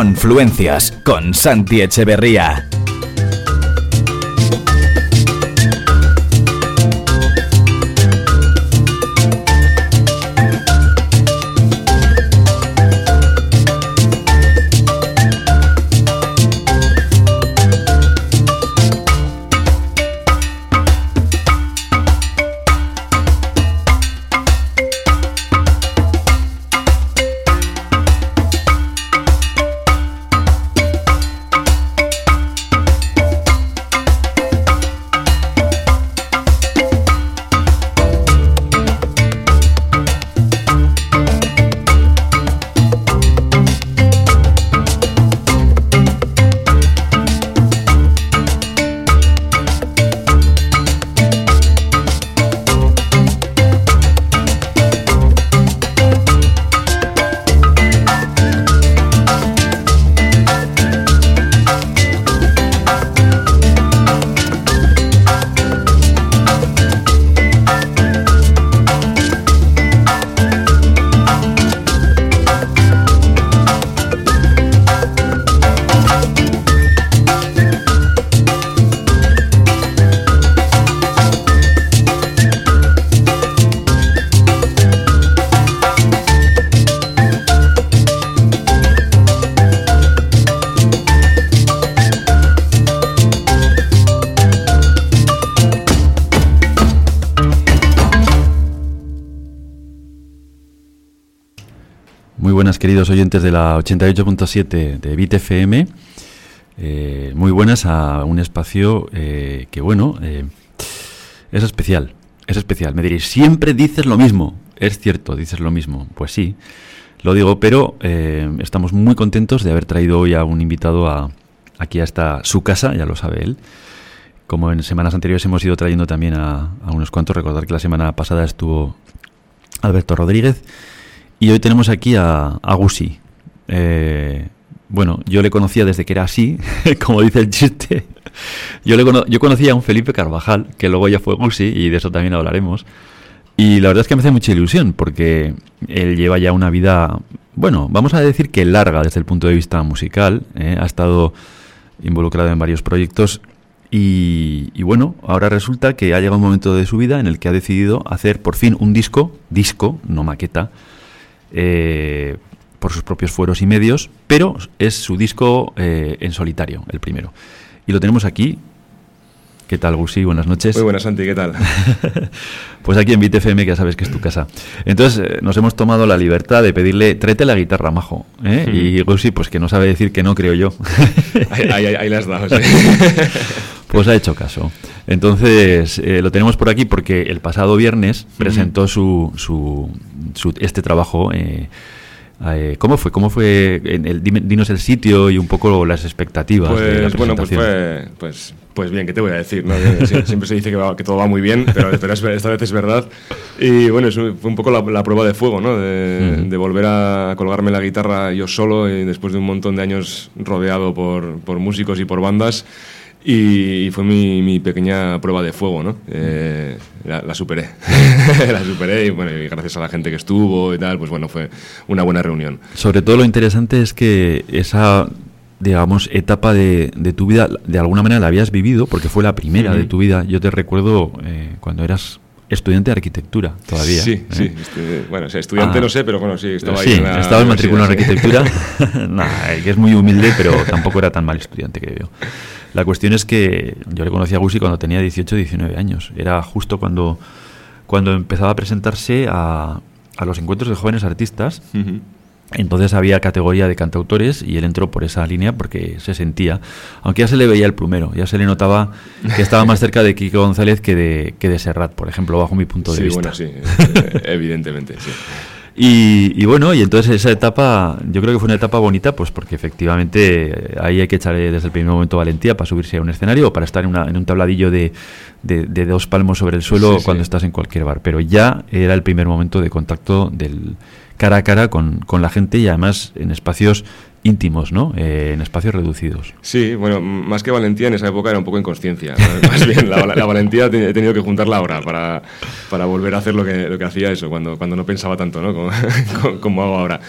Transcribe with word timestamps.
Confluencias 0.00 0.92
con 1.04 1.34
Santi 1.34 1.82
Echeverría. 1.82 2.69
Queridos 102.80 103.10
oyentes 103.10 103.42
de 103.42 103.52
la 103.52 103.78
88.7 103.78 104.98
de 104.98 105.14
Bit 105.14 105.34
FM. 105.34 105.86
Eh, 106.78 107.32
muy 107.36 107.52
buenas 107.52 107.84
a 107.84 108.24
un 108.24 108.38
espacio 108.38 109.06
eh, 109.12 109.66
que, 109.70 109.82
bueno, 109.82 110.18
eh, 110.22 110.46
es 111.52 111.62
especial. 111.62 112.14
Es 112.46 112.56
especial. 112.56 112.94
Me 112.94 113.02
diréis, 113.02 113.28
siempre 113.28 113.74
dices 113.74 114.06
lo 114.06 114.16
mismo. 114.16 114.54
Es 114.76 114.98
cierto, 114.98 115.36
dices 115.36 115.60
lo 115.60 115.70
mismo. 115.70 116.08
Pues 116.14 116.32
sí, 116.32 116.54
lo 117.22 117.34
digo, 117.34 117.60
pero 117.60 117.96
estamos 118.00 118.94
muy 118.94 119.14
contentos 119.14 119.62
de 119.62 119.72
haber 119.72 119.84
traído 119.84 120.18
hoy 120.18 120.32
a 120.32 120.42
un 120.44 120.62
invitado 120.62 121.06
a, 121.06 121.30
aquí 121.78 122.00
hasta 122.00 122.40
su 122.44 122.62
casa, 122.62 122.94
ya 122.94 123.04
lo 123.04 123.14
sabe 123.14 123.42
él. 123.44 123.58
Como 124.46 124.72
en 124.72 124.82
semanas 124.82 125.12
anteriores 125.12 125.44
hemos 125.44 125.62
ido 125.62 125.76
trayendo 125.76 126.06
también 126.06 126.32
a, 126.32 126.70
a 126.82 126.92
unos 126.92 127.10
cuantos. 127.10 127.36
Recordar 127.36 127.66
que 127.66 127.74
la 127.74 127.78
semana 127.78 128.16
pasada 128.16 128.42
estuvo 128.42 128.96
Alberto 129.82 130.16
Rodríguez. 130.16 130.62
Y 131.42 131.50
hoy 131.50 131.58
tenemos 131.58 131.88
aquí 131.88 132.16
a, 132.16 132.60
a. 132.62 132.78
Eh, 133.68 134.48
bueno, 134.90 135.20
yo 135.24 135.40
le 135.40 135.48
conocía 135.48 135.86
desde 135.86 136.04
que 136.04 136.12
era 136.12 136.24
así, 136.24 136.58
como 137.04 137.22
dice 137.22 137.40
el 137.40 137.48
chiste. 137.48 138.06
Yo, 138.84 138.96
le 138.96 139.04
yo 139.26 139.40
conocía 139.40 139.72
a 139.72 139.74
un 139.74 139.82
Felipe 139.82 140.12
Carvajal, 140.12 140.68
que 140.76 140.90
luego 140.90 141.08
ya 141.08 141.18
fue 141.18 141.34
Gusi, 141.36 141.64
y 141.64 141.88
de 141.88 141.96
eso 141.96 142.10
también 142.10 142.34
hablaremos. 142.34 142.84
Y 143.56 143.80
la 143.80 143.88
verdad 143.88 144.02
es 144.02 144.08
que 144.08 144.16
me 144.16 144.20
hace 144.20 144.30
mucha 144.30 144.52
ilusión, 144.52 144.92
porque 144.92 145.54
él 145.88 146.16
lleva 146.16 146.36
ya 146.38 146.52
una 146.52 146.68
vida, 146.68 147.20
bueno, 147.54 147.88
vamos 147.90 148.12
a 148.12 148.20
decir 148.20 148.50
que 148.50 148.66
larga 148.66 149.02
desde 149.02 149.18
el 149.18 149.24
punto 149.24 149.46
de 149.46 149.54
vista 149.54 149.82
musical. 149.82 150.42
¿eh? 150.56 150.76
Ha 150.78 150.84
estado 150.84 151.32
involucrado 152.02 152.50
en 152.50 152.58
varios 152.58 152.82
proyectos 152.82 153.40
y, 153.90 154.70
y, 154.74 154.82
bueno, 154.82 155.14
ahora 155.22 155.48
resulta 155.48 155.96
que 155.96 156.12
ha 156.14 156.20
llegado 156.20 156.36
un 156.36 156.42
momento 156.42 156.74
de 156.74 156.84
su 156.84 156.98
vida 156.98 157.18
en 157.18 157.26
el 157.26 157.38
que 157.38 157.48
ha 157.48 157.52
decidido 157.52 158.02
hacer 158.06 158.42
por 158.42 158.56
fin 158.56 158.76
un 158.78 158.92
disco, 158.92 159.32
disco, 159.48 159.98
no 160.06 160.22
maqueta, 160.22 160.70
eh, 161.52 162.36
por 162.78 162.92
sus 162.92 163.02
propios 163.02 163.30
fueros 163.30 163.62
y 163.62 163.66
medios, 163.66 164.10
pero 164.26 164.56
es 164.78 164.94
su 164.94 165.16
disco 165.16 165.72
eh, 165.76 166.16
en 166.20 166.32
solitario, 166.32 166.84
el 166.90 167.00
primero. 167.00 167.32
Y 167.86 167.92
lo 167.92 168.00
tenemos 168.00 168.24
aquí. 168.24 168.58
¿Qué 169.68 169.78
tal, 169.78 169.94
Gusi? 169.94 170.24
Buenas 170.24 170.48
noches. 170.48 170.74
Muy 170.74 170.82
buenas, 170.82 171.02
Santi, 171.04 171.22
¿qué 171.22 171.34
tal? 171.34 171.52
pues 172.82 172.98
aquí 172.98 173.12
en 173.12 173.20
BitFM, 173.20 173.64
que 173.64 173.68
ya 173.68 173.76
sabes 173.76 173.94
que 173.94 174.02
es 174.02 174.10
tu 174.10 174.18
casa. 174.18 174.48
Entonces, 174.84 175.24
eh, 175.24 175.38
nos 175.42 175.56
hemos 175.56 175.76
tomado 175.76 176.06
la 176.08 176.16
libertad 176.16 176.62
de 176.64 176.72
pedirle, 176.72 177.14
tráete 177.14 177.44
la 177.44 177.54
guitarra, 177.54 177.92
majo. 177.92 178.26
Y 178.42 179.00
Gusi, 179.02 179.30
pues 179.30 179.48
que 179.48 179.60
no 179.60 179.68
sabe 179.68 179.86
decir 179.86 180.10
que 180.10 180.24
no, 180.24 180.34
creo 180.34 180.54
yo. 180.54 180.72
ahí, 181.50 181.86
ahí, 181.86 182.08
le 182.08 182.16
has 182.16 182.26
dado, 182.26 182.48
sí. 182.48 182.56
Pues 183.90 184.08
ha 184.08 184.14
hecho 184.14 184.34
caso. 184.34 184.70
Entonces, 185.06 185.98
eh, 185.98 186.22
lo 186.22 186.30
tenemos 186.30 186.56
por 186.56 186.68
aquí 186.68 186.84
porque 186.84 187.22
el 187.22 187.40
pasado 187.40 187.76
viernes 187.76 188.26
presentó 188.38 188.86
su, 188.86 189.32
su, 189.36 189.90
este 190.60 190.80
trabajo. 190.82 191.32
Eh, 191.32 191.68
eh, 192.46 192.76
¿Cómo 192.78 192.96
fue? 192.96 193.10
¿Cómo 193.10 193.28
fue? 193.28 193.82
El, 193.84 194.22
dinos 194.22 194.70
el 194.70 194.78
sitio 194.78 195.30
y 195.30 195.38
un 195.38 195.48
poco 195.48 195.84
las 195.84 196.04
expectativas. 196.04 196.70
Pues 196.70 196.82
de 196.82 197.02
la 197.02 197.08
bueno, 197.16 197.34
pues 197.34 197.50
fue, 197.50 198.08
pues, 198.18 198.54
pues 198.72 198.90
bien, 198.92 199.06
¿qué 199.06 199.12
te 199.12 199.20
voy 199.20 199.32
a 199.32 199.34
decir? 199.34 199.64
Siempre 200.24 200.46
se 200.46 200.54
dice 200.54 200.70
que, 200.70 200.94
que, 200.96 201.04
todo 201.04 201.16
va 201.16 201.26
muy 201.26 201.40
bien, 201.40 201.66
pero, 201.74 201.90
esta 201.90 202.48
vez 202.48 202.62
es 202.62 202.72
verdad. 202.72 203.06
Y 203.58 203.90
bueno, 203.90 204.08
fue 204.12 204.50
un 204.50 204.54
poco 204.54 204.70
la, 204.70 205.02
prueba 205.02 205.26
de 205.26 205.34
fuego, 205.34 205.60
¿no? 205.60 205.76
De, 205.76 206.44
de, 206.46 206.56
volver 206.56 206.86
a 206.86 207.34
colgarme 207.36 207.72
la 207.72 207.80
guitarra 207.80 208.32
yo 208.32 208.46
solo 208.46 208.88
y 208.88 209.04
después 209.04 209.32
de 209.32 209.40
un 209.40 209.46
montón 209.46 209.76
de 209.76 209.82
años 209.82 210.30
rodeado 210.36 210.94
por, 210.94 211.40
por 211.40 211.58
músicos 211.58 211.98
y 212.00 212.04
por 212.04 212.20
bandas. 212.20 212.64
Y, 213.24 213.90
fue 213.92 214.02
mi, 214.02 214.40
mi, 214.40 214.60
pequeña 214.60 215.20
prueba 215.20 215.42
de 215.42 215.52
fuego, 215.52 215.82
¿no? 215.82 215.96
Eh, 216.08 216.78
la, 217.04 217.34
superé. 217.34 217.68
la 218.50 218.64
superé 218.64 219.06
y, 219.06 219.10
bueno, 219.10 219.30
y 219.30 219.48
gracias 219.48 219.76
a 219.76 219.80
la 219.80 219.88
gente 219.88 220.10
que 220.10 220.16
estuvo 220.16 220.74
y 220.74 220.78
tal, 220.78 220.98
pues 220.98 221.10
bueno, 221.10 221.28
fue 221.28 221.50
una 221.88 222.02
buena 222.02 222.22
reunión. 222.22 222.60
Sobre 222.74 223.02
todo 223.02 223.18
lo 223.18 223.24
interesante 223.24 223.82
es 223.82 223.92
que 223.92 224.44
esa, 224.48 225.06
digamos, 225.58 226.08
etapa 226.12 226.54
de, 226.54 226.90
de 226.96 227.12
tu 227.12 227.26
vida, 227.26 227.48
de 227.66 227.78
alguna 227.78 228.02
manera 228.02 228.20
la 228.20 228.28
habías 228.28 228.50
vivido, 228.50 228.86
porque 228.86 229.08
fue 229.08 229.22
la 229.22 229.34
primera 229.34 229.74
de 229.74 229.84
tu 229.84 229.98
vida. 229.98 230.24
Yo 230.24 230.40
te 230.40 230.50
recuerdo 230.50 231.12
eh, 231.24 231.56
cuando 231.60 231.84
eras 231.84 232.20
estudiante 232.50 232.90
de 232.90 232.92
arquitectura 232.92 233.54
todavía. 233.66 234.02
Sí, 234.02 234.26
sí. 234.30 234.44
¿eh? 234.44 234.54
Este, 234.60 235.04
bueno, 235.08 235.26
o 235.26 235.30
sea, 235.30 235.40
estudiante 235.40 235.78
ah. 235.78 235.80
no 235.80 235.88
sé, 235.88 236.04
pero 236.04 236.18
bueno, 236.18 236.36
sí, 236.36 236.48
estaba 236.48 236.78
sí, 236.78 236.90
ahí. 236.90 236.98
En 236.98 237.20
estaba 237.20 237.42
en 237.42 237.48
matrícula 237.48 237.84
en 237.84 237.90
arquitectura. 237.90 238.44
nah, 239.08 239.26
que 239.62 239.70
es 239.70 239.76
muy 239.76 239.94
humilde, 239.94 240.32
pero 240.36 240.52
tampoco 240.68 240.98
era 240.98 241.10
tan 241.10 241.24
mal 241.24 241.36
estudiante 241.36 241.80
que 241.80 241.90
veo. 241.90 242.10
La 242.74 242.84
cuestión 242.84 243.12
es 243.12 243.24
que 243.24 243.76
yo 243.92 244.04
le 244.04 244.10
conocí 244.10 244.34
a 244.34 244.38
Gusi 244.38 244.58
cuando 244.58 244.78
tenía 244.78 245.00
18 245.00 245.36
19 245.36 245.76
años. 245.76 246.12
Era 246.16 246.42
justo 246.42 246.78
cuando, 246.78 247.18
cuando 247.86 248.12
empezaba 248.12 248.50
a 248.50 248.56
presentarse 248.56 249.26
a, 249.28 249.80
a 250.16 250.24
los 250.24 250.38
encuentros 250.38 250.68
de 250.68 250.76
jóvenes 250.76 251.04
artistas. 251.04 251.62
Entonces 252.52 252.94
había 252.94 253.20
categoría 253.20 253.68
de 253.68 253.76
cantautores 253.76 254.42
y 254.42 254.56
él 254.56 254.64
entró 254.64 254.90
por 254.90 255.04
esa 255.04 255.24
línea 255.26 255.52
porque 255.52 255.96
se 256.00 256.14
sentía, 256.14 256.60
aunque 257.02 257.22
ya 257.22 257.28
se 257.28 257.36
le 257.36 257.46
veía 257.46 257.64
el 257.64 257.74
plumero, 257.74 258.12
ya 258.14 258.26
se 258.26 258.38
le 258.38 258.44
notaba 258.44 258.92
que 259.36 259.42
estaba 259.42 259.64
más 259.64 259.78
cerca 259.78 260.02
de 260.02 260.16
Kiko 260.16 260.40
González 260.40 260.80
que 260.80 260.96
de, 260.96 261.34
que 261.38 261.48
de 261.48 261.60
Serrat, 261.60 261.92
por 261.92 262.08
ejemplo, 262.08 262.38
bajo 262.38 262.56
mi 262.56 262.64
punto 262.64 262.90
de 262.92 262.98
sí, 262.98 263.04
vista. 263.04 263.30
Bueno, 263.30 263.34
sí, 263.34 263.52
evidentemente, 264.24 264.96
sí. 264.98 265.10
Y, 265.76 266.44
bueno, 266.44 266.74
y 266.74 266.82
entonces 266.82 267.16
esa 267.16 267.30
etapa, 267.30 267.96
yo 268.10 268.20
creo 268.20 268.34
que 268.34 268.38
fue 268.38 268.46
una 268.46 268.56
etapa 268.56 268.78
bonita, 268.78 269.14
pues 269.14 269.30
porque 269.30 269.54
efectivamente 269.54 270.50
eh, 270.50 270.76
ahí 270.80 271.00
hay 271.00 271.08
que 271.08 271.16
echarle 271.16 271.50
desde 271.50 271.68
el 271.68 271.72
primer 271.72 271.92
momento 271.92 272.16
valentía 272.16 272.56
para 272.56 272.66
subirse 272.66 272.98
a 272.98 273.02
un 273.02 273.08
escenario 273.08 273.48
o 273.48 273.52
para 273.52 273.64
estar 273.64 273.84
en, 273.84 273.90
una, 273.90 274.04
en 274.04 274.16
un 274.16 274.24
tabladillo 274.24 274.70
de, 274.70 274.92
de, 275.42 275.86
dos 275.86 276.06
palmos 276.06 276.38
sobre 276.38 276.56
el 276.56 276.62
suelo 276.62 276.98
cuando 277.04 277.22
estás 277.22 277.44
en 277.44 277.50
cualquier 277.50 277.84
bar. 277.84 278.00
Pero 278.02 278.20
ya 278.20 278.64
era 278.70 278.94
el 278.94 279.02
primer 279.02 279.26
momento 279.26 279.60
de 279.60 279.70
contacto 279.70 280.30
del 280.32 280.76
cara 281.16 281.36
a 281.36 281.42
cara 281.42 281.68
con, 281.68 282.00
con 282.00 282.20
la 282.20 282.30
gente 282.30 282.58
y 282.58 282.66
además 282.68 283.12
en 283.14 283.30
espacios 283.30 283.84
íntimos, 284.22 284.72
¿no? 284.72 284.92
Eh, 284.96 285.32
en 285.34 285.40
espacios 285.40 285.74
reducidos. 285.74 286.34
Sí, 286.42 286.74
bueno, 286.74 287.00
más 287.00 287.42
que 287.42 287.50
valentía 287.50 287.88
en 287.88 287.94
esa 287.94 288.08
época 288.08 288.30
era 288.30 288.38
un 288.38 288.44
poco 288.44 288.58
inconsciencia. 288.58 289.14
Más 289.48 289.66
bien, 289.66 289.88
la, 289.88 290.26
valentía 290.26 290.66
he 290.66 290.92
tenido 290.92 291.14
que 291.14 291.20
juntarla 291.20 291.56
ahora 291.56 291.80
para, 291.80 292.22
para 292.68 292.84
volver 292.84 293.14
a 293.14 293.18
hacer 293.18 293.34
lo 293.34 293.44
que, 293.44 293.68
lo 293.68 293.78
que 293.78 293.84
hacía 293.84 294.10
eso, 294.10 294.28
cuando, 294.28 294.58
cuando 294.58 294.76
no 294.76 294.84
pensaba 294.84 295.16
tanto, 295.16 295.40
¿no? 295.40 295.54
Como, 295.54 295.70
como 296.40 296.62
hago 296.62 296.76
ahora. 296.76 297.00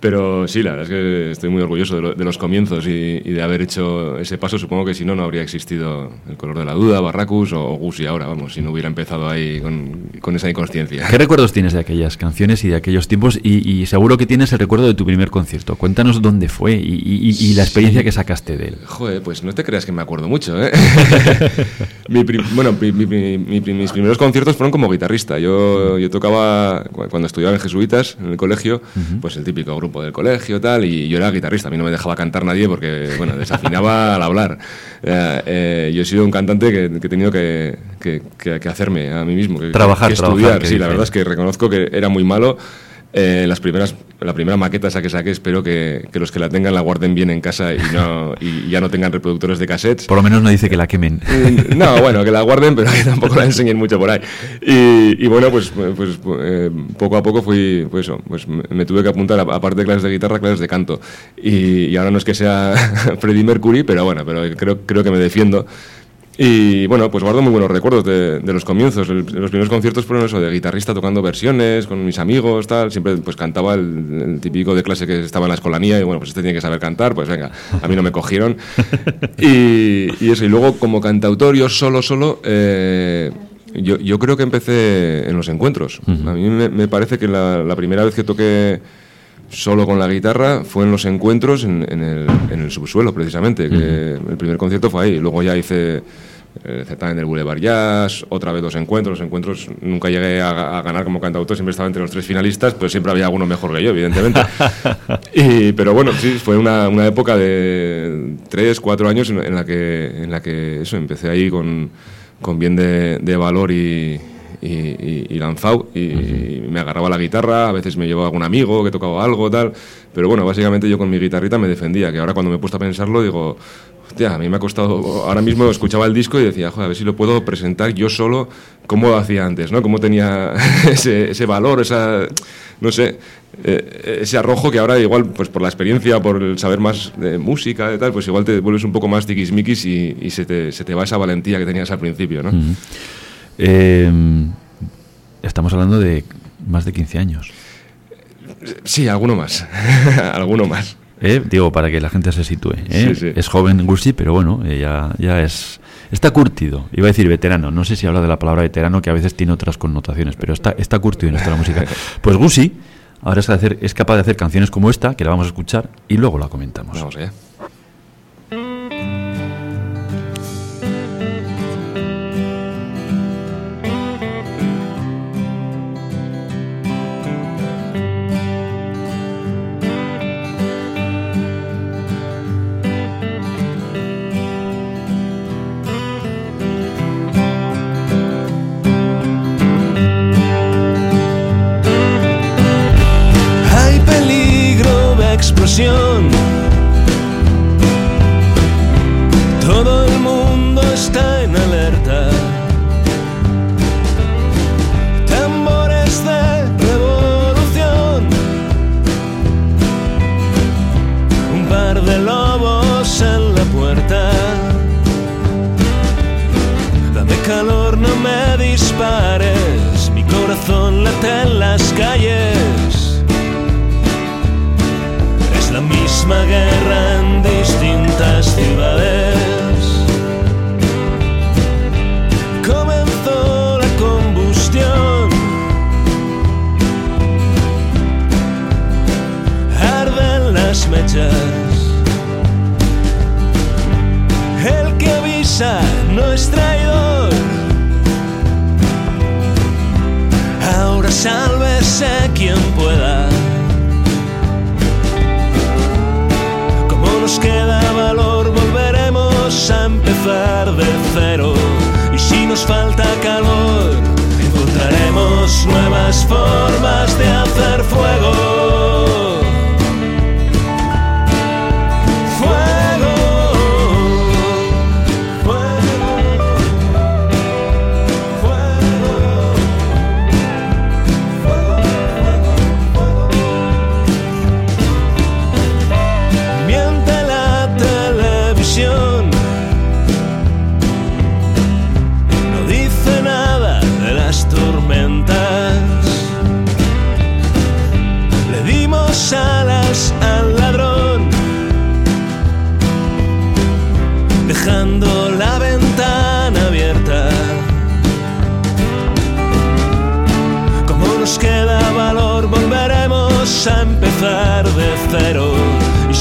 Pero 0.00 0.46
sí, 0.46 0.62
la 0.62 0.72
verdad 0.72 0.84
es 0.84 0.90
que 0.90 1.30
estoy 1.32 1.50
muy 1.50 1.60
orgulloso 1.60 2.00
de, 2.00 2.24
los 2.24 2.38
comienzos 2.38 2.86
y, 2.86 3.18
de 3.18 3.42
haber 3.42 3.62
hecho 3.62 4.16
ese 4.18 4.38
paso. 4.38 4.58
Supongo 4.58 4.84
que 4.84 4.94
si 4.94 5.04
no, 5.04 5.16
no 5.16 5.24
habría 5.24 5.42
existido 5.42 6.12
El 6.28 6.36
color 6.36 6.58
de 6.58 6.64
la 6.64 6.74
duda, 6.74 7.00
Barracus 7.00 7.52
o, 7.52 7.74
Gus 7.74 7.98
y 8.00 8.06
ahora, 8.06 8.26
vamos, 8.26 8.54
si 8.54 8.60
no 8.60 8.70
hubiera 8.70 8.88
empezado 8.88 9.28
ahí 9.28 9.60
con, 9.60 10.36
esa 10.36 10.48
inconsciencia. 10.48 11.08
¿Qué 11.08 11.18
recuerdos 11.18 11.52
tienes 11.52 11.72
de 11.72 11.80
aquellas 11.80 12.16
canciones 12.16 12.62
y 12.64 12.68
de 12.68 12.76
aquellos 12.76 13.08
tiempos? 13.08 13.40
Y, 13.42 13.86
seguro 13.86 14.18
que 14.18 14.26
tienes 14.26 14.52
el 14.52 14.58
recuerdo 14.58 14.86
de 14.86 14.94
tu 14.94 15.04
primer 15.04 15.30
concierto. 15.30 15.74
Cuéntanos 15.76 16.22
dónde 16.22 16.48
fue 16.48 16.74
y, 16.74 17.54
la 17.54 17.64
experiencia 17.64 18.04
que 18.04 18.12
sacaste 18.12 18.56
de 18.56 18.68
él. 18.68 18.78
Joder, 18.84 19.22
pues 19.22 19.42
no 19.42 19.52
te 19.52 19.64
creas 19.64 19.84
que 19.84 19.90
me 19.90 20.02
acuerdo 20.02 20.28
mucho, 20.28 20.62
¿eh? 20.62 20.70
bueno, 22.54 22.72
mis 22.72 23.92
primeros 23.92 24.18
conciertos 24.18 24.54
fueron 24.56 24.70
como 24.70 24.88
guitarrista. 24.88 25.38
Yo, 25.40 25.98
yo 25.98 26.08
tocaba, 26.08 26.84
cuando 26.84 27.26
estudiaba 27.26 27.54
en 27.54 27.60
Jesuitas, 27.60 28.16
en 28.20 28.30
el 28.30 28.36
colegio, 28.36 28.80
pues 29.20 29.36
el 29.36 29.44
típico 29.44 29.74
grupo 29.74 29.87
del 29.92 30.12
colegio 30.12 30.60
tal, 30.60 30.84
y 30.84 31.08
yo 31.08 31.18
era 31.18 31.30
guitarrista, 31.30 31.68
a 31.68 31.70
mí 31.70 31.76
no 31.76 31.84
me 31.84 31.90
dejaba 31.90 32.14
cantar 32.16 32.44
nadie 32.44 32.68
porque, 32.68 33.10
bueno, 33.18 33.36
desafinaba 33.36 34.14
al 34.16 34.22
hablar. 34.22 34.58
Eh, 35.02 35.42
eh, 35.46 35.92
yo 35.94 36.02
he 36.02 36.04
sido 36.04 36.24
un 36.24 36.30
cantante 36.30 36.70
que, 36.70 36.84
he 36.86 37.08
tenido 37.08 37.30
que, 37.30 37.76
que, 38.00 38.68
hacerme 38.68 39.10
a 39.12 39.24
mí 39.24 39.34
mismo, 39.34 39.58
que, 39.58 39.70
trabajar, 39.70 40.12
estudiar. 40.12 40.64
sí, 40.66 40.78
la 40.78 40.88
verdad 40.88 41.04
es 41.04 41.10
que 41.10 41.24
reconozco 41.24 41.68
que 41.68 41.88
era 41.92 42.08
muy 42.08 42.24
malo 42.24 42.58
eh, 43.12 43.46
las 43.48 43.60
primeras, 43.60 43.94
la 44.20 44.34
primera 44.34 44.58
maqueta 44.58 44.88
esa 44.88 45.00
que 45.00 45.08
saqué, 45.08 45.30
espero 45.30 45.62
que, 45.62 46.06
los 46.12 46.30
que 46.30 46.38
la 46.38 46.50
tengan 46.50 46.74
la 46.74 46.82
guarden 46.82 47.14
bien 47.14 47.30
en 47.30 47.40
casa 47.40 47.72
y, 47.72 47.78
no, 47.92 48.34
y 48.38 48.68
ya 48.68 48.82
no 48.82 48.90
tengan 48.90 49.12
reproductores 49.12 49.58
de 49.58 49.66
cassettes. 49.66 50.06
Por 50.06 50.18
lo 50.18 50.22
menos 50.22 50.42
no 50.42 50.50
dice 50.50 50.68
que 50.68 50.76
la 50.76 50.86
quemen. 50.86 51.20
Mm, 51.26 51.78
no, 51.78 51.96
bueno, 52.02 52.22
que 52.22 52.30
la 52.30 52.42
guarden, 52.42 52.76
pero 52.76 52.90
que 52.92 53.04
tampoco 53.04 53.36
la 53.36 53.46
enseñen 53.46 53.78
mucho 53.78 53.98
por 53.98 54.10
ahí. 54.10 54.20
Y, 54.60 55.26
bueno, 55.26 55.50
pues, 55.50 55.70
pues 55.70 56.18
eh, 56.40 56.70
poco 56.98 57.16
a 57.16 57.22
poco 57.22 57.42
fui, 57.42 57.86
pues 57.90 58.06
eso, 58.06 58.20
pues 58.28 58.46
me 58.46 58.84
tuve 58.84 59.02
que 59.02 59.08
apuntar, 59.08 59.40
aparte 59.40 59.80
de 59.80 59.84
clases 59.84 60.02
de 60.02 60.10
guitarra, 60.10 60.38
clases 60.38 60.60
de 60.60 60.68
canto. 60.68 61.00
Y, 61.36 61.86
y 61.86 61.96
ahora 61.96 62.10
no 62.10 62.18
es 62.18 62.24
que 62.24 62.34
sea 62.34 62.74
Freddie 63.20 63.44
Mercury, 63.44 63.84
pero 63.84 64.04
bueno, 64.04 64.24
pero 64.26 64.54
creo, 64.54 64.80
creo 64.84 65.02
que 65.02 65.10
me 65.10 65.18
defiendo. 65.18 65.66
Y 66.40 66.86
bueno, 66.86 67.10
pues 67.10 67.24
guardo 67.24 67.42
muy 67.42 67.50
buenos 67.50 67.68
recuerdos 67.68 68.04
de, 68.04 68.40
los 68.44 68.64
comienzos. 68.64 69.08
los 69.08 69.50
primeros 69.50 69.68
conciertos 69.68 70.04
fueron 70.06 70.24
eso, 70.24 70.40
de 70.40 70.52
guitarrista 70.52 70.94
tocando 70.94 71.20
versiones 71.20 71.88
con 71.88 72.04
mis 72.06 72.20
amigos, 72.20 72.68
tal. 72.68 72.92
Siempre 72.92 73.16
pues 73.16 73.34
cantaba 73.34 73.74
el, 73.74 74.38
típico 74.40 74.72
de 74.76 74.84
clase 74.84 75.04
que 75.04 75.24
estaba 75.24 75.46
en 75.46 75.48
la 75.48 75.54
escolanía 75.56 75.98
y 75.98 76.04
bueno, 76.04 76.20
pues 76.20 76.28
este 76.28 76.42
tiene 76.42 76.54
que 76.54 76.60
saber 76.60 76.78
cantar, 76.78 77.12
pues 77.12 77.28
venga, 77.28 77.50
a 77.82 77.88
mí 77.88 77.96
no 77.96 78.04
me 78.04 78.12
cogieron. 78.12 78.56
y, 79.36 80.30
eso, 80.30 80.44
y 80.44 80.48
luego 80.48 80.78
como 80.78 81.00
cantautor, 81.00 81.56
yo 81.56 81.68
solo, 81.68 82.02
solo, 82.02 82.40
eh, 82.44 83.32
yo, 83.74 83.98
yo, 83.98 84.20
creo 84.20 84.36
que 84.36 84.44
empecé 84.44 85.28
en 85.28 85.36
los 85.36 85.48
encuentros. 85.48 86.00
A 86.06 86.34
mí 86.34 86.48
me, 86.48 86.86
parece 86.86 87.18
que 87.18 87.26
la, 87.26 87.64
la 87.64 87.74
primera 87.74 88.04
vez 88.04 88.14
que 88.14 88.22
toqué 88.22 88.80
solo 89.50 89.86
con 89.86 89.98
la 89.98 90.08
guitarra 90.08 90.64
fue 90.64 90.84
en 90.84 90.90
los 90.90 91.04
encuentros 91.04 91.64
en, 91.64 91.82
el, 91.82 92.26
en 92.50 92.60
el, 92.60 92.70
subsuelo, 92.70 93.12
precisamente. 93.12 93.68
que 93.68 94.14
El 94.14 94.36
primer 94.36 94.56
concierto 94.56 94.90
fue 94.90 95.04
ahí. 95.04 95.18
Luego 95.18 95.42
ya 95.42 95.56
hice 95.56 96.02
el 96.64 96.84
certamen 96.86 97.16
del 97.16 97.24
Boulevard 97.24 97.58
Jazz, 97.58 98.26
otra 98.28 98.52
vez 98.52 98.62
dos 98.62 98.74
encuentros. 98.74 99.18
Los 99.18 99.26
encuentros 99.26 99.68
nunca 99.80 100.10
llegué 100.10 100.40
a, 100.40 100.82
ganar 100.82 101.04
como 101.04 101.20
cantautor, 101.20 101.56
siempre 101.56 101.70
estaba 101.70 101.86
entre 101.86 102.02
los 102.02 102.10
tres 102.10 102.26
finalistas, 102.26 102.74
pero 102.74 102.88
siempre 102.88 103.12
había 103.12 103.26
alguno 103.26 103.46
mejor 103.46 103.74
que 103.74 103.82
yo, 103.82 103.90
evidentemente. 103.90 104.40
y, 105.34 105.72
pero 105.72 105.94
bueno, 105.94 106.12
sí, 106.12 106.32
fue 106.42 106.56
una, 106.56 106.88
una, 106.88 107.06
época 107.06 107.36
de 107.36 108.36
tres, 108.48 108.80
cuatro 108.80 109.08
años 109.08 109.30
en, 109.30 109.54
la 109.54 109.64
que, 109.64 110.22
en 110.22 110.30
la 110.30 110.42
que 110.42 110.82
eso, 110.82 110.96
empecé 110.96 111.30
ahí 111.30 111.48
con, 111.48 111.90
con 112.40 112.58
bien 112.58 112.76
de, 112.76 113.18
de 113.18 113.36
valor 113.36 113.70
y, 113.70 114.20
y, 114.60 115.38
lanzado 115.38 115.88
y 115.94 116.62
me 116.68 116.80
agarraba 116.80 117.08
la 117.08 117.18
guitarra, 117.18 117.68
a 117.68 117.72
veces 117.72 117.96
me 117.96 118.06
llevaba 118.06 118.26
algún 118.26 118.42
amigo 118.42 118.84
que 118.84 118.90
tocaba 118.90 119.24
algo, 119.24 119.50
tal, 119.50 119.72
pero 120.14 120.28
bueno, 120.28 120.44
básicamente 120.44 120.88
yo 120.88 120.98
con 120.98 121.08
mi 121.08 121.18
guitarrita 121.18 121.58
me 121.58 121.68
defendía, 121.68 122.10
que 122.12 122.18
ahora 122.18 122.34
cuando 122.34 122.50
me 122.50 122.56
he 122.56 122.58
puesto 122.58 122.76
a 122.76 122.80
pensarlo 122.80 123.22
digo, 123.22 123.56
hostia, 124.06 124.34
a 124.34 124.38
mí 124.38 124.48
me 124.48 124.56
ha 124.56 124.60
costado, 124.60 125.24
ahora 125.26 125.42
mismo 125.42 125.70
escuchaba 125.70 126.06
el 126.06 126.14
disco 126.14 126.40
y 126.40 126.44
decía, 126.44 126.70
joder, 126.70 126.86
a 126.86 126.88
ver 126.88 126.96
si 126.96 127.04
lo 127.04 127.14
puedo 127.14 127.44
presentar 127.44 127.92
yo 127.92 128.08
solo 128.08 128.48
como 128.86 129.08
lo 129.08 129.16
hacía 129.16 129.44
antes, 129.44 129.70
¿no? 129.70 129.82
Cómo 129.82 129.98
tenía 129.98 130.54
ese, 130.90 131.30
ese 131.30 131.46
valor, 131.46 131.80
esa, 131.80 132.26
no 132.80 132.90
sé, 132.90 133.18
eh, 133.64 134.18
ese 134.22 134.38
arrojo 134.38 134.70
que 134.70 134.78
ahora 134.78 134.98
igual, 134.98 135.26
pues 135.26 135.48
por 135.48 135.62
la 135.62 135.68
experiencia, 135.68 136.20
por 136.20 136.42
el 136.42 136.58
saber 136.58 136.80
más 136.80 137.12
de 137.16 137.38
música 137.38 137.92
y 137.92 137.98
tal, 137.98 138.12
pues 138.12 138.26
igual 138.28 138.44
te 138.44 138.60
vuelves 138.60 138.84
un 138.84 138.92
poco 138.92 139.08
más 139.08 139.26
tiquismiquis 139.26 139.84
y, 139.84 140.16
y 140.20 140.30
se, 140.30 140.44
te, 140.44 140.72
se 140.72 140.84
te 140.84 140.94
va 140.94 141.04
esa 141.04 141.16
valentía 141.16 141.58
que 141.58 141.66
tenías 141.66 141.90
al 141.90 141.98
principio, 141.98 142.42
¿no? 142.42 142.50
Eh, 143.58 144.10
estamos 145.42 145.72
hablando 145.72 145.98
de 145.98 146.24
más 146.66 146.84
de 146.84 146.92
15 146.92 147.18
años. 147.18 147.50
Sí, 148.84 149.08
alguno 149.08 149.36
más. 149.36 149.66
alguno 150.32 150.66
más. 150.66 150.96
¿Eh? 151.20 151.42
Digo, 151.44 151.72
para 151.72 151.90
que 151.90 152.00
la 152.00 152.10
gente 152.10 152.30
se 152.32 152.44
sitúe. 152.44 152.74
¿eh? 152.88 153.34
Es 153.36 153.48
joven 153.48 153.84
Gusi, 153.86 154.12
pero 154.12 154.32
bueno, 154.32 154.62
eh, 154.64 154.78
ya, 154.80 155.12
ya 155.18 155.42
es. 155.42 155.80
Está 156.10 156.30
curtido. 156.30 156.86
Iba 156.92 157.06
a 157.06 157.08
decir 157.08 157.28
veterano. 157.28 157.70
No 157.70 157.84
sé 157.84 157.96
si 157.96 158.06
habla 158.06 158.22
de 158.22 158.28
la 158.28 158.38
palabra 158.38 158.62
veterano, 158.62 159.02
que 159.02 159.10
a 159.10 159.12
veces 159.12 159.34
tiene 159.34 159.52
otras 159.52 159.76
connotaciones, 159.76 160.36
pero 160.36 160.54
está, 160.54 160.74
está 160.78 160.98
curtido 160.98 161.28
en 161.30 161.36
esto 161.36 161.50
de 161.50 161.56
la 161.56 161.58
música. 161.58 161.84
Pues 162.22 162.36
Gusi 162.36 162.72
ahora 163.22 163.40
es, 163.80 163.94
capaz 163.94 164.14
de 164.14 164.20
hacer 164.20 164.36
canciones 164.36 164.70
como 164.70 164.90
esta, 164.90 165.14
que 165.14 165.24
la 165.24 165.30
vamos 165.30 165.46
a 165.46 165.48
escuchar, 165.48 165.90
y 166.08 166.16
luego 166.16 166.38
la 166.38 166.48
comentamos. 166.48 166.96
Vamos 166.96 167.16
allá. 167.16 167.32
Todo 199.60 200.04
el 200.06 200.18
mundo 200.18 200.82
está 200.92 201.44
en 201.44 201.54
alerta. 201.54 202.30
Tambores 205.26 206.24
de 206.24 206.64
revolución. 206.86 208.26
Un 211.54 211.66
par 211.68 212.02
de 212.02 212.18
lobos 212.18 213.20
en 213.20 213.54
la 213.54 213.64
puerta. 213.76 214.30
Dame 217.14 217.36
calor, 217.46 217.96
no 217.96 218.16
me 218.16 218.64
dispares. 218.64 220.10
Mi 220.12 220.24
corazón 220.24 221.04
late 221.04 221.42
en 221.42 221.60
las 221.60 221.82
calles 221.92 222.57
misma 226.28 226.44
guerra 226.44 227.20
en 227.20 227.42
distintas 227.42 228.46
ciudades. 228.54 229.34
Comenzó 232.66 233.78
la 233.78 233.88
combustión. 233.96 235.30
Arden 239.80 240.52
las 240.52 240.86
mechas. 240.88 241.32
El 244.66 244.96
que 244.98 245.10
avisa 245.10 245.80
no 246.14 246.32
es 246.32 246.50
traidor. 246.50 247.30
Ahora 250.76 251.10
sálvese 251.10 252.30
quien 252.34 252.60
pueda. 252.76 253.17
De 260.26 260.84
cero. 261.14 261.54
Y 262.12 262.18
si 262.18 262.46
nos 262.46 262.66
falta 262.66 263.04
calor, 263.22 263.94
encontraremos 264.40 265.64
nuevas 265.66 266.26
formas 266.26 267.16
de 267.18 267.28
hacer 267.28 267.84
fuego. 267.84 268.97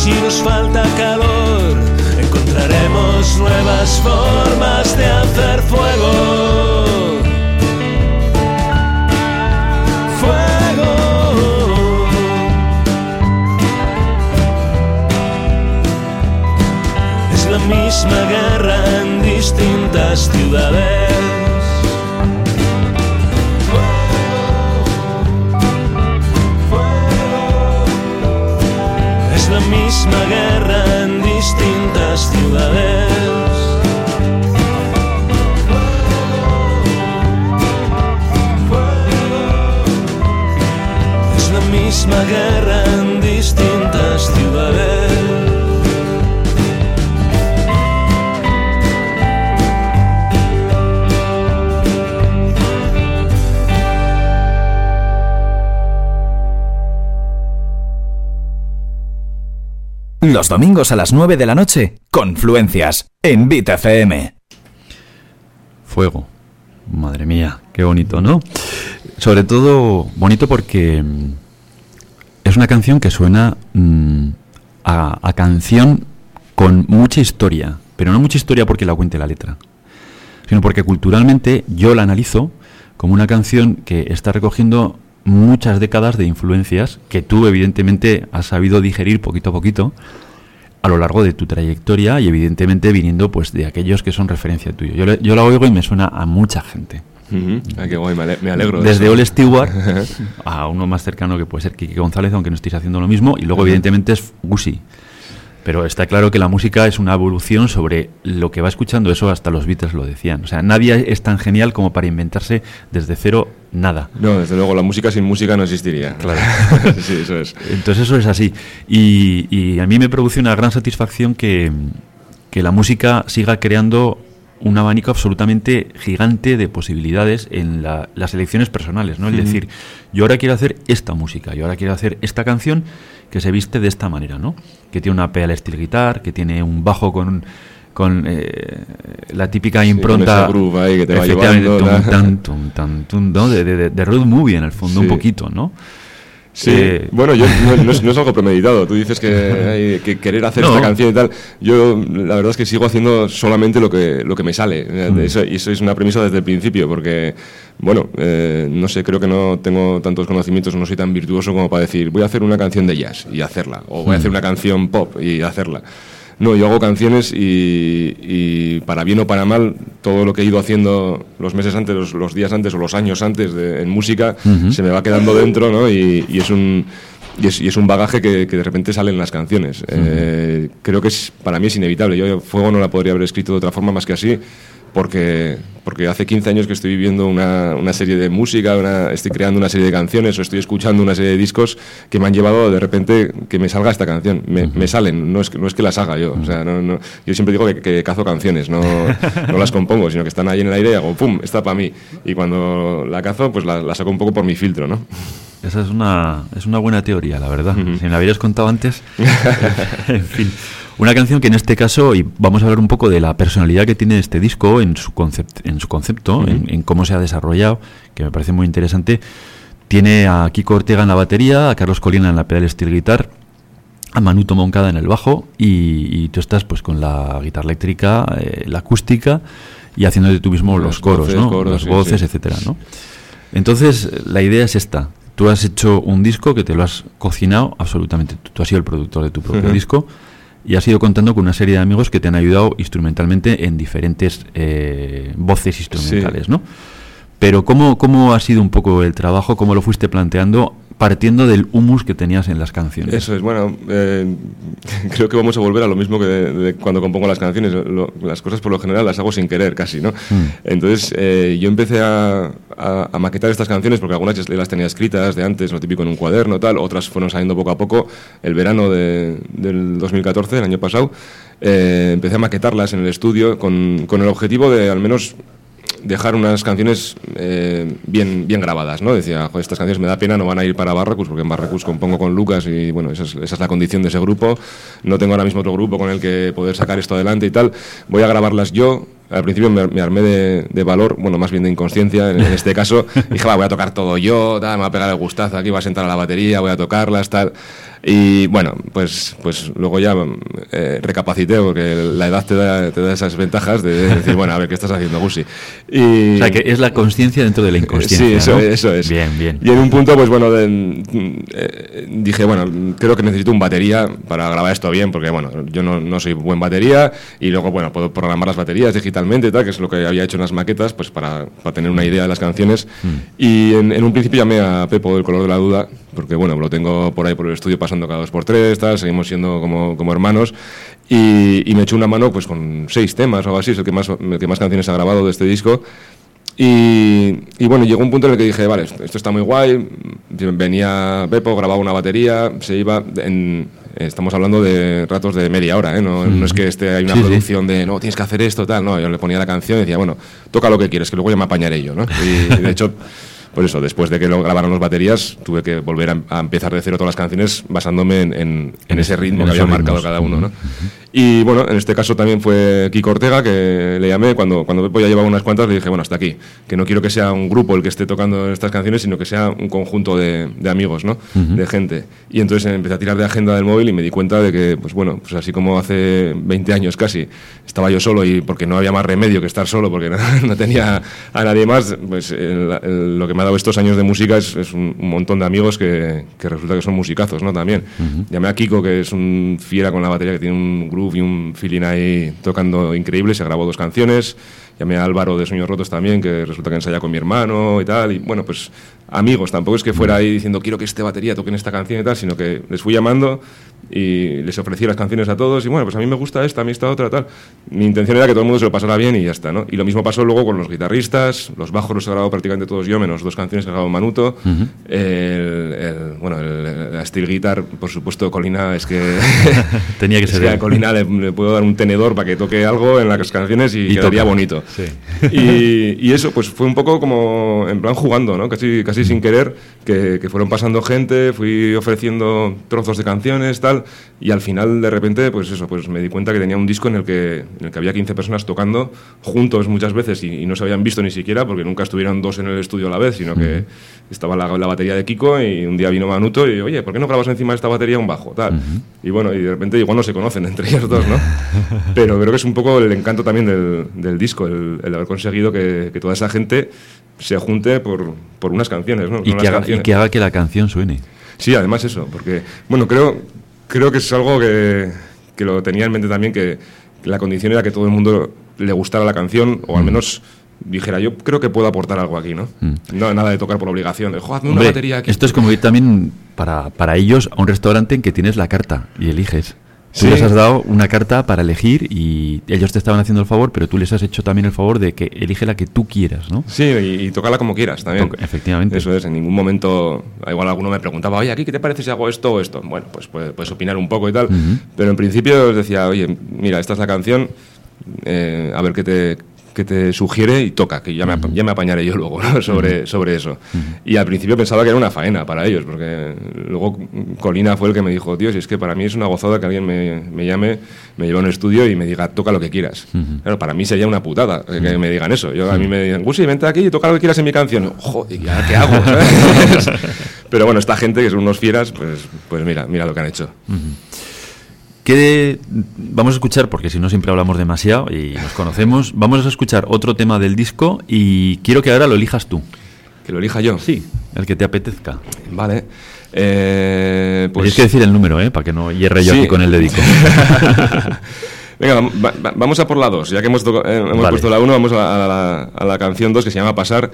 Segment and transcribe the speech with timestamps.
[0.08, 1.76] Si nos falta calor,
[2.18, 6.14] encontraremos nuevas formas de hacer fuego.
[10.22, 10.94] Fuego.
[17.34, 21.27] Es la misma guerra en distintas ciudades.
[30.18, 32.87] La misma guerra en distintas ciudades.
[60.38, 64.36] Los domingos a las 9 de la noche, Confluencias, en Beat FM.
[65.84, 66.28] Fuego.
[66.94, 68.40] Madre mía, qué bonito, ¿no?
[69.18, 71.34] Sobre todo bonito porque mm,
[72.44, 74.28] es una canción que suena mm,
[74.84, 76.06] a canción
[76.54, 79.58] con mucha historia, pero no mucha historia porque la cuente la letra,
[80.48, 82.52] sino porque culturalmente yo la analizo
[82.96, 88.82] como una canción que está recogiendo muchas décadas de influencias que tú evidentemente has sabido
[88.82, 89.94] digerir poquito a poquito
[90.88, 94.72] a lo largo de tu trayectoria y evidentemente viniendo pues de aquellos que son referencia
[94.74, 94.94] tuyo.
[94.96, 97.02] Yo, le- yo la oigo y me suena a mucha gente.
[97.30, 97.62] Ujú.
[97.78, 98.82] Ah, qué guay, me ale- me alegro.
[98.82, 99.14] de Desde eso.
[99.14, 99.70] Ole Stewart
[100.46, 103.36] a uno más cercano que puede ser Kiki González, aunque no estéis haciendo lo mismo,
[103.38, 104.80] y luego evidentemente es Gusi.
[105.66, 109.30] Pero está claro que la música es una evolución sobre lo que va escuchando, eso
[109.30, 110.46] hasta los Beatles lo decían.
[110.46, 112.64] O sea, nadie es tan genial como para inventarse
[112.94, 114.10] desde cero nada.
[114.20, 116.16] No, desde luego, la música sin música no existiría.
[116.18, 116.40] Claro.
[117.02, 117.56] sí, eso es.
[117.72, 118.54] Entonces eso es así.
[118.88, 121.72] Y, y a mí me produce una gran satisfacción que,
[122.50, 124.20] que la música siga creando
[124.60, 129.30] un abanico absolutamente gigante de posibilidades en la- las elecciones personales, ¿no?
[129.30, 129.68] Es decir,
[130.14, 132.84] yo ahora quiero hacer esta música, yo ahora quiero hacer esta canción
[133.30, 134.56] que se viste de esta manera, ¿no?
[134.92, 137.46] Que tiene una pedal steel guitar, que tiene un bajo con
[137.98, 138.46] con eh,
[139.34, 140.46] la típica impronta
[143.50, 145.72] de, de, de road movie en el fondo un poquito, ¿no?
[146.54, 148.86] Sí, Eh, bueno, yo, no, no es, no es algo premeditado.
[148.86, 150.70] Tú dices que hay que querer hacer No.
[150.70, 151.32] esta canción y tal.
[151.60, 154.86] Yo, la verdad es que sigo haciendo solamente lo que, lo que me sale.
[155.12, 155.20] Mm.
[155.22, 157.34] Eso, y eso es una premisa desde el principio, porque,
[157.80, 161.68] bueno, eh, no sé, creo que no tengo tantos conocimientos, no soy tan virtuoso como
[161.68, 164.20] para decir, voy a hacer una canción de jazz y hacerla, o voy a Mm.
[164.20, 165.82] hacer una canción pop y hacerla.
[166.40, 170.46] No, yo hago canciones y, y para bien o para mal, todo lo que he
[170.46, 173.90] ido haciendo los meses antes, los, los días antes o los años antes de- en
[173.90, 174.36] música,
[174.72, 175.90] se me va quedando dentro, ¿no?
[175.90, 176.86] Y, y es un
[177.40, 179.84] y es, y es un bagaje que, que de repente sale en las canciones.
[179.88, 182.18] Eh, creo que es, para mí es inevitable.
[182.18, 184.40] Yo Fuego no la podría haber escrito de otra forma más que así,
[184.98, 189.30] porque, porque hace 15 años que estoy viviendo una, una serie de música, una- estoy
[189.30, 191.78] creando una serie de canciones o estoy escuchando una serie de discos
[192.10, 194.42] que me han llevado de repente que me salga esta canción.
[194.48, 196.36] Me, me salen, no es, no es que las haga yo.
[196.42, 198.82] O sea, no, no- yo siempre digo que, que cazo canciones, no,
[199.52, 201.40] no las compongo, sino que están ahí en el aire y hago ¡pum!
[201.44, 201.94] Está para mí.
[202.26, 205.00] Y cuando la cazo, pues la, la saco un poco por mi filtro, ¿no?
[205.62, 207.76] Esa es una, es una buena teoría, la verdad.
[207.76, 209.04] Si me la hubieras contado antes.
[210.08, 210.52] en fin.
[211.00, 213.86] Una canción que en este caso, y vamos a hablar un poco de la personalidad
[213.86, 217.20] que tiene este disco en su, concept, en su concepto, en, en cómo se ha
[217.20, 217.80] desarrollado,
[218.16, 219.20] que me parece muy interesante.
[219.88, 223.30] Tiene a Kiko Ortega en la batería, a Carlos Colina en la pedal steel guitar,
[224.14, 228.26] a Manuto Moncada en el bajo y, y tú estás pues con la guitarra eléctrica,
[228.40, 229.42] eh, la acústica
[229.96, 231.50] y haciéndote tú mismo los coros, voces, ¿no?
[231.50, 232.26] coros, Las voces, sí.
[232.26, 232.76] etcétera, ¿no?
[233.54, 235.10] Entonces, la idea es esta.
[235.36, 238.36] Tú has hecho un disco que te lo has cocinado absolutamente.
[238.42, 240.08] Tú, tú has sido el productor de tu propio disco
[240.68, 243.78] y has ido contando con una serie de amigos que te han ayudado instrumentalmente en
[243.78, 246.62] diferentes eh, voces instrumentales, ¿no?
[247.40, 249.56] Pero ¿cómo, ¿cómo ha sido un poco el trabajo?
[249.56, 253.14] ¿Cómo lo fuiste planteando partiendo del humus que tenías en las canciones?
[253.14, 254.26] Eso es, bueno, eh,
[255.12, 257.72] creo que vamos a volver a lo mismo que de- de cuando compongo las canciones.
[257.74, 260.12] Lo- las cosas por lo general las hago sin querer casi, ¿no?
[260.64, 264.86] Entonces eh, yo empecé a, a- a maquetar estas canciones porque algunas ya las tenía
[264.88, 268.08] escritas de antes, lo típico en un cuaderno, tal, otras fueron saliendo poco a poco.
[268.42, 271.12] El verano de- del 2014, el año pasado,
[271.62, 275.36] eh, empecé a maquetarlas en el estudio con, con el objetivo de al menos
[276.04, 279.14] dejar unas canciones eh, bien, bien grabadas, ¿no?
[279.14, 281.50] Decía, Joder, estas canciones me da pena, no van a ir para Barracus, porque en
[281.50, 284.58] Barracus compongo con Lucas y bueno, esa es, esa es la condición de ese grupo.
[285.04, 287.72] No tengo ahora mismo otro grupo con el que poder sacar esto adelante y tal.
[288.08, 291.64] Voy a grabarlas yo, al principio me, me armé de, de, valor, bueno, más bien
[291.64, 293.06] de inconsciencia en, en este caso.
[293.30, 295.70] Dije, va, voy a tocar todo yo, tal, me va a pegar el gustazo aquí,
[295.70, 297.54] voy a sentar a la batería, voy a tocarlas, tal.
[298.04, 300.16] Y bueno, pues, pues luego ya
[300.72, 304.58] eh, recapacité, porque la edad te da, te da esas ventajas de, decir, bueno, a
[304.58, 305.44] ver, ¿qué estás haciendo, Gusi?
[305.90, 308.28] Y, o sea, que es la conciencia dentro de la inconsciencia.
[308.28, 308.60] Sí, eso, ¿no?
[308.60, 309.10] eso es.
[309.10, 309.60] Bien, bien.
[309.62, 311.04] Y en un punto, pues bueno, de,
[311.54, 315.84] eh, dije, bueno, creo que necesito un batería para grabar esto bien, porque bueno, yo
[315.84, 319.72] no, no, soy buen batería y luego, bueno, puedo programar las baterías digitalmente tal, que
[319.72, 322.28] es lo que había hecho en las maquetas, pues para, para tener una idea de
[322.28, 322.88] las canciones.
[323.04, 323.08] Mm.
[323.38, 326.56] Y en, en, un principio llamé a Pepo del Color de la Duda, porque bueno,
[326.56, 329.60] lo tengo por ahí por el estudio pasando cada dos por tres, tal, seguimos siendo
[329.60, 330.54] como, como hermanos.
[331.10, 333.86] Y, y, me echó una mano pues con seis temas o algo así, es el
[333.86, 335.82] que más, el que más canciones ha grabado de este disco.
[336.58, 339.42] Y, y, bueno, llegó un punto en el que dije, vale, esto, esto está muy
[339.42, 339.88] guay.
[340.30, 343.04] Venía Pepo, grababa una batería, se iba.
[343.18, 343.70] En,
[344.00, 346.02] estamos hablando de ratos de media hora, ¿eh?
[346.02, 346.40] no, mm.
[346.40, 347.74] no, es que esté, hay una sí, producción sí.
[347.74, 348.86] de, no, tienes que hacer esto, tal.
[348.86, 350.18] No, yo le ponía la canción y decía, bueno,
[350.52, 352.06] toca lo que quieres, que luego ya me apañaré yo, ¿no?
[352.24, 352.94] Y, y de hecho.
[353.54, 356.74] Por eso, después de que lo grabaron las baterías, tuve que volver a, a empezar
[356.74, 360.02] de cero todas las canciones basándome en, en, en ese ritmo en que había marcado
[360.02, 360.40] cada uno.
[360.42, 360.52] ¿no?
[361.14, 365.00] Y bueno, en este caso también fue Kiko Ortega, que le llamé cuando, cuando Pepo
[365.00, 366.36] ya llevaba unas cuantas, le dije, bueno, hasta aquí,
[366.68, 369.26] que no quiero que sea un grupo el que esté tocando estas canciones, sino que
[369.26, 371.14] sea un conjunto de, de amigos, ¿no?
[371.34, 371.56] Uh -huh.
[371.56, 372.04] De gente.
[372.30, 374.78] Y entonces empecé a tirar de agenda del móvil y me di cuenta de que,
[374.80, 377.28] pues bueno, pues así como hace 20 años casi,
[377.66, 380.56] estaba yo solo y porque no había más remedio que estar solo, porque no, no
[380.56, 381.02] tenía
[381.34, 384.38] a nadie más, pues el, el, lo que me ha dado estos años de música
[384.38, 387.54] es, es un, un, montón de amigos que, que, resulta que son musicazos, ¿no?
[387.54, 387.84] También.
[388.00, 388.26] Uh -huh.
[388.30, 391.22] Llamé a Kiko, que es un fiera con la batería, que tiene un groove y
[391.22, 394.36] un feeling ahí tocando increíble, se grabó dos canciones,
[394.80, 397.86] llamé a Álvaro de Sueños Rotos también, que resulta que ensaya con mi hermano y
[397.86, 398.72] tal, y bueno, pues
[399.10, 402.04] amigos, tampoco es que fuera ahí diciendo quiero que este batería toquen esta canción y
[402.04, 403.42] tal, sino que les fui llamando
[403.90, 406.62] y les ofrecí las canciones a todos y bueno, pues a mí me gusta esta,
[406.62, 407.28] a mí esta otra, tal.
[407.70, 409.66] Mi intención era que todo el mundo se lo pasara bien y ya está, ¿no?
[409.70, 412.86] Y lo mismo pasó luego con los guitarristas, los bajos los he grabado prácticamente todos
[412.86, 414.36] yo, menos dos canciones que grabado Manuto.
[414.44, 414.68] Uh -huh.
[414.90, 419.00] el, el, bueno, el, la steel guitar, por supuesto, Colina es que...
[420.00, 420.42] Tenía que ser.
[420.42, 423.32] Que a Colina le, le, puedo dar un tenedor para que toque algo en las
[423.32, 424.30] canciones y, y quedaría toca.
[424.30, 424.64] bonito.
[424.68, 424.84] Sí.
[425.32, 428.50] Y, y, eso, pues fue un poco como en plan jugando, ¿no?
[428.50, 429.56] Casi, casi sin querer,
[429.86, 433.84] que, que fueron pasando gente, fui ofreciendo trozos de canciones, tal
[434.20, 436.88] y al final de repente pues eso pues me di cuenta que tenía un disco
[436.88, 440.46] en el que en el que había 15 personas tocando juntos muchas veces y, y
[440.48, 442.98] no se habían visto ni siquiera porque nunca estuvieron dos en el estudio a la
[442.98, 443.66] vez sino que
[444.10, 447.00] estaba la, la, batería de Kiko y un día vino Manuto y oye ¿por qué
[447.00, 448.54] no grabas encima de esta batería un bajo tal.
[448.54, 448.82] Uh -huh.
[449.04, 451.20] y bueno y de repente igual no se conocen entre ellos dos no
[451.96, 455.08] pero creo que es un poco el encanto también del, del disco el, el, haber
[455.08, 456.72] conseguido que, que toda esa gente
[457.20, 459.20] se junte por, por unas canciones ¿no?
[459.20, 459.80] Y, que haga, canciones.
[459.80, 461.00] y que haga que la canción suene
[461.38, 463.22] Sí, además eso, porque, bueno, creo,
[463.68, 464.92] creo que es algo que,
[465.36, 466.58] que lo tenía en mente también, que,
[467.04, 469.86] la condición era que todo el mundo le gustara la canción, o al mm.
[469.86, 470.22] menos
[470.60, 472.50] dijera, yo creo que puedo aportar algo aquí, ¿no?
[472.60, 472.74] Mm.
[472.94, 475.12] No nada de tocar por obligación, de, hazme una batería aquí.
[475.12, 478.48] Esto es como ir también para, para ellos a un restaurante en que tienes la
[478.48, 479.56] carta y eliges.
[479.94, 480.10] Tú sí.
[480.10, 483.68] les has dado una carta para elegir y ellos te estaban haciendo el favor, pero
[483.68, 486.44] tú les has hecho también el favor de que elige la que tú quieras, ¿no?
[486.48, 488.10] Sí, y, y como quieras también.
[488.10, 488.78] Toc efectivamente.
[488.78, 491.90] Eso es, en ningún momento, igual alguno me preguntaba, oye, aquí, ¿qué te parece si
[491.90, 492.62] hago esto o esto?
[492.64, 494.60] Bueno, pues puedes, puedes opinar un poco y tal, uh -huh.
[494.76, 497.30] pero en principio os decía, oye, mira, esta es la canción,
[498.06, 499.18] eh, a ver qué te,
[499.58, 502.42] que te sugiere y toca, que ya me, ya me apañaré yo luego ¿no?
[502.44, 503.40] sobre, sobre eso.
[503.84, 506.14] Y al principio pensaba que era una faena para ellos, porque
[506.48, 506.78] luego
[507.20, 509.40] Colina fue el que me dijo, tío, si es que para mí es una gozada
[509.40, 510.60] que alguien me, me llame,
[510.98, 512.86] me lleve a un estudio y me diga, toca lo que quieras.
[513.24, 515.34] Claro, para mí sería una putada que me digan eso.
[515.34, 517.32] Yo, a mí me dicen, Gusi, vente aquí y toca lo que quieras en mi
[517.32, 517.74] canción.
[517.80, 518.80] Joder, ¿qué hago?
[520.30, 523.08] Pero bueno, esta gente, que son unos fieras, pues, pues mira, mira lo que han
[523.08, 523.32] hecho.
[524.88, 529.28] ¿Qué vamos a escuchar, porque si no siempre hablamos demasiado y nos conocemos, vamos a
[529.28, 532.42] escuchar otro tema del disco y quiero que ahora lo elijas tú.
[533.06, 533.60] ¿Que lo elija yo?
[533.60, 534.98] Sí, el que te apetezca.
[535.30, 535.66] Vale.
[536.14, 537.44] Eh, pues...
[537.44, 538.32] Tienes que decir el número, ¿eh?
[538.32, 539.20] Para que no hierre yo sí.
[539.20, 539.76] aquí con el dedico.
[541.60, 543.10] Venga, va, va, vamos a por la 2.
[543.10, 544.10] Ya que hemos, eh, hemos vale.
[544.12, 546.92] puesto la 1, vamos a, a, la, a la canción 2 que se llama Pasar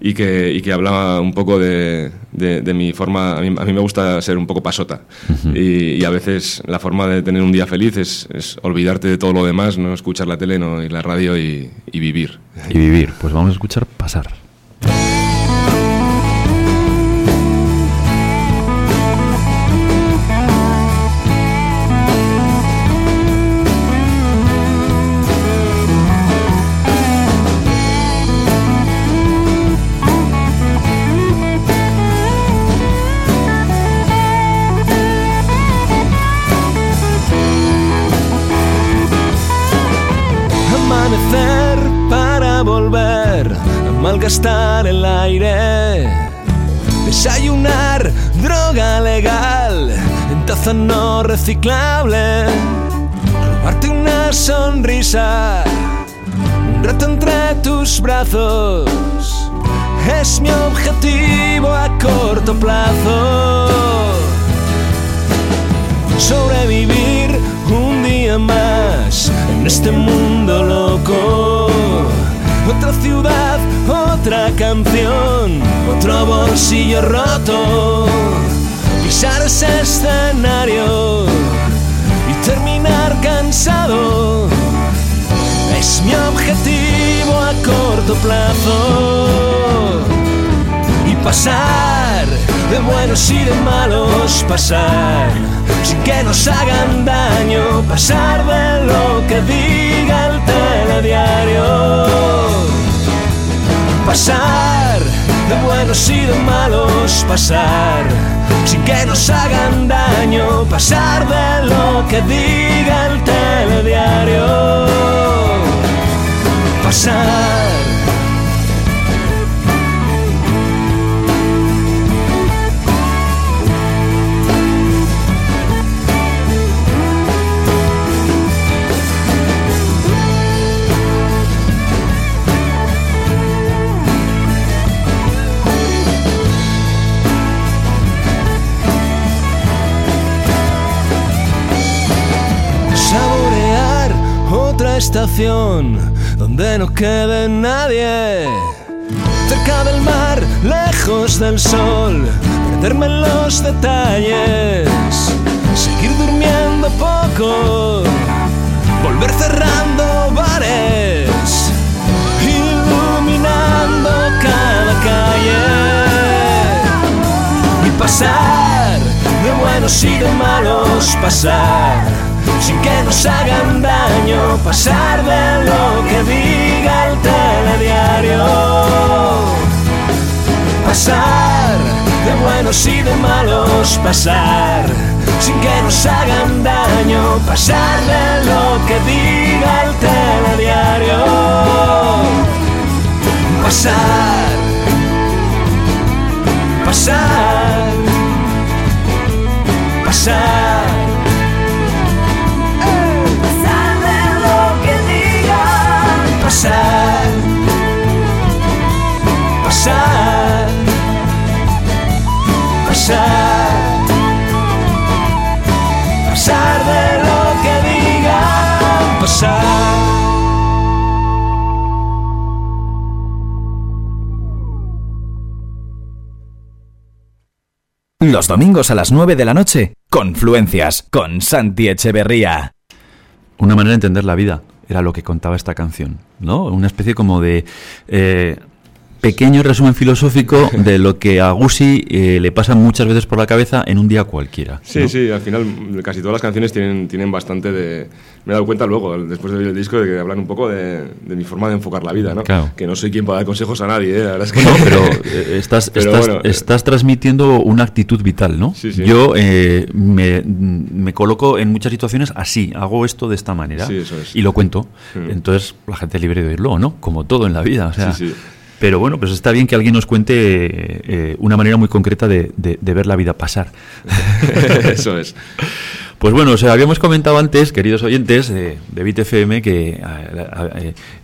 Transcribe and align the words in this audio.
y 0.00 0.14
que, 0.14 0.52
y 0.52 0.60
que 0.60 0.72
hablaba 0.72 1.20
un 1.20 1.32
poco 1.32 1.58
de, 1.58 2.10
de, 2.32 2.60
de 2.60 2.74
mi 2.74 2.92
forma, 2.92 3.36
a 3.36 3.40
mí, 3.40 3.54
a 3.56 3.64
mí, 3.64 3.72
me 3.72 3.80
gusta 3.80 4.20
ser 4.22 4.36
un 4.36 4.46
poco 4.46 4.62
pasota 4.62 5.02
uh 5.28 5.32
-huh. 5.32 5.56
y, 5.56 6.00
y, 6.00 6.04
a 6.04 6.10
veces 6.10 6.62
la 6.66 6.78
forma 6.78 7.06
de 7.06 7.22
tener 7.22 7.42
un 7.42 7.52
día 7.52 7.66
feliz 7.66 7.96
es, 7.96 8.28
es, 8.32 8.58
olvidarte 8.62 9.08
de 9.08 9.18
todo 9.18 9.32
lo 9.32 9.44
demás, 9.44 9.78
no 9.78 9.92
escuchar 9.94 10.26
la 10.26 10.36
tele, 10.36 10.58
no 10.58 10.82
ir 10.82 10.92
la 10.92 11.02
radio 11.02 11.36
y, 11.36 11.70
y 11.92 12.00
vivir. 12.00 12.38
Y 12.70 12.78
vivir, 12.78 13.12
pues 13.20 13.32
vamos 13.32 13.50
a 13.50 13.52
escuchar 13.52 13.86
pasar. 13.86 14.43
Malgastar 44.24 44.86
el 44.86 45.04
aire, 45.04 46.08
desayunar 47.04 48.10
droga 48.42 48.98
legal 49.02 49.90
en 50.30 50.46
taza 50.46 50.72
no 50.72 51.22
reciclable, 51.22 52.46
robarte 53.58 53.90
una 53.90 54.32
sonrisa, 54.32 55.62
un 56.74 56.84
rato 56.84 57.04
entre 57.04 57.54
tus 57.62 58.00
brazos, 58.00 58.90
es 60.18 60.40
mi 60.40 60.50
objetivo 60.50 61.68
a 61.68 61.90
corto 61.98 62.54
plazo. 62.54 63.68
Sobrevivir 66.16 67.38
un 67.68 68.02
día 68.02 68.38
más 68.38 69.30
en 69.50 69.66
este 69.66 69.90
mundo 69.90 70.62
loco. 70.62 71.66
Otra 72.66 72.94
ciudad, 73.02 73.58
otra 74.24 74.48
canción, 74.56 75.60
otro 75.86 76.24
bolsillo 76.24 77.02
roto. 77.02 78.06
Pisar 79.02 79.42
ese 79.42 79.82
escenario 79.82 81.26
y 82.30 82.32
terminar 82.46 83.20
cansado. 83.20 84.48
Es 85.78 86.00
mi 86.06 86.14
objetivo 86.14 87.38
a 87.38 87.52
corto 87.62 88.14
plazo. 88.22 90.00
Y 91.06 91.14
pasar 91.16 92.24
de 92.70 92.78
buenos 92.78 93.30
y 93.30 93.44
de 93.44 93.54
malos, 93.56 94.42
pasar 94.48 95.28
sin 95.82 95.98
que 95.98 96.22
nos 96.22 96.48
hagan 96.48 97.04
daño, 97.04 97.82
pasar 97.90 98.42
de 98.46 98.86
lo 98.86 99.26
que 99.28 99.42
diga 99.42 100.28
el 100.28 100.42
telediario. 100.46 102.83
Pasar 104.06 105.00
de 105.48 105.54
buenos 105.66 106.08
y 106.08 106.20
de 106.20 106.34
malos, 106.40 107.24
pasar 107.28 108.04
sin 108.64 108.82
que 108.84 109.06
nos 109.06 109.28
hagan 109.30 109.88
daño, 109.88 110.64
pasar 110.70 111.26
de 111.26 111.66
lo 111.68 112.06
que 112.08 112.20
diga 112.22 113.06
el 113.06 113.24
telediario. 113.24 114.86
Pasar. 116.82 117.64
Estación 144.96 145.98
donde 146.36 146.78
no 146.78 146.92
quede 146.92 147.48
nadie. 147.48 148.46
Cerca 149.48 149.84
del 149.84 150.00
mar, 150.02 150.40
lejos 150.62 151.38
del 151.38 151.58
sol, 151.58 152.28
perderme 152.80 153.08
los 153.08 153.62
detalles, 153.62 154.88
seguir 155.74 156.16
durmiendo 156.16 156.88
poco, 156.90 158.02
volver 159.02 159.30
cerrando 159.32 160.30
bares, 160.32 161.72
iluminando 162.40 164.10
cada 164.42 164.94
calle 165.02 165.64
y 167.86 167.90
pasar 167.98 169.00
de 169.42 169.52
buenos 169.60 170.04
y 170.04 170.18
de 170.18 170.32
malos 170.32 171.16
pasar 171.20 172.33
sin 172.60 172.80
que 172.80 173.02
nos 173.04 173.26
hagan 173.26 173.82
daño 173.82 174.58
pasar 174.64 175.24
de 175.24 175.64
lo 175.64 176.08
que 176.08 176.22
diga 176.24 177.06
el 177.08 177.18
telediario. 177.18 178.44
Pasar 180.86 181.76
de 182.24 182.34
buenos 182.42 182.86
y 182.86 183.02
de 183.02 183.14
malos 183.16 183.98
pasar 184.02 184.86
sin 185.40 185.60
que 185.60 185.82
nos 185.82 186.06
hagan 186.06 186.62
daño 186.62 187.38
pasar 187.46 188.00
de 188.12 188.44
lo 188.46 188.86
que 188.86 188.98
diga 189.10 189.84
el 189.84 189.94
telediario. 190.06 191.24
Pasar 193.62 194.54
pasar 196.84 197.92
pasar 200.04 200.73
pasar, 206.64 207.28
pasar, 209.64 210.68
pasar, 212.88 213.70
pasar 216.30 216.84
de 216.86 217.04
lo 217.24 217.62
que 217.62 217.74
digan, 217.88 219.20
pasar. 219.20 219.64
Los 228.20 228.48
domingos 228.48 228.90
a 228.90 228.94
las 228.94 229.12
9 229.12 229.36
de 229.36 229.44
la 229.44 229.52
noche, 229.52 229.94
Confluencias, 230.08 231.06
con 231.10 231.42
Santi 231.42 231.88
Echeverría. 231.88 232.72
Una 233.58 233.76
manera 233.76 233.90
de 233.90 233.94
entender 233.96 234.24
la 234.24 234.34
vida, 234.34 234.62
era 234.88 235.02
lo 235.02 235.12
que 235.12 235.22
contaba 235.22 235.56
esta 235.56 235.74
canción, 235.74 236.18
¿no? 236.40 236.64
Una 236.64 236.86
especie 236.86 237.14
como 237.14 237.40
de 237.40 237.64
eh, 238.08 238.58
pequeño 239.24 239.62
resumen 239.62 239.94
filosófico 239.94 240.70
de 240.76 240.98
lo 240.98 241.18
que 241.18 241.40
a 241.40 241.50
Gusi 241.52 242.04
eh, 242.10 242.38
le 242.42 242.52
pasa 242.52 242.74
muchas 242.74 243.06
veces 243.06 243.24
por 243.24 243.38
la 243.38 243.46
cabeza 243.46 243.82
en 243.86 243.96
un 243.96 244.06
día 244.06 244.24
cualquiera. 244.24 244.80
Sí, 244.84 245.00
¿no? 245.00 245.08
sí, 245.08 245.30
al 245.30 245.40
final 245.40 245.64
casi 246.02 246.20
todas 246.20 246.32
las 246.34 246.42
canciones 246.42 246.72
tienen, 246.72 247.08
tienen 247.08 247.32
bastante 247.32 247.72
de... 247.72 248.06
Me 248.44 248.52
he 248.52 248.54
dado 248.54 248.66
cuenta 248.66 248.84
luego, 248.84 249.16
después 249.24 249.54
de 249.54 249.58
oír 249.60 249.68
el 249.68 249.74
disco, 249.74 249.98
de 249.98 250.06
que 250.06 250.18
hablan 250.18 250.40
un 250.40 250.46
poco 250.46 250.68
de, 250.68 251.04
de 251.24 251.34
mi 251.34 251.44
forma 251.44 251.68
de 251.68 251.76
enfocar 251.76 252.04
la 252.04 252.12
vida, 252.12 252.34
¿no? 252.34 252.42
Claro. 252.42 252.72
Que 252.76 252.86
no 252.86 252.94
soy 252.94 253.10
quien 253.10 253.24
para 253.24 253.36
dar 253.38 253.46
consejos 253.46 253.80
a 253.80 253.86
nadie, 253.86 254.14
¿eh? 254.14 254.24
La 254.24 254.32
verdad 254.32 254.46
es 254.46 254.52
que... 254.52 254.62
No, 254.62 254.70
pero 254.84 255.00
eh, 255.24 255.56
estás, 255.58 255.88
Pero 255.88 256.10
estás, 256.10 256.26
bueno, 256.26 256.42
eh, 256.44 256.50
estás 256.50 256.84
transmitiendo 256.84 257.60
una 257.60 257.84
actitud 257.84 258.22
vital, 258.22 258.60
¿no? 258.60 258.74
Sí, 258.74 258.92
sí. 258.92 259.04
Yo 259.04 259.32
eh, 259.34 259.86
me, 259.94 260.42
me 260.42 261.14
coloco 261.14 261.58
en 261.58 261.72
muchas 261.72 261.90
situaciones 261.90 262.34
así, 262.36 262.70
hago 262.76 263.06
esto 263.06 263.28
de 263.30 263.36
esta 263.36 263.54
manera 263.54 263.86
Sí, 263.86 263.96
eso 263.96 264.20
es. 264.20 264.36
y 264.36 264.42
lo 264.42 264.52
cuento. 264.52 264.86
Mm. 265.14 265.30
Entonces 265.30 265.74
la 265.86 265.96
gente 265.96 266.18
es 266.18 266.22
libre 266.22 266.42
de 266.42 266.48
oírlo, 266.50 266.78
¿no? 266.78 266.96
Como 267.00 267.24
todo 267.24 267.46
en 267.46 267.54
la 267.54 267.62
vida. 267.62 267.86
O 267.86 267.92
sea, 267.94 268.12
Sí, 268.12 268.26
sí. 268.26 268.34
Pero 268.84 268.98
bueno, 268.98 269.18
pues 269.18 269.32
está 269.32 269.50
bien 269.50 269.66
que 269.66 269.74
alguien 269.74 269.94
nos 269.94 270.04
cuente 270.04 270.34
eh, 270.36 271.36
una 271.38 271.56
manera 271.56 271.78
muy 271.78 271.88
concreta 271.88 272.28
de, 272.28 272.52
de- 272.58 272.78
de 272.78 272.92
ver 272.92 273.06
la 273.06 273.16
vida 273.16 273.32
pasar. 273.32 273.68
Eso 274.92 275.18
es. 275.18 275.34
Pues 276.18 276.32
bueno, 276.32 276.52
o 276.52 276.56
sea, 276.56 276.72
habíamos 276.72 276.98
comentado 276.98 277.36
antes, 277.38 277.70
queridos 277.72 278.02
oyentes 278.02 278.48
de, 278.48 278.78
de 278.92 279.02
Bit 279.02 279.18
FM, 279.20 279.60
que 279.62 280.00
a- 280.02 280.08
a- 280.58 280.62
a- 280.64 280.70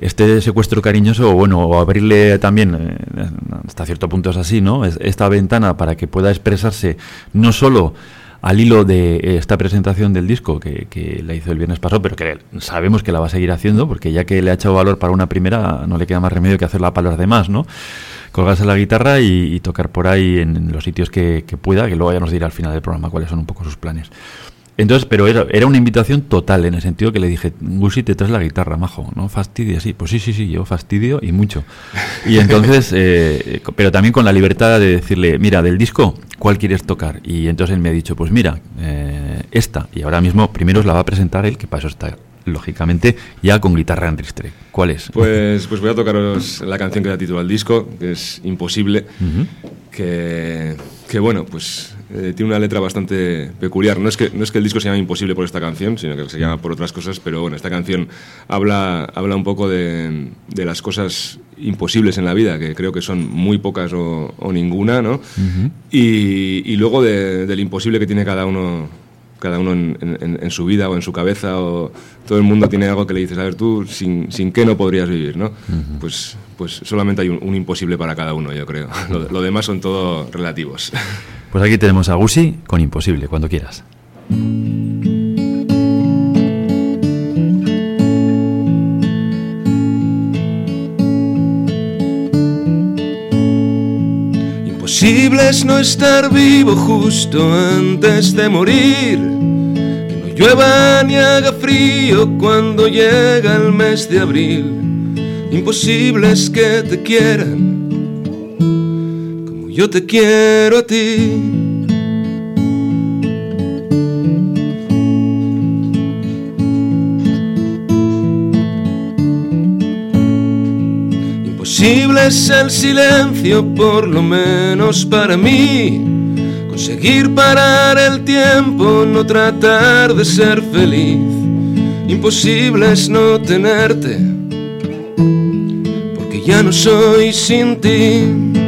este 0.00 0.40
secuestro 0.42 0.82
cariñoso, 0.82 1.30
o 1.30 1.34
bueno, 1.34 1.60
o 1.64 1.80
abrirle 1.80 2.38
también, 2.38 2.74
eh, 2.74 3.26
hasta 3.66 3.86
cierto 3.86 4.08
punto 4.10 4.30
es 4.30 4.36
así, 4.36 4.60
¿no? 4.60 4.84
Es- 4.84 4.98
Esta 5.02 5.28
ventana 5.28 5.76
para 5.76 5.96
que 5.96 6.06
pueda 6.06 6.30
expresarse 6.30 6.96
no 7.34 7.52
solo 7.52 7.94
al 8.42 8.58
hilo 8.58 8.84
de 8.84 9.36
esta 9.36 9.58
presentación 9.58 10.12
del 10.12 10.26
disco 10.26 10.60
que, 10.60 11.22
la 11.24 11.34
hizo 11.34 11.52
el 11.52 11.58
viernes 11.58 11.78
pasado, 11.78 12.00
pero 12.02 12.16
que 12.16 12.38
sabemos 12.58 13.02
que 13.02 13.12
la 13.12 13.20
va 13.20 13.26
a 13.26 13.30
seguir 13.30 13.52
haciendo, 13.52 13.86
porque 13.86 14.12
ya 14.12 14.24
que 14.24 14.40
le 14.42 14.50
ha 14.50 14.54
echado 14.54 14.74
valor 14.74 14.98
para 14.98 15.12
una 15.12 15.28
primera, 15.28 15.84
no 15.86 15.98
le 15.98 16.06
queda 16.06 16.20
más 16.20 16.32
remedio 16.32 16.58
que 16.58 16.64
hacerla 16.64 16.94
para 16.94 17.10
los 17.10 17.18
demás, 17.18 17.48
¿no? 17.48 17.66
Colgarse 18.32 18.64
la 18.64 18.76
guitarra 18.76 19.20
y, 19.20 19.54
y 19.54 19.60
tocar 19.60 19.90
por 19.90 20.06
ahí 20.06 20.38
en 20.38 20.72
los 20.72 20.84
sitios 20.84 21.10
que, 21.10 21.44
que 21.46 21.56
pueda, 21.56 21.88
que 21.88 21.96
luego 21.96 22.12
ya 22.12 22.20
nos 22.20 22.30
dirá 22.30 22.46
al 22.46 22.52
final 22.52 22.72
del 22.72 22.82
programa 22.82 23.10
cuáles 23.10 23.28
son 23.28 23.40
un 23.40 23.46
poco 23.46 23.64
sus 23.64 23.76
planes. 23.76 24.10
Entonces, 24.80 25.06
pero 25.06 25.26
era, 25.26 25.46
era 25.50 25.66
una 25.66 25.76
invitación 25.76 26.22
total, 26.22 26.64
en 26.64 26.72
el 26.72 26.80
sentido 26.80 27.12
que 27.12 27.20
le 27.20 27.28
dije, 27.28 27.52
Gusi, 27.60 28.02
te 28.02 28.14
traes 28.14 28.32
la 28.32 28.42
guitarra, 28.42 28.78
majo, 28.78 29.12
¿no? 29.14 29.28
Fastidia, 29.28 29.78
sí, 29.78 29.92
pues 29.92 30.10
sí, 30.10 30.18
sí, 30.18 30.32
sí, 30.32 30.48
yo 30.48 30.64
fastidio 30.64 31.20
y 31.20 31.32
mucho. 31.32 31.64
Y 32.24 32.38
entonces, 32.40 32.90
eh, 32.94 33.60
pero 33.76 33.92
también 33.92 34.12
con 34.12 34.24
la 34.24 34.32
libertad 34.32 34.80
de 34.80 34.96
decirle, 34.96 35.38
mira, 35.38 35.60
del 35.60 35.76
disco, 35.76 36.18
¿cuál 36.38 36.56
quieres 36.56 36.84
tocar? 36.84 37.20
Y 37.24 37.48
entonces 37.48 37.76
él 37.76 37.82
me 37.82 37.90
ha 37.90 37.92
dicho, 37.92 38.16
pues 38.16 38.30
mira, 38.30 38.58
eh, 38.80 39.42
esta, 39.50 39.86
y 39.92 40.00
ahora 40.00 40.22
mismo 40.22 40.50
primero 40.50 40.80
os 40.80 40.86
la 40.86 40.94
va 40.94 41.00
a 41.00 41.04
presentar 41.04 41.44
él, 41.44 41.58
que 41.58 41.66
para 41.66 41.80
eso 41.80 41.88
está, 41.88 42.16
lógicamente, 42.46 43.16
ya 43.42 43.60
con 43.60 43.74
guitarra 43.74 44.08
en 44.08 44.16
ristre. 44.16 44.50
¿Cuál 44.70 44.92
es? 44.92 45.10
Pues, 45.12 45.66
pues 45.66 45.82
voy 45.82 45.90
a 45.90 45.94
tocaros 45.94 46.62
la 46.62 46.78
canción 46.78 47.04
que 47.04 47.10
da 47.10 47.18
título 47.18 47.38
al 47.38 47.48
disco, 47.48 47.86
que 47.98 48.12
es 48.12 48.40
Imposible, 48.44 49.04
que, 49.90 50.74
que 51.06 51.18
bueno, 51.18 51.44
pues 51.44 51.96
Eh, 52.12 52.32
tiene 52.34 52.50
una 52.50 52.58
letra 52.58 52.80
bastante 52.80 53.50
peculiar. 53.60 53.98
No 54.00 54.08
es, 54.08 54.16
que, 54.16 54.30
no 54.34 54.42
es 54.42 54.50
que 54.50 54.58
el 54.58 54.64
disco 54.64 54.80
se 54.80 54.86
llame 54.88 54.98
Imposible 54.98 55.34
por 55.34 55.44
esta 55.44 55.60
canción, 55.60 55.96
sino 55.96 56.16
que 56.16 56.28
se 56.28 56.38
llama 56.40 56.56
por 56.60 56.72
otras 56.72 56.92
cosas, 56.92 57.20
pero 57.20 57.40
bueno, 57.40 57.56
esta 57.56 57.70
canción 57.70 58.08
habla, 58.48 59.04
habla 59.14 59.36
un 59.36 59.44
poco 59.44 59.68
de, 59.68 60.28
de 60.48 60.64
las 60.64 60.82
cosas 60.82 61.38
imposibles 61.56 62.18
en 62.18 62.24
la 62.24 62.34
vida, 62.34 62.58
que 62.58 62.74
creo 62.74 62.90
que 62.92 63.00
son 63.00 63.28
muy 63.30 63.58
pocas 63.58 63.92
o, 63.92 64.34
o 64.38 64.52
ninguna, 64.52 65.02
¿no? 65.02 65.20
y, 65.92 66.62
y 66.72 66.76
luego 66.76 67.02
de- 67.02 67.46
del 67.46 67.60
imposible 67.60 67.98
que 68.00 68.06
tiene 68.06 68.24
cada 68.24 68.44
uno 68.46 68.88
cada 69.38 69.58
uno 69.58 69.72
en, 69.72 69.96
en- 70.02 70.38
en 70.42 70.50
su 70.50 70.66
vida 70.66 70.90
o 70.90 70.94
en 70.96 71.00
su 71.00 71.12
cabeza 71.14 71.58
o 71.60 71.90
todo 72.28 72.36
el 72.36 72.44
mundo 72.44 72.68
tiene 72.68 72.86
algo 72.88 73.06
que 73.06 73.14
le 73.14 73.20
dices 73.20 73.38
a 73.38 73.42
ver 73.44 73.54
tú 73.54 73.86
sin, 73.86 74.30
sin 74.30 74.52
qué 74.52 74.66
no 74.66 74.76
podrías 74.76 75.08
vivir 75.08 75.34
no 75.38 75.50
pues 75.98 76.36
pues 76.58 76.80
solamente 76.84 77.22
hay 77.22 77.30
un, 77.30 77.38
un 77.40 77.54
imposible 77.54 77.96
para 77.96 78.14
cada 78.14 78.34
uno 78.34 78.52
yo 78.52 78.66
creo. 78.66 78.88
Lo, 79.10 79.20
lo 79.30 79.40
demás 79.40 79.64
son 79.64 79.80
todo 79.80 80.28
relativos 80.30 80.92
Pues 81.50 81.64
aquí 81.64 81.78
tenemos 81.78 82.08
a 82.08 82.14
Gusi 82.14 82.58
con 82.66 82.80
Imposible, 82.80 83.26
cuando 83.26 83.48
quieras. 83.48 83.82
Imposible 94.64 95.48
es 95.48 95.64
no 95.64 95.78
estar 95.78 96.32
vivo 96.32 96.76
justo 96.76 97.52
antes 97.52 98.36
de 98.36 98.48
morir. 98.48 99.18
Que 99.18 100.22
no 100.22 100.36
llueva 100.36 101.02
ni 101.02 101.16
haga 101.16 101.52
frío 101.52 102.38
cuando 102.38 102.86
llega 102.86 103.56
el 103.56 103.72
mes 103.72 104.08
de 104.08 104.20
abril. 104.20 105.48
Imposible 105.50 106.30
es 106.30 106.48
que 106.48 106.84
te 106.88 107.02
quieran 107.02 107.69
yo 109.72 109.88
te 109.88 110.04
quiero 110.04 110.78
a 110.78 110.82
ti. 110.82 111.32
Imposible 121.44 122.26
es 122.26 122.50
el 122.50 122.70
silencio, 122.70 123.64
por 123.74 124.08
lo 124.08 124.22
menos 124.22 125.06
para 125.06 125.36
mí. 125.36 126.04
Conseguir 126.68 127.32
parar 127.34 127.98
el 127.98 128.24
tiempo, 128.24 129.04
no 129.06 129.24
tratar 129.24 130.14
de 130.14 130.24
ser 130.24 130.62
feliz. 130.62 131.18
Imposible 132.08 132.92
es 132.92 133.08
no 133.08 133.40
tenerte, 133.40 134.18
porque 136.16 136.42
ya 136.44 136.62
no 136.62 136.72
soy 136.72 137.32
sin 137.32 137.80
ti. 137.80 138.59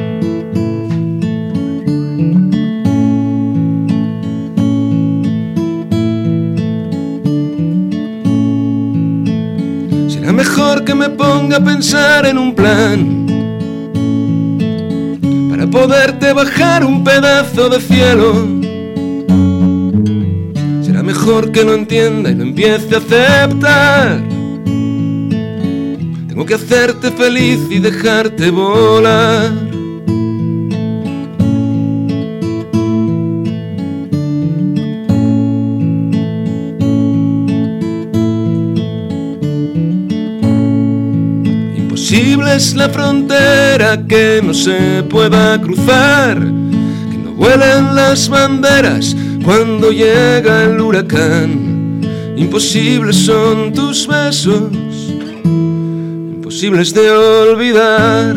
Que 10.85 10.95
me 10.95 11.09
ponga 11.11 11.59
a 11.59 11.65
pensar 11.65 12.27
en 12.27 12.39
un 12.39 12.55
plan 12.55 13.27
para 15.51 15.67
poderte 15.67 16.33
bajar 16.33 16.85
un 16.85 17.05
pedazo 17.05 17.69
de 17.69 17.81
cielo. 17.81 18.47
Será 20.83 21.03
mejor 21.03 21.53
que 21.53 21.65
lo 21.65 21.75
entienda 21.75 22.31
y 22.31 22.35
lo 22.35 22.43
empiece 22.43 22.95
a 22.95 22.99
aceptar. 22.99 24.21
Tengo 26.29 26.47
que 26.47 26.55
hacerte 26.55 27.11
feliz 27.13 27.61
y 27.71 27.79
dejarte 27.79 28.51
volar. 28.51 29.62
Es 42.55 42.75
la 42.75 42.89
frontera 42.89 44.07
que 44.07 44.41
no 44.43 44.53
se 44.53 45.03
pueda 45.09 45.59
cruzar, 45.61 46.37
que 46.39 47.17
no 47.17 47.33
vuelen 47.33 47.95
las 47.95 48.29
banderas 48.29 49.17
cuando 49.43 49.91
llega 49.91 50.65
el 50.65 50.81
huracán. 50.81 52.01
Imposibles 52.37 53.17
son 53.17 53.73
tus 53.73 54.07
besos, 54.07 54.71
imposibles 55.45 56.93
de 56.93 57.11
olvidar. 57.11 58.37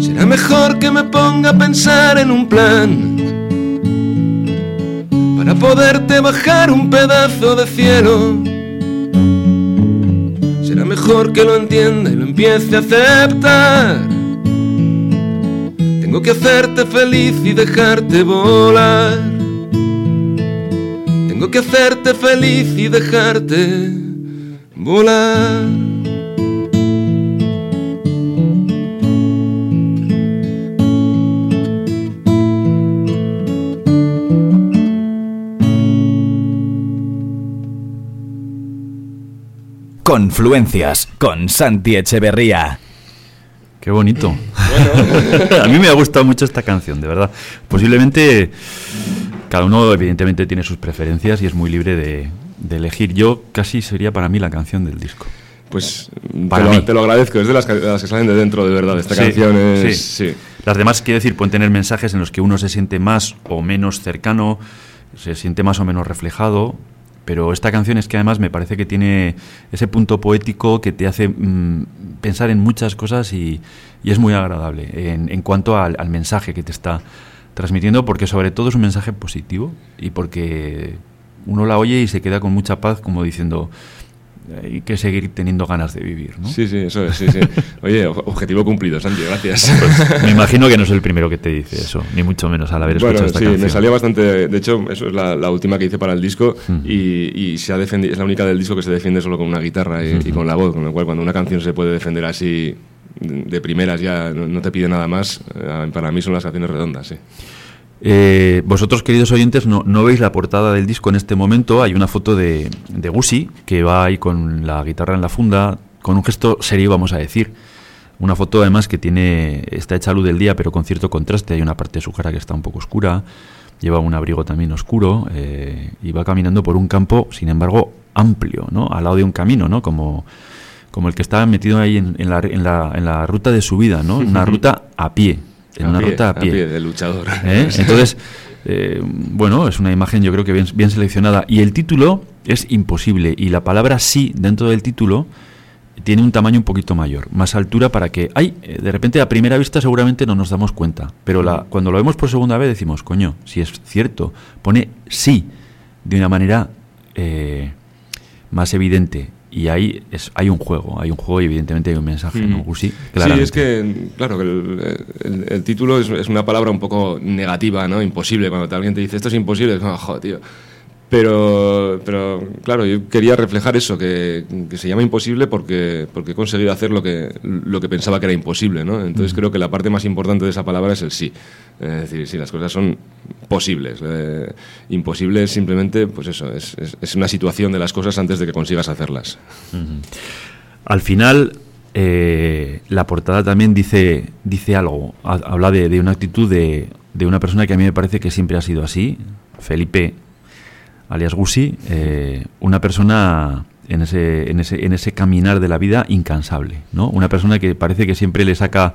Será 0.00 0.26
mejor 0.26 0.78
que 0.78 0.90
me 0.90 1.04
ponga 1.04 1.50
a 1.50 1.58
pensar 1.58 2.18
en 2.18 2.30
un 2.30 2.48
plan 2.48 3.11
para 5.52 5.74
poderte 5.74 6.20
bajar 6.20 6.70
un 6.70 6.88
pedazo 6.88 7.54
de 7.56 7.66
cielo. 7.66 8.38
Será 10.62 10.84
mejor 10.84 11.32
que 11.32 11.44
lo 11.44 11.56
entienda 11.56 12.10
y 12.10 12.14
lo 12.14 12.24
empiece 12.24 12.76
a 12.76 12.78
aceptar. 12.78 14.08
Tengo 15.76 16.22
que 16.22 16.30
hacerte 16.30 16.86
feliz 16.86 17.34
y 17.44 17.52
dejarte 17.52 18.22
volar. 18.22 19.18
Tengo 21.28 21.50
que 21.50 21.58
hacerte 21.58 22.14
feliz 22.14 22.68
y 22.76 22.88
dejarte 22.88 23.90
volar. 24.74 25.81
Confluencias 40.36 41.10
con 41.18 41.50
Santi 41.50 41.94
Echeverría. 41.94 42.78
Qué 43.78 43.90
bonito. 43.90 44.34
a 45.62 45.68
mí 45.68 45.78
me 45.78 45.88
ha 45.88 45.92
gustado 45.92 46.24
mucho 46.24 46.46
esta 46.46 46.62
canción, 46.62 47.02
de 47.02 47.06
verdad. 47.06 47.30
Posiblemente 47.68 48.50
cada 49.50 49.66
uno 49.66 49.92
evidentemente 49.92 50.46
tiene 50.46 50.62
sus 50.62 50.78
preferencias 50.78 51.42
y 51.42 51.46
es 51.46 51.52
muy 51.52 51.68
libre 51.68 51.96
de, 51.96 52.30
de 52.56 52.76
elegir. 52.76 53.12
Yo 53.12 53.42
casi 53.52 53.82
sería 53.82 54.10
para 54.10 54.30
mí 54.30 54.38
la 54.38 54.48
canción 54.48 54.86
del 54.86 54.98
disco. 54.98 55.26
Pues 55.68 56.08
Para 56.48 56.64
te, 56.64 56.70
mí. 56.70 56.76
lo, 56.76 56.84
te 56.84 56.94
lo 56.94 57.00
agradezco, 57.00 57.38
es 57.38 57.46
de 57.46 57.52
las, 57.52 57.66
que- 57.66 57.74
de 57.74 57.86
las 57.88 58.00
que 58.00 58.08
salen 58.08 58.26
de 58.26 58.32
dentro, 58.34 58.64
de 58.66 58.72
verdad. 58.72 58.98
Esta 58.98 59.14
Sí, 59.14 59.20
canción 59.20 59.54
es. 59.54 59.98
sí. 60.00 60.30
sí. 60.30 60.34
Las 60.64 60.78
demás, 60.78 61.02
quiero 61.02 61.18
decir, 61.18 61.36
pueden 61.36 61.50
tener 61.50 61.68
mensajes 61.68 62.14
en 62.14 62.20
los 62.20 62.30
que 62.30 62.40
uno 62.40 62.56
se 62.56 62.70
siente 62.70 62.98
más 62.98 63.34
o 63.44 63.60
menos 63.60 64.00
cercano, 64.00 64.58
se 65.14 65.34
siente 65.34 65.62
más 65.62 65.78
o 65.78 65.84
menos 65.84 66.06
reflejado, 66.06 66.74
pero 67.24 67.52
esta 67.52 67.70
canción 67.70 67.98
es 67.98 68.08
que 68.08 68.16
además 68.16 68.38
me 68.38 68.50
parece 68.50 68.76
que 68.76 68.86
tiene 68.86 69.36
ese 69.70 69.86
punto 69.88 70.20
poético 70.20 70.80
que 70.80 70.92
te 70.92 71.06
hace 71.06 71.28
mm, 71.28 71.86
pensar 72.20 72.50
en 72.50 72.60
muchas 72.60 72.96
cosas 72.96 73.32
y, 73.32 73.60
y 74.02 74.10
es 74.10 74.18
muy 74.18 74.34
agradable 74.34 74.90
en, 75.12 75.42
cuanto 75.42 75.78
al, 75.78 76.08
mensaje 76.08 76.54
que 76.54 76.62
te 76.62 76.72
está 76.72 77.00
transmitiendo, 77.54 78.04
porque 78.04 78.26
sobre 78.26 78.50
todo 78.50 78.68
es 78.68 78.74
un 78.74 78.80
mensaje 78.80 79.12
positivo 79.12 79.72
y 79.98 80.10
porque 80.10 80.96
uno 81.46 81.66
la 81.66 81.78
oye 81.78 82.00
y 82.00 82.08
se 82.08 82.20
queda 82.20 82.40
con 82.40 82.52
mucha 82.52 82.80
paz 82.80 83.00
como 83.00 83.22
diciendo 83.22 83.68
"Eh, 83.70 84.01
hay 84.62 84.80
que 84.82 84.96
seguir 84.96 85.28
teniendo 85.34 85.66
ganas 85.66 85.94
de 85.94 86.00
vivir. 86.02 86.34
¿no? 86.38 86.48
Sí, 86.48 86.66
sí, 86.68 86.78
eso 86.78 87.06
es, 87.06 87.16
sí, 87.16 87.26
sí. 87.28 87.40
Oye, 87.82 88.06
ob- 88.08 88.22
objetivo 88.26 88.64
cumplido, 88.64 88.98
Santi, 89.00 89.22
gracias. 89.22 89.72
Me 90.24 90.30
imagino 90.30 90.68
que 90.68 90.76
no 90.76 90.82
es 90.82 90.90
el 90.90 91.00
primero 91.00 91.28
que 91.30 91.38
te 91.38 91.50
dice 91.50 91.76
eso, 91.76 92.02
ni 92.14 92.22
mucho 92.22 92.48
menos 92.48 92.72
al 92.72 92.82
haber 92.82 92.96
escuchado 92.96 93.14
Bueno, 93.14 93.26
esta 93.26 93.38
sí, 93.38 93.44
canción. 93.44 93.62
me 93.62 93.70
salió 93.70 93.92
bastante. 93.92 94.48
De 94.48 94.58
hecho, 94.58 94.84
eso 94.90 95.06
es 95.08 95.12
la, 95.12 95.36
la 95.36 95.50
última 95.50 95.78
que 95.78 95.84
hice 95.86 95.98
para 95.98 96.12
el 96.12 96.20
disco 96.20 96.56
y, 96.84 97.30
y 97.52 97.58
se 97.58 97.72
ha 97.72 97.78
defendi- 97.78 98.10
es 98.10 98.18
la 98.18 98.24
única 98.24 98.44
del 98.44 98.58
disco 98.58 98.74
que 98.76 98.82
se 98.82 98.90
defiende 98.90 99.20
solo 99.20 99.38
con 99.38 99.46
una 99.46 99.60
guitarra 99.60 100.04
y, 100.04 100.18
y 100.24 100.30
con 100.32 100.46
la 100.46 100.54
voz, 100.54 100.74
con 100.74 100.84
lo 100.84 100.92
cual 100.92 101.04
cuando 101.06 101.22
una 101.22 101.32
canción 101.32 101.60
se 101.60 101.72
puede 101.72 101.92
defender 101.92 102.24
así 102.24 102.74
de 103.20 103.60
primeras 103.60 104.00
ya 104.00 104.30
no, 104.30 104.60
te 104.60 104.70
pide 104.72 104.88
nada 104.88 105.06
más, 105.06 105.40
eh, 105.54 105.90
para 105.92 106.10
mí 106.10 106.20
son 106.22 106.32
las 106.32 106.42
canciones 106.42 106.70
redondas, 106.70 107.06
sí. 107.06 107.14
Eh, 107.14 107.18
vosotros, 108.66 109.02
queridos 109.02 109.30
oyentes, 109.32 109.66
no, 109.66 109.82
no 109.86 110.02
veis 110.04 110.18
la 110.20 110.32
portada 110.32 110.72
del 110.72 110.86
disco 110.86 111.10
en 111.10 111.16
este 111.16 111.36
momento. 111.36 111.82
Hay 111.82 111.94
una 111.94 112.08
foto 112.08 112.34
de, 112.34 112.68
de 112.88 113.08
Gusi, 113.08 113.48
que 113.64 113.82
va 113.82 114.04
ahí 114.04 114.18
con 114.18 114.66
la 114.66 114.82
guitarra 114.82 115.14
en 115.14 115.20
la 115.20 115.28
funda, 115.28 115.78
con 116.02 116.16
un 116.16 116.24
gesto 116.24 116.58
serio, 116.60 116.90
vamos 116.90 117.12
a 117.12 117.18
decir. 117.18 117.52
Una 118.18 118.36
foto 118.36 118.60
además 118.60 118.86
que 118.88 118.98
tiene 118.98 119.64
está 119.70 119.96
hecha 119.96 120.10
a 120.10 120.14
luz 120.14 120.24
del 120.24 120.38
día, 120.38 120.54
pero 120.56 120.70
con 120.72 120.84
cierto 120.84 121.10
contraste. 121.10 121.54
Hay 121.54 121.62
una 121.62 121.76
parte 121.76 121.98
de 121.98 122.00
su 122.02 122.12
cara 122.12 122.30
que 122.30 122.38
está 122.38 122.54
un 122.54 122.62
poco 122.62 122.78
oscura. 122.78 123.22
Lleva 123.80 123.98
un 123.98 124.14
abrigo 124.14 124.44
también 124.44 124.70
oscuro 124.72 125.26
eh, 125.32 125.90
y 126.02 126.12
va 126.12 126.24
caminando 126.24 126.62
por 126.62 126.76
un 126.76 126.86
campo, 126.86 127.26
sin 127.32 127.48
embargo, 127.48 127.92
amplio, 128.14 128.66
¿no? 128.70 128.86
Al 128.88 129.02
lado 129.04 129.16
de 129.16 129.24
un 129.24 129.32
camino, 129.32 129.68
¿no? 129.68 129.82
Como, 129.82 130.24
como 130.92 131.08
el 131.08 131.16
que 131.16 131.22
está 131.22 131.44
metido 131.46 131.80
ahí 131.80 131.96
en, 131.96 132.14
en 132.18 132.30
la, 132.30 132.38
en 132.44 132.62
la- 132.62 132.92
en 132.94 133.04
la 133.04 133.26
ruta 133.26 133.50
de 133.50 133.60
su 133.60 133.76
vida, 133.78 134.04
¿no? 134.04 134.18
Una 134.18 134.44
ruta 134.44 134.82
a 134.96 135.14
pie. 135.14 135.40
En 135.76 135.88
una 135.88 136.00
ruta 136.00 136.30
a 136.30 136.34
pie. 136.34 136.66
del 136.66 136.82
luchador. 136.82 137.26
¿Eh? 137.44 137.68
Entonces, 137.78 138.16
eh, 138.64 139.00
bueno, 139.02 139.68
es 139.68 139.80
una 139.80 139.92
imagen 139.92 140.22
yo 140.22 140.32
creo 140.32 140.44
que 140.44 140.52
bien, 140.52 140.66
bien 140.74 140.90
seleccionada. 140.90 141.44
Y 141.48 141.60
el 141.60 141.72
título 141.72 142.24
es 142.46 142.66
imposible. 142.70 143.34
Y 143.36 143.48
la 143.48 143.64
palabra 143.64 143.98
sí 143.98 144.32
dentro 144.36 144.70
del 144.70 144.82
título 144.82 145.26
tiene 146.04 146.22
un 146.22 146.32
tamaño 146.32 146.58
un 146.58 146.64
poquito 146.64 146.94
mayor, 146.94 147.28
más 147.32 147.54
altura 147.54 147.90
para 147.90 148.08
que... 148.08 148.30
Ay, 148.34 148.54
eh, 148.62 148.78
de 148.80 148.92
repente 148.92 149.20
a 149.20 149.28
primera 149.28 149.58
vista 149.58 149.80
seguramente 149.80 150.26
no 150.26 150.34
nos 150.34 150.50
damos 150.50 150.72
cuenta, 150.72 151.12
pero 151.24 151.42
la, 151.42 151.66
cuando 151.68 151.90
lo 151.90 151.98
vemos 151.98 152.16
por 152.16 152.28
segunda 152.28 152.58
vez 152.58 152.68
decimos, 152.68 153.02
coño, 153.02 153.36
si 153.44 153.60
es 153.60 153.72
cierto, 153.84 154.32
pone 154.62 154.88
sí 155.08 155.46
de 156.04 156.16
una 156.16 156.28
manera 156.28 156.70
eh, 157.14 157.72
más 158.50 158.74
evidente. 158.74 159.30
Y 159.54 159.68
ahí 159.68 160.02
es, 160.10 160.30
hay 160.34 160.48
un 160.48 160.56
juego, 160.56 160.98
hay 160.98 161.10
un 161.10 161.16
juego 161.18 161.42
y 161.42 161.44
evidentemente 161.44 161.90
hay 161.90 161.96
un 161.96 162.04
mensaje, 162.06 162.40
¿no, 162.40 162.58
Mm. 162.58 162.62
Gusi? 162.62 162.88
Sí, 162.88 163.30
es 163.38 163.50
que, 163.52 164.08
claro, 164.16 164.38
que 164.38 164.44
el, 164.44 164.96
el- 165.24 165.44
el 165.52 165.62
título 165.62 166.00
es, 166.00 166.08
es 166.08 166.28
una 166.28 166.42
palabra 166.44 166.70
un 166.70 166.80
poco 166.80 167.18
negativa, 167.20 167.86
¿no? 167.86 168.00
Imposible. 168.00 168.48
Cuando 168.48 168.74
alguien 168.74 168.94
te 168.94 169.02
dice 169.02 169.16
esto 169.16 169.28
es 169.28 169.34
imposible, 169.34 169.74
es 169.74 169.80
como, 169.80 169.96
joder, 169.98 170.20
tío. 170.22 170.40
Pero, 171.12 172.00
pero, 172.06 172.42
claro, 172.64 172.86
yo 172.86 173.06
quería 173.10 173.36
reflejar 173.36 173.76
eso, 173.76 173.98
que, 173.98 174.46
que 174.70 174.78
se 174.78 174.88
llama 174.88 175.02
imposible 175.02 175.46
porque, 175.46 176.06
porque 176.10 176.32
he 176.32 176.34
conseguido 176.34 176.72
hacer 176.72 176.90
lo 176.90 177.02
que, 177.02 177.28
lo 177.42 177.82
que 177.82 177.88
pensaba 177.90 178.18
que 178.18 178.24
era 178.24 178.32
imposible, 178.32 178.82
¿no? 178.82 179.04
Entonces 179.04 179.34
creo 179.34 179.50
que 179.50 179.58
la 179.58 179.70
parte 179.70 179.90
más 179.90 180.06
importante 180.06 180.46
de 180.46 180.50
esa 180.50 180.64
palabra 180.64 180.94
es 180.94 181.02
el 181.02 181.10
sí. 181.10 181.30
Es 181.78 181.90
decir, 182.10 182.26
sí, 182.26 182.38
las 182.38 182.50
cosas 182.50 182.72
son 182.72 182.96
posibles. 183.46 183.98
Eh, 184.02 184.54
imposible 184.88 185.42
es 185.42 185.50
simplemente, 185.50 186.06
pues 186.06 186.28
eso, 186.28 186.50
es, 186.50 186.78
es- 186.78 186.96
es 186.98 187.14
una 187.14 187.28
situación 187.28 187.72
de 187.72 187.78
las 187.78 187.92
cosas 187.92 188.16
antes 188.16 188.38
de 188.38 188.46
que 188.46 188.52
consigas 188.54 188.88
hacerlas. 188.88 189.38
Al 190.86 191.02
final, 191.02 191.52
eh, 191.92 192.80
la 192.88 193.06
portada 193.06 193.44
también 193.44 193.74
dice, 193.74 194.30
dice 194.44 194.76
algo, 194.76 195.14
ha- 195.24 195.34
habla 195.44 195.70
de, 195.70 195.90
de 195.90 196.00
una 196.00 196.12
actitud 196.12 196.48
de, 196.48 196.88
de 197.12 197.26
una 197.26 197.38
persona 197.38 197.66
que 197.66 197.74
a 197.74 197.76
mí 197.76 197.84
me 197.84 197.92
parece 197.92 198.18
que 198.18 198.30
siempre 198.30 198.56
ha 198.56 198.62
sido 198.62 198.82
así, 198.82 199.18
Felipe, 199.58 200.14
alias 201.12 201.34
Gusi, 201.34 201.76
eh, 201.88 202.44
una 202.60 202.80
persona 202.80 203.64
en 203.88 204.02
ese, 204.02 204.50
en, 204.50 204.60
ese, 204.60 204.84
en 204.86 204.92
ese 204.92 205.12
caminar 205.12 205.60
de 205.60 205.68
la 205.68 205.78
vida 205.78 206.04
incansable, 206.08 206.78
¿no? 206.92 207.08
Una 207.10 207.28
persona 207.28 207.58
que 207.58 207.74
parece 207.74 208.06
que 208.06 208.14
siempre 208.14 208.44
le 208.44 208.54
saca 208.54 208.94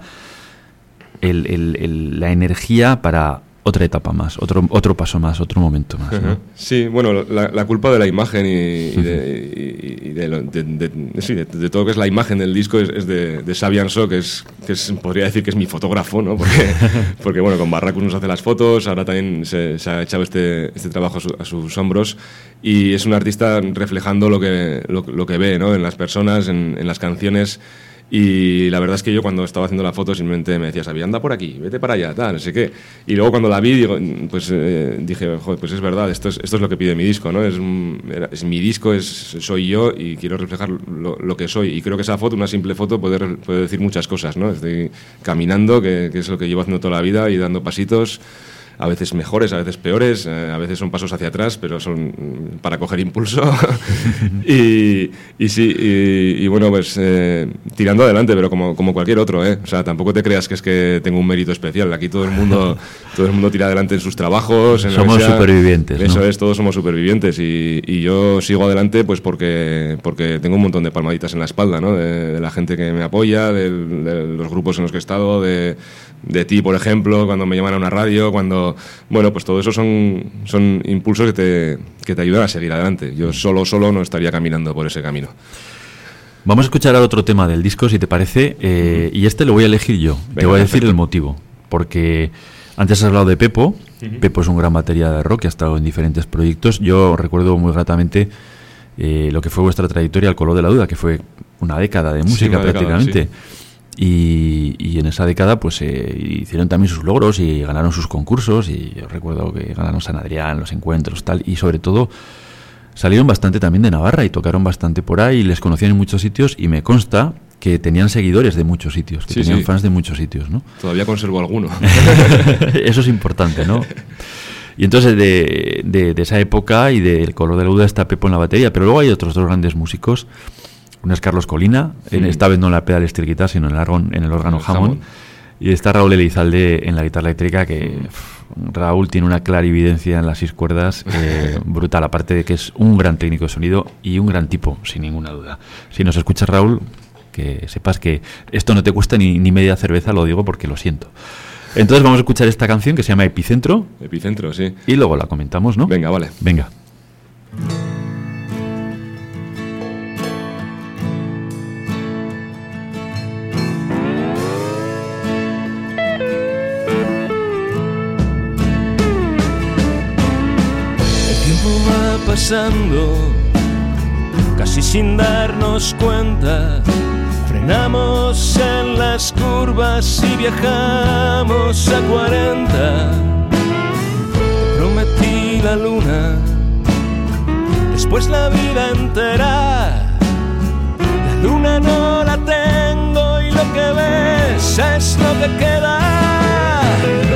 el- 1.21 2.19
la 2.19 2.31
energía 2.31 3.01
para 3.01 3.41
otra 3.67 3.85
etapa 3.85 4.11
más, 4.13 4.37
otro, 4.39 4.65
otro 4.69 4.95
paso 4.95 5.19
más, 5.19 5.39
otro 5.41 5.61
momento 5.61 5.97
más. 5.97 6.21
¿no? 6.21 6.39
Sí, 6.55 6.87
bueno, 6.87 7.23
la, 7.29 7.49
la 7.49 7.65
culpa 7.65 7.91
de 7.91 7.99
la 7.99 8.07
imagen 8.07 8.45
y, 8.45 8.49
y 8.49 9.01
de, 9.01 10.01
y- 10.03 10.09
de 10.13 10.27
de- 10.27 11.21
sí, 11.21 11.33
de- 11.35 11.45
todo 11.69 11.81
lo 11.83 11.85
que 11.85 11.91
es 11.91 11.97
la 11.97 12.07
imagen 12.07 12.37
del 12.39 12.53
disco 12.53 12.79
es, 12.79 12.89
es 12.89 13.05
de, 13.05 13.43
Xavi 13.53 13.79
Anso, 13.79 14.07
que 14.07 14.19
es, 14.19 14.43
que 14.65 14.73
es, 14.73 14.91
podría 15.01 15.25
decir 15.25 15.43
que 15.43 15.49
es 15.51 15.55
mi 15.55 15.65
fotógrafo, 15.65 16.21
¿no? 16.21 16.35
Porque, 16.37 16.71
porque 17.23 17.39
bueno, 17.39 17.57
con 17.57 17.69
Barracus 17.69 18.01
nos 18.03 18.13
hace 18.13 18.27
las 18.27 18.41
fotos, 18.41 18.87
ahora 18.87 19.05
también 19.05 19.45
se, 19.45 19.77
se 19.79 19.89
ha 19.89 20.01
echado 20.01 20.23
este, 20.23 20.67
este 20.75 20.89
trabajo 20.89 21.17
a, 21.17 21.21
su- 21.21 21.35
a 21.39 21.45
sus 21.45 21.77
hombros 21.77 22.17
y 22.63 22.93
es 22.93 23.05
un 23.05 23.13
artista 23.13 23.61
reflejando 23.61 24.29
lo 24.29 24.39
que, 24.39 24.83
lo, 24.87 25.01
lo 25.07 25.25
que 25.25 25.37
ve, 25.37 25.59
¿no? 25.59 25.75
En 25.75 25.83
las 25.83 25.95
personas, 25.95 26.47
en, 26.47 26.75
en 26.79 26.87
las 26.87 26.99
canciones. 26.99 27.59
Y 28.09 28.69
la 28.69 28.79
verdad 28.79 28.95
es 28.95 29.03
que 29.03 29.13
yo 29.13 29.21
cuando 29.21 29.43
estaba 29.43 29.65
haciendo 29.65 29.83
la 29.83 29.91
foto 29.91 30.15
simplemente 30.15 30.57
me 30.59 30.67
decía, 30.67 30.83
Xavi, 30.83 31.01
anda 31.01 31.21
por 31.21 31.33
aquí, 31.33 31.57
vete 31.59 31.77
para 31.77 31.95
allá, 31.95 32.13
tal, 32.13 32.33
no 32.33 32.39
sé 32.39 32.53
qué. 32.53 32.71
Y 33.05 33.15
luego 33.15 33.31
cuando 33.31 33.49
la 33.49 33.59
vi, 33.59 33.73
digo, 33.73 33.97
pues 34.29 34.49
eh, 34.51 34.97
dije, 35.01 35.37
joder, 35.37 35.59
pues 35.59 35.73
es 35.73 35.81
verdad, 35.81 36.09
esto 36.09 36.29
es, 36.29 36.39
esto 36.41 36.55
es 36.55 36.61
lo 36.61 36.69
que 36.69 36.77
pide 36.77 36.95
mi 36.95 37.03
disco, 37.03 37.33
¿no? 37.33 37.43
Es, 37.43 37.55
es 38.31 38.43
mi 38.45 38.59
disco, 38.59 38.93
es, 38.93 39.05
soy 39.05 39.67
yo 39.67 39.91
y 39.95 40.15
quiero 40.15 40.37
reflejar 40.37 40.69
lo, 40.69 41.17
lo 41.17 41.35
que 41.35 41.49
soy. 41.49 41.69
Y 41.69 41.81
creo 41.81 41.97
que 41.97 42.03
esa 42.03 42.17
foto, 42.17 42.37
una 42.37 42.47
simple 42.47 42.75
foto, 42.75 43.01
puede, 43.01 43.19
puede 43.37 43.61
decir 43.61 43.81
muchas 43.81 44.07
cosas, 44.07 44.37
¿no? 44.37 44.51
Estoy 44.51 44.89
caminando, 45.21 45.81
que, 45.81 46.09
que 46.11 46.19
es 46.19 46.29
lo 46.29 46.37
que 46.37 46.47
llevo 46.47 46.61
haciendo 46.61 46.79
toda 46.79 46.95
la 46.95 47.01
vida 47.01 47.29
y 47.29 47.35
dando 47.35 47.61
pasitos 47.61 48.21
a 48.79 48.87
veces 48.87 49.13
mejores, 49.13 49.53
a 49.53 49.57
veces 49.57 49.77
peores, 49.77 50.25
eh, 50.27 50.51
a 50.53 50.57
veces 50.57 50.77
son 50.79 50.91
pasos 50.91 51.11
hacia 51.13 51.27
atrás, 51.29 51.57
pero 51.57 51.79
son 51.79 52.07
mm, 52.09 52.57
para 52.61 52.77
coger 52.77 52.99
impulso. 52.99 53.41
y, 54.47 55.11
y 55.39 55.49
sí, 55.49 55.75
y, 55.77 56.43
y 56.43 56.47
bueno, 56.47 56.69
pues 56.69 56.95
eh, 56.99 57.47
tirando 57.75 58.03
adelante, 58.03 58.33
pero 58.35 58.49
como, 58.49 58.75
como 58.75 58.93
cualquier 58.93 59.19
otro, 59.19 59.45
¿eh? 59.45 59.57
O 59.63 59.67
sea, 59.67 59.83
tampoco 59.83 60.13
te 60.13 60.23
creas 60.23 60.47
que 60.47 60.53
es 60.53 60.61
que 60.61 61.01
tengo 61.03 61.19
un 61.19 61.27
mérito 61.27 61.51
especial. 61.51 61.91
Aquí 61.93 62.09
todo 62.09 62.23
el 62.25 62.31
mundo, 62.31 62.77
todo 63.15 63.25
el 63.25 63.31
mundo 63.31 63.49
tira 63.51 63.65
adelante 63.65 63.95
en 63.95 64.01
sus 64.01 64.15
trabajos. 64.15 64.85
En 64.85 64.91
Somos 64.91 65.21
supervivientes, 65.23 65.99
¿no? 65.99 66.05
Eso 66.05 66.23
es, 66.25 66.37
todos 66.37 66.57
somos 66.57 66.75
supervivientes 66.75 67.39
y, 67.39 67.81
y 67.85 68.01
yo 68.01 68.41
sigo 68.41 68.65
adelante 68.65 69.03
pues 69.03 69.21
porque, 69.21 69.97
porque 70.01 70.39
tengo 70.39 70.55
un 70.55 70.61
montón 70.61 70.83
de 70.83 70.91
palmaditas 70.91 71.33
en 71.33 71.39
la 71.39 71.45
espalda, 71.45 71.81
¿no? 71.81 71.95
De, 71.95 72.33
de 72.33 72.39
la 72.39 72.51
gente 72.51 72.77
que 72.77 72.91
me 72.93 73.03
apoya, 73.03 73.51
del- 73.51 74.03
de, 74.03 74.27
los 74.37 74.49
grupos 74.49 74.77
en 74.77 74.83
los 74.83 74.91
que 74.91 74.97
he 74.97 74.99
estado, 74.99 75.41
de, 75.41 75.75
de 76.27 76.45
ti, 76.45 76.61
por 76.61 76.75
ejemplo, 76.75 77.25
cuando 77.25 77.45
me 77.45 77.55
llaman 77.55 77.73
a 77.73 77.77
una 77.77 77.89
radio, 77.89 78.31
cuando... 78.31 78.75
Bueno, 79.09 79.31
pues 79.31 79.45
todo 79.45 79.59
eso 79.59 79.71
son, 79.71 80.23
son 80.45 80.81
impulsos 80.85 81.27
que 81.27 81.33
te, 81.33 81.77
que 82.05 82.15
te 82.15 82.21
ayudan 82.21 82.43
a 82.43 82.47
seguir 82.47 82.71
adelante. 82.71 83.15
Yo 83.15 83.33
solo, 83.33 83.65
solo 83.65 83.91
no 83.91 84.01
estaría 84.01 84.31
caminando 84.31 84.73
por 84.73 84.87
ese 84.87 85.01
camino. 85.01 85.29
Vamos 86.45 86.63
a 86.63 86.67
escuchar 86.67 86.95
ahora 86.95 87.05
otro 87.05 87.25
tema 87.25 87.47
del 87.47 87.61
disco, 87.61 87.89
si 87.89 87.99
te 87.99 88.07
parece, 88.07 88.55
eh, 88.61 89.09
y 89.13 89.25
este 89.25 89.43
lo 89.43 89.53
voy 89.53 89.63
a 89.63 89.65
elegir 89.65 89.97
yo. 89.99 90.17
te 90.33 90.45
voy 90.45 90.55
a 90.55 90.59
decir 90.59 90.79
perfecto. 90.79 90.89
el 90.89 90.95
motivo, 90.95 91.35
porque 91.67 92.31
antes 92.77 92.99
has 92.99 93.07
hablado 93.07 93.25
de 93.25 93.35
Pepo. 93.35 93.75
Pepo 94.21 94.41
es 94.41 94.47
un 94.47 94.55
gran 94.55 94.71
batería 94.71 95.11
de 95.11 95.23
rock 95.23 95.41
que 95.41 95.47
ha 95.47 95.49
estado 95.49 95.75
en 95.75 95.83
diferentes 95.83 96.25
proyectos. 96.25 96.79
Yo 96.79 97.17
recuerdo 97.17 97.57
muy 97.57 97.73
gratamente 97.73 98.29
eh, 98.97 99.29
lo 99.33 99.41
que 99.41 99.49
fue 99.49 99.63
vuestra 99.63 99.87
trayectoria 99.87 100.29
al 100.29 100.35
color 100.35 100.55
de 100.55 100.61
la 100.61 100.69
duda, 100.69 100.87
que 100.87 100.95
fue 100.95 101.19
una 101.59 101.77
década 101.79 102.13
de 102.13 102.21
Sí, 102.23 102.29
música 102.29 102.59
década, 102.59 102.71
prácticamente. 102.71 103.27
Y, 103.99 104.75
y 104.77 104.99
en 104.99 105.07
esa 105.07 105.25
década 105.25 105.59
pues 105.59 105.81
eh, 105.81 106.37
hicieron 106.41 106.69
también 106.69 106.93
sus 106.93 107.03
logros 107.03 107.39
y 107.39 107.61
ganaron 107.61 107.91
sus 107.91 108.07
concursos 108.07 108.69
y 108.69 108.93
yo 108.95 109.07
recuerdo 109.07 109.51
que 109.51 109.73
ganaron 109.73 110.01
San 110.01 110.17
Adrián, 110.17 110.59
los 110.59 110.71
encuentros, 110.71 111.23
tal, 111.23 111.41
y 111.47 111.55
sobre 111.55 111.79
todo 111.79 112.07
salieron 112.93 113.25
bastante 113.25 113.59
también 113.59 113.81
de 113.81 113.89
Navarra 113.91 114.23
y 114.23 114.29
tocaron 114.29 114.63
bastante 114.63 115.01
por 115.01 115.19
ahí, 115.21 115.39
y 115.39 115.43
les 115.43 115.59
conocían 115.59 115.91
en 115.91 115.97
muchos 115.97 116.21
sitios 116.21 116.55
y 116.59 116.67
me 116.67 116.83
consta 116.83 117.33
que 117.59 117.79
tenían 117.79 118.09
seguidores 118.09 118.55
de 118.55 118.63
muchos 118.63 118.93
sitios, 118.93 119.25
que 119.25 119.33
Sí, 119.33 119.41
tenían 119.41 119.59
sí. 119.59 119.63
fans 119.65 119.81
de 119.81 119.89
muchos 119.89 120.17
sitios, 120.17 120.49
¿no? 120.51 120.61
Todavía 120.79 121.05
conservo 121.05 121.39
alguno. 121.39 121.69
Eso 122.85 123.01
es 123.01 123.07
importante, 123.07 123.65
¿no? 123.65 123.81
Y 124.77 124.83
entonces 124.83 125.17
de, 125.17 125.81
de- 125.85 126.13
de 126.13 126.21
esa 126.21 126.39
época 126.39 126.91
y 126.91 126.99
del 126.99 127.33
color 127.33 127.57
de 127.57 127.63
la 127.63 127.69
duda 127.71 127.85
está 127.85 128.07
Pepo 128.07 128.27
en 128.27 128.33
la 128.33 128.37
batería, 128.37 128.71
pero 128.71 128.85
luego 128.85 128.99
hay 128.99 129.09
otros 129.09 129.33
dos 129.33 129.45
grandes 129.45 129.75
músicos. 129.75 130.27
Uno 131.03 131.13
es 131.13 131.21
Carlos 131.21 131.47
Colina, 131.47 131.93
en, 132.11 132.23
Mm. 132.23 132.25
esta 132.25 132.47
vez 132.47 132.59
no 132.59 132.67
en 132.67 132.73
la 132.73 132.83
pedal 132.85 133.01
electric 133.03 133.27
guitar, 133.27 133.49
sino 133.49 133.67
en 133.69 133.75
el, 133.75 133.81
órgano- 133.81 134.09
en 134.11 134.23
el 134.23 134.31
órgano 134.31 134.57
El 134.57 134.63
Hammond. 134.65 134.85
Hammond. 134.93 135.01
Y 135.59 135.71
está 135.71 135.91
Raúl 135.93 136.13
Elizalde 136.13 136.87
en 136.87 136.95
la 136.95 137.03
guitarra 137.03 137.29
eléctrica, 137.29 137.65
que 137.65 137.97
pf, 138.03 138.43
Raúl 138.73 139.07
tiene 139.09 139.25
una 139.25 139.39
clarividencia 139.41 140.19
en 140.19 140.25
las 140.27 140.37
seis 140.37 140.53
cuerdas 140.53 141.03
eh, 141.13 141.57
brutal, 141.65 142.03
aparte 142.03 142.33
de 142.35 142.43
que 142.45 142.53
es 142.53 142.71
un 142.75 142.97
gran 142.97 143.17
técnico 143.17 143.45
de 143.45 143.49
sonido 143.49 143.87
y 144.03 144.19
un 144.19 144.27
gran 144.27 144.47
tipo, 144.49 144.77
sin 144.83 145.01
ninguna 145.01 145.31
duda. 145.31 145.57
Si 145.89 146.03
nos 146.03 146.15
escuchas, 146.15 146.47
Raúl, 146.47 146.81
que 147.31 147.65
sepas 147.67 147.99
que 147.99 148.21
esto 148.51 148.75
no 148.75 148.83
te 148.83 148.91
cuesta 148.91 149.17
ni, 149.17 149.39
ni 149.39 149.51
media 149.51 149.75
cerveza, 149.75 150.13
lo 150.13 150.25
digo 150.25 150.45
porque 150.45 150.67
lo 150.67 150.77
siento. 150.77 151.09
Entonces 151.75 152.03
vamos 152.03 152.17
a 152.17 152.21
escuchar 152.21 152.47
esta 152.47 152.67
canción 152.67 152.95
que 152.95 153.03
se 153.03 153.09
llama 153.09 153.25
Epicentro 153.25 153.85
Epicentro, 154.01 154.53
sí. 154.53 154.73
y 154.87 154.95
luego 154.95 155.15
la 155.17 155.25
comentamos, 155.25 155.75
¿no? 155.77 155.85
Venga, 155.87 156.09
vale. 156.09 156.29
Venga. 156.39 156.69
Casi 174.57 174.81
sin 174.81 175.17
darnos 175.17 175.93
cuenta. 175.99 176.81
Frenamos 177.47 178.57
en 178.57 178.97
las 178.97 179.33
curvas 179.33 180.23
y 180.23 180.37
viajamos 180.37 181.89
a 181.89 181.99
40. 181.99 183.11
Te 183.51 184.77
prometí 184.77 185.61
la 185.61 185.75
luna, 185.75 186.35
después 187.91 188.29
la 188.29 188.47
vida 188.47 188.91
entera. 188.91 190.15
La 190.99 191.35
luna 191.43 191.79
no 191.81 192.23
la 192.23 192.37
tengo 192.37 193.41
y 193.41 193.51
lo 193.51 193.73
que 193.73 193.91
ves 193.93 194.79
es 194.79 195.17
lo 195.17 195.33
que 195.41 195.57
queda. 195.57 196.46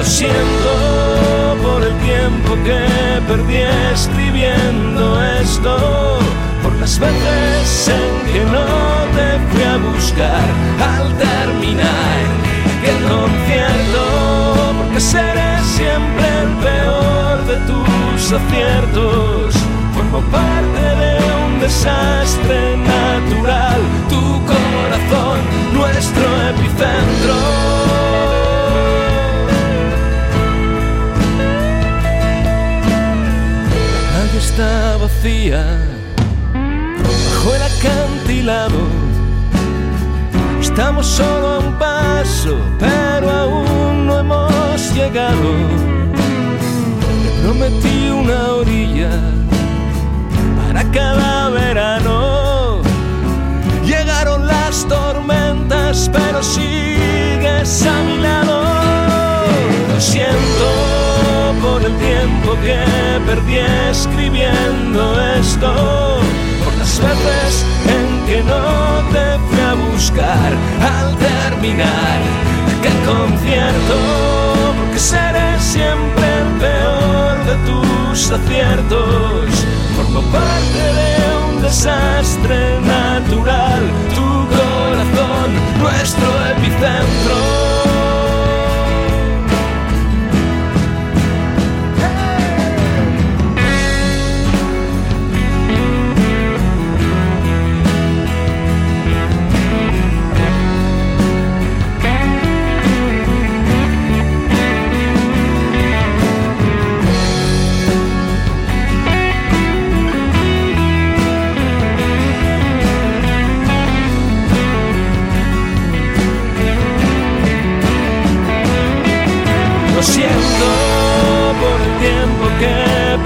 Lo 0.01 0.07
siento 0.07 1.57
por 1.61 1.83
el 1.83 1.95
tiempo 1.99 2.55
que 2.65 3.21
perdí 3.27 3.57
escribiendo 3.93 5.23
esto, 5.39 6.17
por 6.63 6.73
las 6.77 6.97
veces 6.97 7.87
en 7.87 8.33
que 8.33 8.43
no 8.45 8.65
te 9.15 9.27
fui 9.51 9.61
a 9.61 9.77
buscar 9.77 10.49
al 10.95 11.15
terminar 11.19 12.17
aquel 12.79 12.97
concierto, 13.07 14.73
porque 14.79 14.99
seré 14.99 15.61
siempre 15.77 16.25
el 16.45 16.49
peor 16.65 17.45
de 17.45 17.57
tus 17.67 18.33
aciertos. 18.33 19.53
Formo 19.93 20.21
parte 20.31 20.81
de 20.81 21.19
un 21.45 21.59
desastre 21.59 22.75
natural, 22.75 23.81
cada 50.91 51.49
verano. 51.49 52.81
Llegaron 53.85 54.47
las 54.47 54.87
tormentas, 54.87 56.09
pero 56.11 56.43
sigues 56.43 57.85
a 57.85 58.03
mi 58.03 58.17
lado. 58.17 58.63
Lo 59.93 59.99
siento 59.99 60.67
por 61.61 61.81
el 61.83 61.95
tiempo 61.97 62.53
que 62.63 62.79
perdí 63.25 63.57
escribiendo 63.89 65.21
esto, 65.39 66.19
por 66.63 66.73
las 66.77 66.99
veces 66.99 67.65
en 67.87 68.25
que 68.27 68.43
no 68.43 69.01
te 69.11 69.39
fui 69.47 69.61
a 69.61 69.73
buscar 69.73 70.51
al 70.81 71.17
terminar 71.17 72.19
aquel 72.77 72.97
concierto, 73.05 73.95
porque 74.77 74.99
seré 74.99 75.59
siempre 75.59 76.25
el 76.41 76.59
peor 76.59 77.45
de 77.45 77.55
tus 77.67 78.31
aciertos. 78.31 79.70
Formo 80.13 80.29
parte 80.29 80.77
de 80.77 81.55
un 81.55 81.61
desastre 81.61 82.81
natural, 82.81 83.81
tu 84.13 84.47
corazón, 84.49 85.53
nuestro 85.79 86.27
epicentro. 86.57 87.80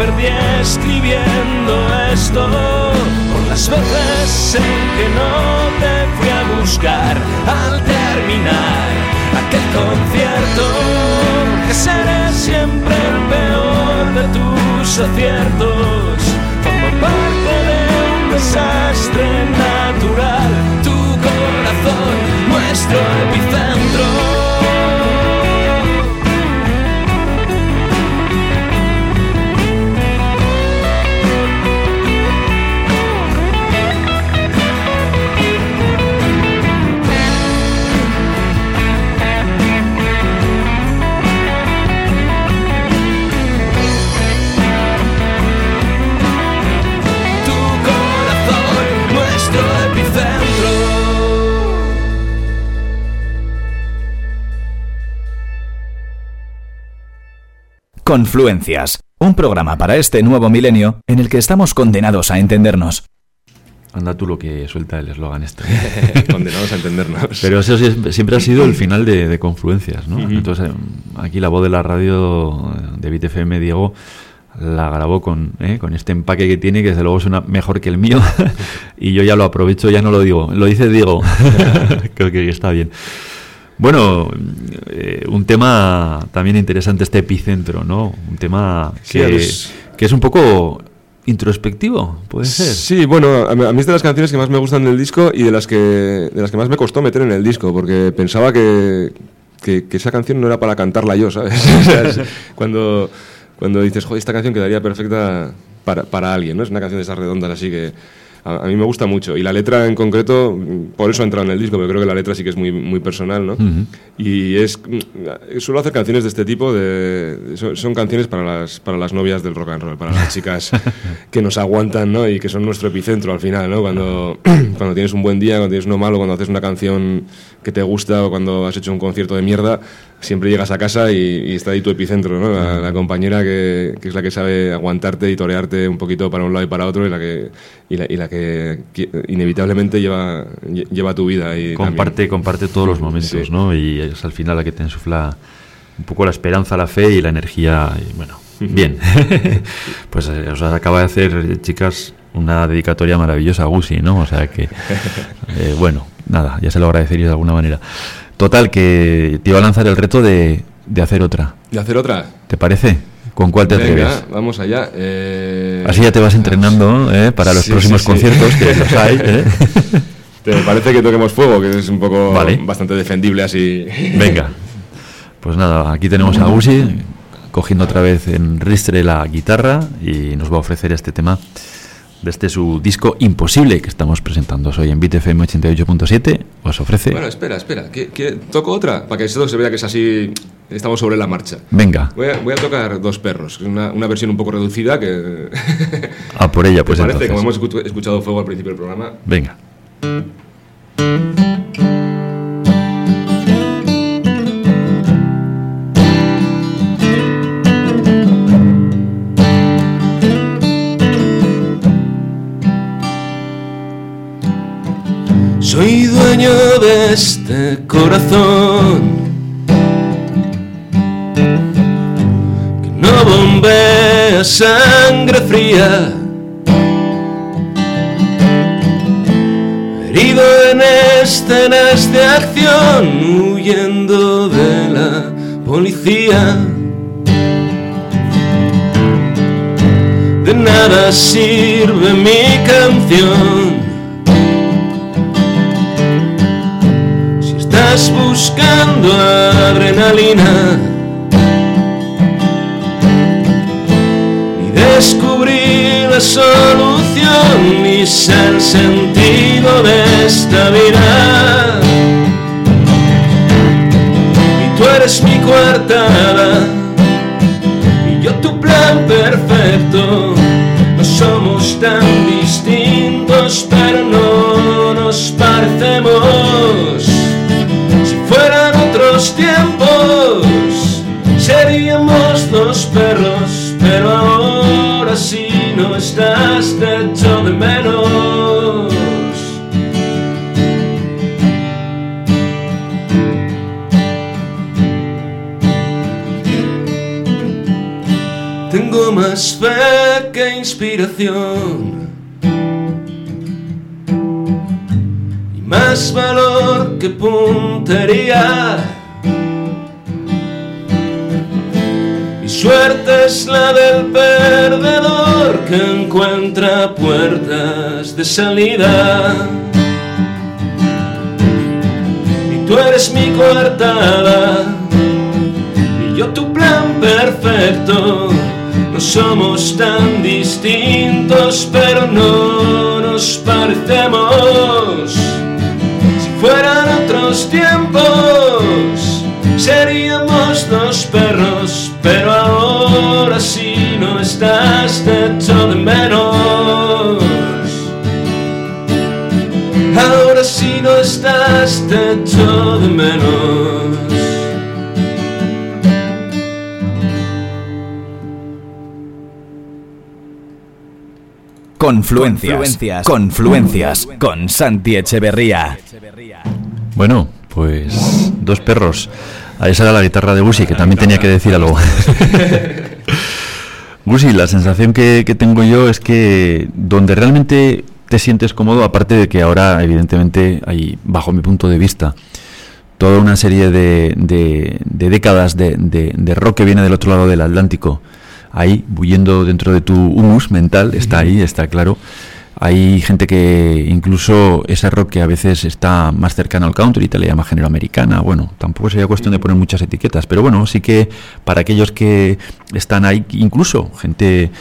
Perdí 0.05 0.27
escribiendo 0.61 1.73
esto, 2.13 2.47
por 3.31 3.41
las 3.49 3.69
veces 3.69 4.55
en 4.55 4.61
que 4.97 5.07
no 5.19 5.33
te 5.81 5.93
fui 6.15 6.29
a 6.29 6.59
buscar 6.59 7.17
al 7.47 7.83
terminar 7.83 8.87
aquel 9.41 9.65
concierto, 9.79 10.63
que 11.67 11.73
seré 11.73 12.31
siempre 12.33 12.95
el 12.95 13.19
peor 13.33 14.13
de 14.13 14.39
tus 14.39 14.99
aciertos. 14.99 15.74
Confluencias, 58.15 59.03
un 59.19 59.35
programa 59.35 59.77
para 59.77 59.97
este 59.97 60.23
nuevo 60.23 60.49
milenio 60.49 61.01
en 61.05 61.19
el 61.19 61.27
que 61.27 61.37
estamos 61.37 61.73
condenados 61.73 62.31
a 62.31 62.39
entendernos. 62.39 63.03
Anda 63.91 64.15
tú 64.15 64.25
lo 64.25 64.39
que 64.39 64.69
suelta 64.69 64.99
el 64.99 65.09
eslogan 65.09 65.43
este. 65.43 65.65
Condenados 66.31 66.71
a 66.71 66.75
entendernos. 66.75 67.41
Pero 67.41 67.59
eso 67.59 67.77
siempre 67.77 68.37
ha 68.37 68.39
sido 68.39 68.63
el 68.63 68.73
final 68.73 69.03
de, 69.03 69.27
de 69.27 69.37
Confluencias, 69.37 70.07
¿no? 70.07 70.17
Entonces, 70.29 70.69
eh, 70.69 70.73
aquí 71.17 71.41
la 71.41 71.49
voz 71.49 71.61
de 71.61 71.67
la 71.67 71.83
radio 71.83 72.73
de 72.95 73.09
BitFM, 73.09 73.59
Diego, 73.59 73.93
la 74.61 74.89
grabó 74.91 75.19
con, 75.19 75.51
¿eh? 75.59 75.77
con 75.77 75.93
este 75.93 76.13
empaque 76.13 76.47
que 76.47 76.55
tiene, 76.55 76.83
que 76.83 76.91
desde 76.91 77.03
luego 77.03 77.19
suena 77.19 77.41
mejor 77.41 77.81
que 77.81 77.89
el 77.89 77.97
mío. 77.97 78.21
y 78.97 79.11
yo 79.11 79.23
ya 79.23 79.35
lo 79.35 79.43
aprovecho, 79.43 79.89
ya 79.89 80.01
no 80.01 80.09
lo 80.09 80.21
digo. 80.21 80.49
Lo 80.53 80.67
dice 80.67 80.87
Diego. 80.87 81.21
Creo 82.13 82.31
que 82.31 82.47
está 82.47 82.71
bien. 82.71 82.91
Bueno, 83.77 84.29
eh, 84.89 85.23
un 85.29 85.45
tema 85.45 86.25
también 86.31 86.55
interesante, 86.55 87.03
este 87.03 87.19
epicentro, 87.19 87.83
¿no? 87.83 88.13
Un 88.29 88.37
tema 88.37 88.93
Sí, 89.03 89.19
que, 89.19 89.27
los- 89.29 89.71
que 89.97 90.05
es 90.05 90.11
un 90.11 90.19
poco 90.21 90.81
introspectivo, 91.25 92.21
puede 92.29 92.45
ser. 92.45 92.67
Sí, 92.67 93.05
bueno, 93.05 93.47
a 93.49 93.55
mí 93.55 93.79
es 93.79 93.85
de 93.85 93.91
las 93.91 94.03
canciones 94.03 94.31
que 94.31 94.37
más 94.37 94.49
me 94.49 94.57
gustan 94.59 94.83
del 94.85 94.97
disco 94.97 95.31
y 95.33 95.43
de 95.43 95.51
las 95.51 95.67
que, 95.67 95.75
de 95.75 96.41
las 96.41 96.51
que 96.51 96.57
más 96.57 96.69
me 96.69 96.77
costó 96.77 97.01
meter 97.01 97.21
en 97.23 97.31
el 97.31 97.43
disco, 97.43 97.73
porque 97.73 98.13
pensaba 98.15 98.53
que, 98.53 99.11
que, 99.61 99.85
que 99.87 99.97
esa 99.97 100.11
canción 100.11 100.39
no 100.39 100.47
era 100.47 100.59
para 100.59 100.75
cantarla 100.75 101.15
yo, 101.15 101.29
¿sabes? 101.31 101.53
O 101.81 101.83
sea, 101.83 102.01
es 102.03 102.19
cuando, 102.55 103.09
cuando 103.57 103.81
dices, 103.81 104.05
joder, 104.05 104.19
esta 104.19 104.33
canción 104.33 104.53
quedaría 104.53 104.81
perfecta 104.81 105.51
para, 105.83 106.03
para 106.03 106.33
alguien, 106.33 106.55
¿no? 106.57 106.63
Es 106.63 106.69
una 106.69 106.79
canción 106.79 106.99
de 106.99 107.03
esas 107.03 107.17
redondas 107.17 107.51
así 107.51 107.69
que 107.69 107.91
a, 108.45 108.57
a 108.63 108.67
mí 108.67 108.75
me 108.75 108.85
gusta 108.85 109.07
mucho. 109.07 109.35
Y 109.35 109.43
la 109.43 109.51
letra 109.51 109.87
en 109.87 109.95
concreto, 109.95 110.55
mm, 110.57 110.93
por 110.95 111.09
eso 111.09 111.23
ha 111.23 111.25
entrado 111.25 111.45
en 111.45 111.51
el 111.51 111.59
disco, 111.59 111.75
porque 111.77 111.89
creo 111.89 112.01
que 112.01 112.07
la 112.07 112.13
letra 112.13 112.35
sí 112.35 112.43
que 112.43 112.51
es 112.51 112.55
muy, 112.55 112.71
muy 112.71 112.99
personal, 112.99 113.45
¿no? 113.45 113.57
Y 114.17 114.55
es, 114.55 114.79
mm, 114.79 115.59
suelo 115.59 115.79
hacer 115.79 115.91
canciones 115.91 116.23
de 116.23 116.29
este 116.29 116.45
tipo, 116.45 116.71
de, 116.71 117.55
son, 117.55 117.75
son 117.75 117.93
canciones 117.93 118.27
para 118.27 118.43
las, 118.43 118.79
para 118.79 118.97
las 118.97 119.13
novias 119.13 119.43
del 119.43 119.55
rock 119.55 119.69
and 119.69 119.83
roll, 119.83 119.97
para 119.97 120.11
las 120.11 120.33
chicas 120.33 120.71
que 121.31 121.41
nos 121.41 121.57
aguantan, 121.57 122.11
¿no? 122.13 122.29
Y 122.29 122.39
que 122.39 122.47
son 122.47 122.63
nuestro 122.63 122.89
epicentro 122.89 123.33
al 123.33 123.39
final, 123.39 123.69
¿no? 123.69 123.81
Cuando, 123.81 124.39
cuando 124.43 124.93
tienes 124.93 125.13
un 125.13 125.23
buen 125.23 125.39
día, 125.39 125.55
cuando 125.57 125.69
tienes 125.69 125.87
uno 125.87 125.97
malo, 125.97 126.17
cuando 126.17 126.35
haces 126.35 126.47
una 126.47 126.61
canción 126.61 127.25
que 127.63 127.71
te 127.71 127.81
gusta 127.81 128.23
o 128.23 128.29
cuando 128.29 128.67
has 128.67 128.77
hecho 128.77 128.91
un 128.91 128.99
concierto 128.99 129.35
de 129.35 129.41
mierda, 129.41 129.79
siempre 130.21 130.49
llegas 130.49 130.71
a 130.71 130.77
casa 130.77 131.11
y, 131.11 131.17
y 131.17 131.55
está 131.55 131.71
ahí 131.71 131.81
tu 131.81 131.89
epicentro, 131.91 132.39
¿no? 132.39 132.51
La, 132.53 132.79
la 132.79 132.93
compañera 132.93 133.43
que, 133.43 133.93
que 134.01 134.07
es 134.09 134.15
la 134.15 134.21
que 134.23 134.31
sabe 134.31 134.73
aguantarte 134.73 135.29
y 135.29 135.35
torearte 135.35 135.87
un 135.87 135.97
poquito 135.97 136.29
para 136.31 136.43
un 136.43 136.53
lado 136.53 136.65
y 136.65 136.67
para 136.67 136.85
otro 136.87 137.05
y 137.05 137.09
la 137.09 137.19
que, 137.19 137.51
y 137.89 137.97
la, 137.97 138.05
y 138.09 138.17
la 138.17 138.27
que 138.27 138.79
inevitablemente 139.27 140.01
lleva, 140.01 140.45
lle- 140.67 140.87
lleva 140.89 141.13
tu 141.13 141.25
vida. 141.27 141.57
Y 141.57 141.73
comparte, 141.75 142.27
comparte 142.27 142.67
todos 142.67 142.87
los 142.87 142.99
momentos, 142.99 143.29
Sí. 143.29 143.51
¿no? 143.51 143.73
Y 143.75 144.01
es 144.01 144.23
al 144.25 144.31
final 144.31 144.57
la 144.57 144.63
que 144.63 144.71
te 144.71 144.83
insufla 144.83 145.35
un 145.97 146.05
poco 146.05 146.25
la 146.25 146.31
esperanza, 146.31 146.75
la 146.75 146.87
fe 146.87 147.09
y 147.11 147.21
la 147.21 147.29
energía. 147.29 147.91
Y 148.09 148.13
bueno, 148.17 148.39
bien. 148.59 148.97
pues 150.09 150.27
eh, 150.29 150.49
os 150.49 150.61
acaba 150.61 150.99
de 150.99 151.05
hacer, 151.05 151.61
chicas, 151.61 152.13
una 152.33 152.67
dedicatoria 152.67 153.17
maravillosa 153.17 153.63
a 153.63 153.67
Gusi, 153.67 153.97
¿no? 153.97 154.19
O 154.19 154.25
sea 154.25 154.47
que, 154.47 154.63
eh, 155.57 155.75
bueno, 155.77 156.05
nada, 156.27 156.57
ya 156.61 156.71
se 156.71 156.79
lo 156.79 156.87
agradecería 156.87 157.25
de 157.27 157.31
alguna 157.31 157.53
manera. 157.53 157.79
Total, 158.37 158.69
que 158.69 159.39
te 159.43 159.49
iba 159.49 159.59
a 159.59 159.61
lanzar 159.61 159.87
el 159.87 159.95
reto 159.95 160.21
de, 160.21 160.63
de 160.85 161.01
hacer 161.01 161.21
otra. 161.21 161.55
¿De 161.71 161.79
hacer 161.79 161.97
otra? 161.97 162.25
¿Te 162.47 162.57
parece? 162.57 162.97
¿Con 163.33 163.51
cuál 163.51 163.67
te 163.67 163.75
Venga, 163.77 163.91
atreves? 164.09 164.25
vamos 164.31 164.59
allá. 164.59 164.89
Eh, 164.93 165.83
Así 165.87 166.01
ya 166.01 166.11
te 166.11 166.19
vas 166.19 166.33
entrenando 166.35 167.11
¿eh? 167.13 167.31
para 167.31 167.53
los 167.53 167.63
Sí, 167.65 167.71
próximos 167.71 168.01
sí, 168.01 168.05
sí. 168.05 168.11
conciertos, 168.11 168.55
que 168.55 168.75
los 168.75 168.91
hay. 168.97 169.19
¿eh? 169.21 169.43
¿Te 170.43 170.53
parece 170.61 170.93
que 170.93 171.01
toquemos 171.01 171.31
fuego? 171.33 171.59
Que 171.59 171.79
es 171.79 171.89
un 171.89 171.99
poco 171.99 172.31
Vale. 172.31 172.59
bastante 172.63 172.93
defendible 172.93 173.43
así. 173.43 173.85
Venga. 174.17 174.49
Pues 175.39 175.57
nada, 175.57 175.91
aquí 175.91 176.07
tenemos 176.09 176.37
a 176.37 176.45
Gusi 176.45 177.01
cogiendo 177.51 177.85
otra 177.85 178.01
vez 178.01 178.27
en 178.27 178.59
ristre 178.59 179.03
la 179.03 179.25
guitarra 179.27 179.79
y 180.01 180.35
nos 180.35 180.51
va 180.51 180.57
a 180.57 180.59
ofrecer 180.59 180.91
este 180.91 181.11
tema 181.11 181.37
de 182.21 182.29
este 182.29 182.49
su 182.49 182.79
disco 182.81 183.15
Imposible 183.19 183.81
que 183.81 183.89
estamos 183.89 184.21
presentando 184.21 184.71
hoy 184.77 184.89
en 184.89 184.99
BitFM 184.99 185.43
88.7. 185.45 186.39
Os 186.63 186.81
ofrece. 186.81 187.11
Bueno, 187.11 187.27
espera, 187.27 187.55
espera. 187.55 187.91
¿qué- 187.91 188.07
qué- 188.07 188.31
toco 188.51 188.71
otra? 188.71 189.07
Para 189.07 189.19
que 189.19 189.25
esto 189.25 189.47
se 189.47 189.57
vea 189.57 189.69
que 189.69 189.75
es 189.75 189.83
así. 189.83 190.31
Estamos 190.69 190.99
sobre 190.99 191.15
la 191.17 191.27
marcha. 191.27 191.59
Venga, 191.69 192.11
Voy 192.15 192.27
a, 192.27 192.39
voy 192.39 192.53
a 192.53 192.55
tocar 192.55 192.99
Dos 192.99 193.19
Perros, 193.19 193.61
una, 193.61 193.91
una 193.91 194.07
versión 194.07 194.31
un 194.31 194.37
poco 194.37 194.51
reducida 194.51 194.99
que. 194.99 195.49
a 196.39 196.51
por 196.51 196.65
ella, 196.65 196.77
¿Te 196.77 196.83
pues 196.85 196.99
parece? 196.99 197.25
entonces. 197.25 197.29
Como 197.29 197.41
hemos 197.41 197.61
escu- 197.61 197.85
escuchado 197.85 198.21
fuego 198.23 198.39
al 198.39 198.45
principio 198.45 198.71
del 198.71 198.77
programa. 198.77 199.11
Venga. 199.25 199.55
Este 217.15 217.79
corazón 217.87 218.99
que 222.83 222.89
no 222.89 223.13
bombea 223.23 224.43
sangre 224.43 225.39
fría. 225.47 226.11
Herido 230.09 230.43
en 230.71 230.81
escenas 231.21 232.11
de 232.11 232.21
acción, 232.25 233.03
huyendo 233.53 234.49
de 234.49 234.89
la 234.89 235.31
policía. 235.65 236.57
De 240.43 240.53
nada 240.53 241.13
sirve 241.13 242.13
mi 242.13 242.43
canción 242.67 243.54
estás 247.95 248.11
buscando 248.11 249.09
adrenalina. 249.13 250.77
Ni 254.59 254.69
descubrí 254.71 256.05
la 256.09 256.19
solución, 256.19 258.05
sé 258.05 258.33
el 258.49 258.61
sentido 258.61 259.81
de 259.81 260.25
esta 260.25 260.69
vida. 260.71 261.79
Y 264.65 264.77
tú 264.77 264.83
eres 264.95 265.23
mi 265.23 265.37
coartada 265.39 266.67
y 268.09 268.21
yo 268.21 268.33
tu 268.35 268.59
plan 268.59 269.05
perfecto. 269.07 270.35
No 270.97 271.03
somos 271.03 271.79
tan 271.79 272.03
distintos, 272.41 273.67
pero 273.69 273.94
perros, 282.95 283.75
pero 283.79 284.09
ahora 284.09 285.15
si 285.15 285.47
no 285.75 285.95
estás, 285.95 286.75
te 286.79 287.11
echo 287.11 287.43
de 287.43 287.51
menos. 287.51 288.93
Tengo 298.71 299.11
más 299.11 299.57
fe 299.59 300.31
que 300.31 300.57
inspiración 300.57 301.95
más 305.65 306.13
valor 306.13 306.97
que 306.99 307.09
puntería. 307.09 308.94
Suerte 312.65 313.25
es 313.27 313.45
la 313.45 313.73
del 313.73 314.07
perdedor 314.07 315.59
que 315.67 315.75
encuentra 315.75 316.95
puertas 316.95 318.15
de 318.15 318.25
salida. 318.25 319.35
Y 322.51 322.65
tú 322.65 322.79
eres 322.79 323.13
mi 323.13 323.29
coartada 323.37 324.63
y 326.03 326.17
yo 326.17 326.29
tu 326.29 326.51
plan 326.51 326.95
perfecto. 326.99 328.29
No 328.91 328.99
somos 328.99 329.77
tan 329.77 330.23
distintos, 330.23 331.69
pero 331.71 332.07
no 332.07 332.99
nos 332.99 333.43
parecemos. 333.45 335.11
Si 335.11 336.29
fueran 336.41 337.03
otros 337.03 337.47
tiempos, 337.47 339.23
seríamos 339.55 340.67
dos 340.67 341.05
perros, 341.11 341.84
pero 342.05 342.31
ahora 342.31 343.39
si 343.39 343.97
no 343.99 344.19
estás, 344.19 345.03
te 345.03 345.25
echo 345.25 345.69
de 345.69 345.75
menos. 345.75 347.23
Ahora 349.97 350.43
si 350.43 350.81
no 350.83 350.97
estás, 350.97 351.83
te 351.89 352.13
echo 352.13 352.79
de 352.79 352.89
menos. 352.89 353.97
Confluencias. 361.79 363.03
Confluencias. 363.03 364.07
Con 364.19 364.47
Santi 364.47 364.95
Echeverría. 364.95 365.79
Bueno, 366.95 367.29
pues 367.49 368.31
dos 368.41 368.59
perros. 368.59 369.09
Ahí 369.59 369.73
sale 369.73 369.91
la 369.93 370.01
guitarra 370.01 370.35
de 370.35 370.41
Gusi, 370.41 370.65
que 370.65 370.75
también 370.75 370.99
tenía 370.99 371.17
que 371.17 371.27
decir 371.27 371.53
algo. 371.55 371.75
Gusi, 374.05 374.33
la 374.33 374.47
sensación 374.47 374.93
que, 374.93 375.23
que 375.25 375.33
tengo 375.35 375.63
yo 375.63 375.89
es 375.89 375.99
que 375.99 376.67
donde 376.75 377.15
realmente 377.15 377.83
te 378.09 378.19
sientes 378.19 378.53
cómodo, 378.53 378.83
aparte 378.83 379.15
de 379.15 379.27
que 379.27 379.41
ahora, 379.41 379.81
evidentemente, 379.83 380.61
hay, 380.67 380.99
bajo 381.03 381.31
mi 381.31 381.41
punto 381.41 381.67
de 381.69 381.79
vista, 381.79 382.13
toda 382.99 383.17
una 383.19 383.35
serie 383.35 383.71
de, 383.71 384.13
de- 384.15 384.77
de 384.85 385.09
décadas 385.09 385.57
de, 385.57 385.75
de- 385.77 386.13
de 386.15 386.35
rock 386.35 386.57
que 386.57 386.65
viene 386.65 386.83
del 386.83 386.93
otro 386.93 387.09
lado 387.09 387.27
del 387.27 387.41
Atlántico, 387.41 388.01
ahí, 388.51 388.85
bulliendo 388.87 389.43
dentro 389.43 389.73
de 389.73 389.81
tu 389.81 389.95
humus 389.95 390.51
mental, 390.51 390.93
está 390.93 391.19
ahí, 391.19 391.41
está 391.41 391.65
claro. 391.67 391.97
Hay 392.57 393.01
gente 393.01 393.27
que 393.27 393.85
incluso 393.89 394.63
ese 394.67 394.89
rock 394.89 395.09
que 395.09 395.21
a 395.21 395.27
veces 395.27 395.65
está 395.65 396.11
más 396.11 396.35
cercano 396.35 396.65
al 396.65 396.73
country, 396.73 397.07
te 397.07 397.19
le 397.19 397.27
llama 397.27 397.43
género 397.43 397.67
americana, 397.67 398.21
bueno, 398.21 398.51
tampoco 398.57 398.89
sería 398.89 399.07
cuestión 399.07 399.33
de 399.33 399.39
poner 399.39 399.57
muchas 399.57 399.81
etiquetas, 399.81 400.25
pero 400.25 400.41
bueno, 400.41 400.65
sí 400.65 400.79
que 400.79 401.09
para 401.43 401.61
aquellos 401.61 401.91
que 401.91 402.37
están 402.73 403.03
ahí, 403.03 403.25
incluso 403.31 403.91
gente 403.99 404.51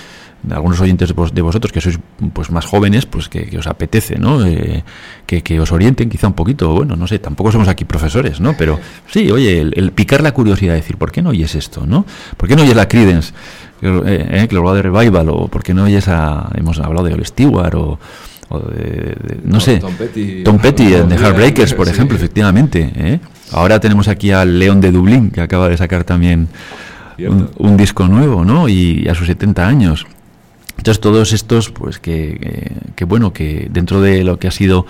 algunos 0.51 0.81
oyentes 0.81 1.09
de 1.09 1.15
vos- 1.15 1.33
de 1.35 1.43
vosotros 1.43 1.73
que 1.73 1.81
sois 1.81 1.99
pues 2.33 2.51
más 2.51 2.65
jóvenes, 2.67 3.07
pues 3.07 3.29
que, 3.29 3.47
que 3.47 3.59
os 3.59 3.67
apetece, 3.67 4.19
¿no? 4.19 4.45
Eh, 4.45 4.85
que, 5.27 5.43
que 5.43 5.61
os 5.61 5.73
orienten 5.73 6.09
quizá 6.11 6.27
un 6.27 6.35
poquito, 6.35 6.73
bueno, 6.73 6.97
no 6.97 7.07
sé, 7.07 7.19
tampoco 7.19 7.51
somos 7.53 7.69
aquí 7.69 7.85
profesores, 7.85 8.41
¿no? 8.41 8.55
Pero 8.57 8.79
sí, 9.11 9.31
oye, 9.31 9.61
el, 9.61 9.73
el 9.77 9.93
picar 9.93 10.23
la 10.23 10.33
curiosidad, 10.33 10.75
decir, 10.75 10.97
¿por 10.97 11.13
qué 11.13 11.23
no 11.23 11.31
oyes 11.31 11.55
esto, 11.55 11.87
no? 11.87 12.05
¿Por 12.37 12.49
qué 12.49 12.57
no 12.57 12.63
oyes 12.63 12.77
la 12.77 12.89
Creedence, 12.89 13.33
que, 13.81 13.89
eh, 13.89 14.49
eh, 14.51 14.83
Revival, 14.83 15.29
o 15.31 15.49
por 15.49 15.63
qué 15.63 15.73
no 15.75 15.85
oyes 15.85 16.09
a, 16.09 16.51
hemos 16.55 16.79
hablado 16.79 17.07
de 17.07 17.15
Ole 17.15 17.25
Stewart, 17.25 17.75
o, 17.75 17.99
o 18.51 18.59
de, 18.61 19.17
de- 19.23 19.39
no 19.45 19.61
sé, 19.61 19.79
Tom 19.79 19.95
Petty. 19.95 20.43
Tom 20.45 20.59
Petty, 20.59 20.85
de 20.91 21.17
Heartbreakers, 21.17 21.75
por 21.75 21.87
sí. 21.87 21.93
ejemplo, 21.93 22.17
efectivamente, 22.17 22.93
¿eh? 22.95 23.21
Ahora 23.53 23.79
tenemos 23.81 24.09
aquí 24.09 24.31
al 24.33 24.59
León 24.59 24.81
de 24.81 24.91
Dublín, 24.91 25.31
que 25.31 25.41
acaba 25.41 25.69
de 25.69 25.77
sacar 25.77 26.05
también 26.05 26.49
un, 27.19 27.49
un 27.59 27.77
disco 27.77 28.09
nuevo, 28.09 28.45
¿no? 28.45 28.69
Y 28.69 29.07
a 29.09 29.15
sus 29.15 29.27
70 29.29 29.67
años. 29.67 30.07
Entonces 30.85 31.01
todos 31.01 31.33
estos, 31.33 31.71
pues 31.71 31.99
que, 31.99 32.37
que- 32.39 32.73
que 32.95 33.05
bueno, 33.07 33.33
que 33.33 33.69
dentro 33.73 34.03
de 34.03 34.23
lo 34.23 34.39
que 34.39 34.49
ha 34.49 34.51
sido 34.51 34.85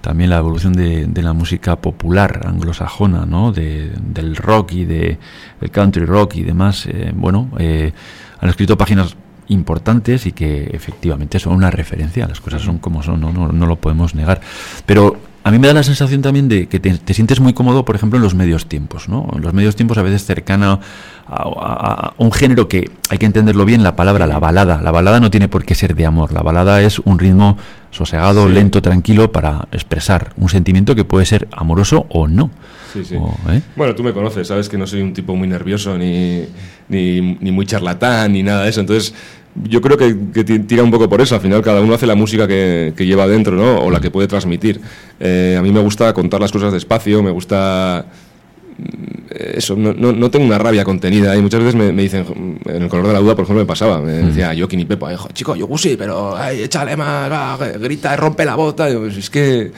también 0.00 0.30
la 0.30 0.36
evolución 0.38 0.72
de, 0.72 1.06
de 1.06 1.20
la 1.22 1.32
música 1.32 1.74
popular 1.80 2.42
anglosajona, 2.46 3.26
¿no? 3.26 3.50
De- 3.50 3.90
del 4.00 4.36
rock 4.36 4.70
y 4.74 4.84
de, 4.84 5.18
del 5.60 5.70
country 5.72 6.04
rock 6.04 6.36
y 6.36 6.42
demás, 6.44 6.86
eh, 6.86 7.10
bueno, 7.12 7.50
eh, 7.58 7.90
han 8.40 8.50
escrito 8.50 8.78
páginas 8.78 9.16
importantes 9.48 10.26
y 10.26 10.32
que 10.32 10.70
efectivamente 10.72 11.40
son 11.40 11.54
una 11.54 11.72
referencia, 11.72 12.28
las 12.28 12.40
cosas 12.40 12.62
son 12.62 12.78
como 12.78 13.02
son, 13.02 13.20
no, 13.20 13.32
no, 13.32 13.48
no 13.48 13.66
lo 13.66 13.74
podemos 13.74 14.14
negar. 14.14 14.40
Pero 14.86 15.16
a 15.42 15.50
mí 15.50 15.58
me 15.58 15.66
da 15.66 15.74
la 15.74 15.82
sensación 15.82 16.22
también 16.22 16.48
de 16.48 16.68
que 16.68 16.78
te, 16.78 16.96
te 16.98 17.14
sientes 17.14 17.40
muy 17.40 17.52
cómodo, 17.52 17.84
por 17.84 17.96
ejemplo, 17.96 18.16
en 18.16 18.22
los 18.22 18.36
medios 18.36 18.66
tiempos, 18.66 19.08
¿no? 19.08 19.28
En 19.34 19.42
los 19.42 19.52
medios 19.52 19.74
tiempos 19.74 19.98
a 19.98 20.02
veces 20.02 20.24
cercano 20.24 20.78
a, 21.26 21.42
a- 21.42 22.06
a 22.08 22.14
un 22.18 22.32
género 22.32 22.68
que 22.68 22.90
hay 23.08 23.18
que 23.18 23.26
entenderlo 23.26 23.64
bien, 23.64 23.82
la 23.82 23.96
palabra, 23.96 24.26
la 24.26 24.38
balada. 24.38 24.80
La 24.82 24.90
balada 24.90 25.20
no 25.20 25.30
tiene 25.30 25.48
por 25.48 25.64
qué 25.64 25.74
ser 25.74 25.94
de 25.94 26.06
amor, 26.06 26.32
la 26.32 26.42
balada 26.42 26.80
es 26.82 26.98
un 27.00 27.18
ritmo 27.18 27.56
sosegado, 27.90 28.46
Sí. 28.48 28.54
lento, 28.54 28.80
tranquilo 28.82 29.32
para 29.32 29.68
expresar 29.72 30.32
un 30.36 30.48
sentimiento 30.48 30.94
que 30.94 31.04
puede 31.04 31.26
ser 31.26 31.48
amoroso 31.52 32.06
o 32.08 32.26
no. 32.28 32.50
Sí, 32.92 33.04
sí. 33.04 33.14
O, 33.18 33.34
¿eh? 33.50 33.62
Bueno, 33.76 33.94
tú 33.94 34.02
me 34.02 34.12
conoces, 34.12 34.46
sabes 34.48 34.68
que 34.68 34.76
no 34.78 34.86
soy 34.86 35.00
un 35.02 35.12
tipo 35.14 35.34
muy 35.34 35.48
nervioso 35.48 35.96
ni, 35.96 36.44
ni, 36.88 37.36
ni 37.40 37.50
muy 37.52 37.64
charlatán 37.66 38.32
ni 38.32 38.42
nada 38.42 38.64
de 38.64 38.70
eso. 38.70 38.80
Entonces, 38.80 39.14
yo 39.64 39.80
creo 39.82 39.96
que, 39.98 40.14
que 40.32 40.44
ti- 40.44 40.58
tira 40.60 40.82
un 40.82 40.90
poco 40.90 41.08
por 41.08 41.20
eso. 41.20 41.34
Al 41.34 41.40
final, 41.40 41.62
cada 41.62 41.80
uno 41.80 41.94
hace 41.94 42.06
la 42.06 42.14
música 42.14 42.46
que, 42.48 42.92
que 42.96 43.04
lleva 43.06 43.26
dentro, 43.26 43.54
¿no? 43.56 43.80
O 43.80 43.90
la 43.90 44.00
que 44.00 44.10
puede 44.10 44.28
transmitir. 44.28 44.80
Eh, 45.20 45.56
a 45.58 45.62
mí 45.62 45.70
me 45.70 45.80
gusta 45.80 46.12
contar 46.14 46.40
las 46.40 46.52
cosas 46.52 46.72
despacio, 46.72 47.22
me 47.22 47.30
gusta. 47.30 48.06
Mm, 48.78 49.56
Eso, 49.56 49.76
no, 49.76 49.92
no, 49.94 50.12
no 50.12 50.30
tengo 50.30 50.44
una 50.44 50.58
rabia 50.58 50.84
contenida. 50.84 51.34
Y 51.36 51.42
muchas 51.42 51.60
veces 51.60 51.74
me, 51.74 51.92
me 51.92 52.02
dicen, 52.02 52.24
en 52.66 52.82
el 52.82 52.88
color 52.88 53.06
de 53.08 53.12
la 53.14 53.18
duda, 53.20 53.34
por 53.34 53.44
ejemplo, 53.44 53.62
me 53.62 53.66
pasaba. 53.66 54.00
Me 54.00 54.12
decía 54.12 54.52
Joaquín 54.56 54.80
y 54.80 54.84
Pepa, 54.84 55.12
"Eh, 55.12 55.16
chico, 55.32 55.56
yo 55.56 55.66
sí, 55.78 55.96
pero 55.98 56.36
ay, 56.36 56.62
échale 56.62 56.96
más, 56.96 57.30
va, 57.30 57.56
grita, 57.80 58.14
rompe 58.16 58.44
la 58.44 58.54
bota. 58.56 58.90
Yo, 58.90 59.00
"Pues 59.00 59.16
es 59.16 59.30
que. 59.30 59.72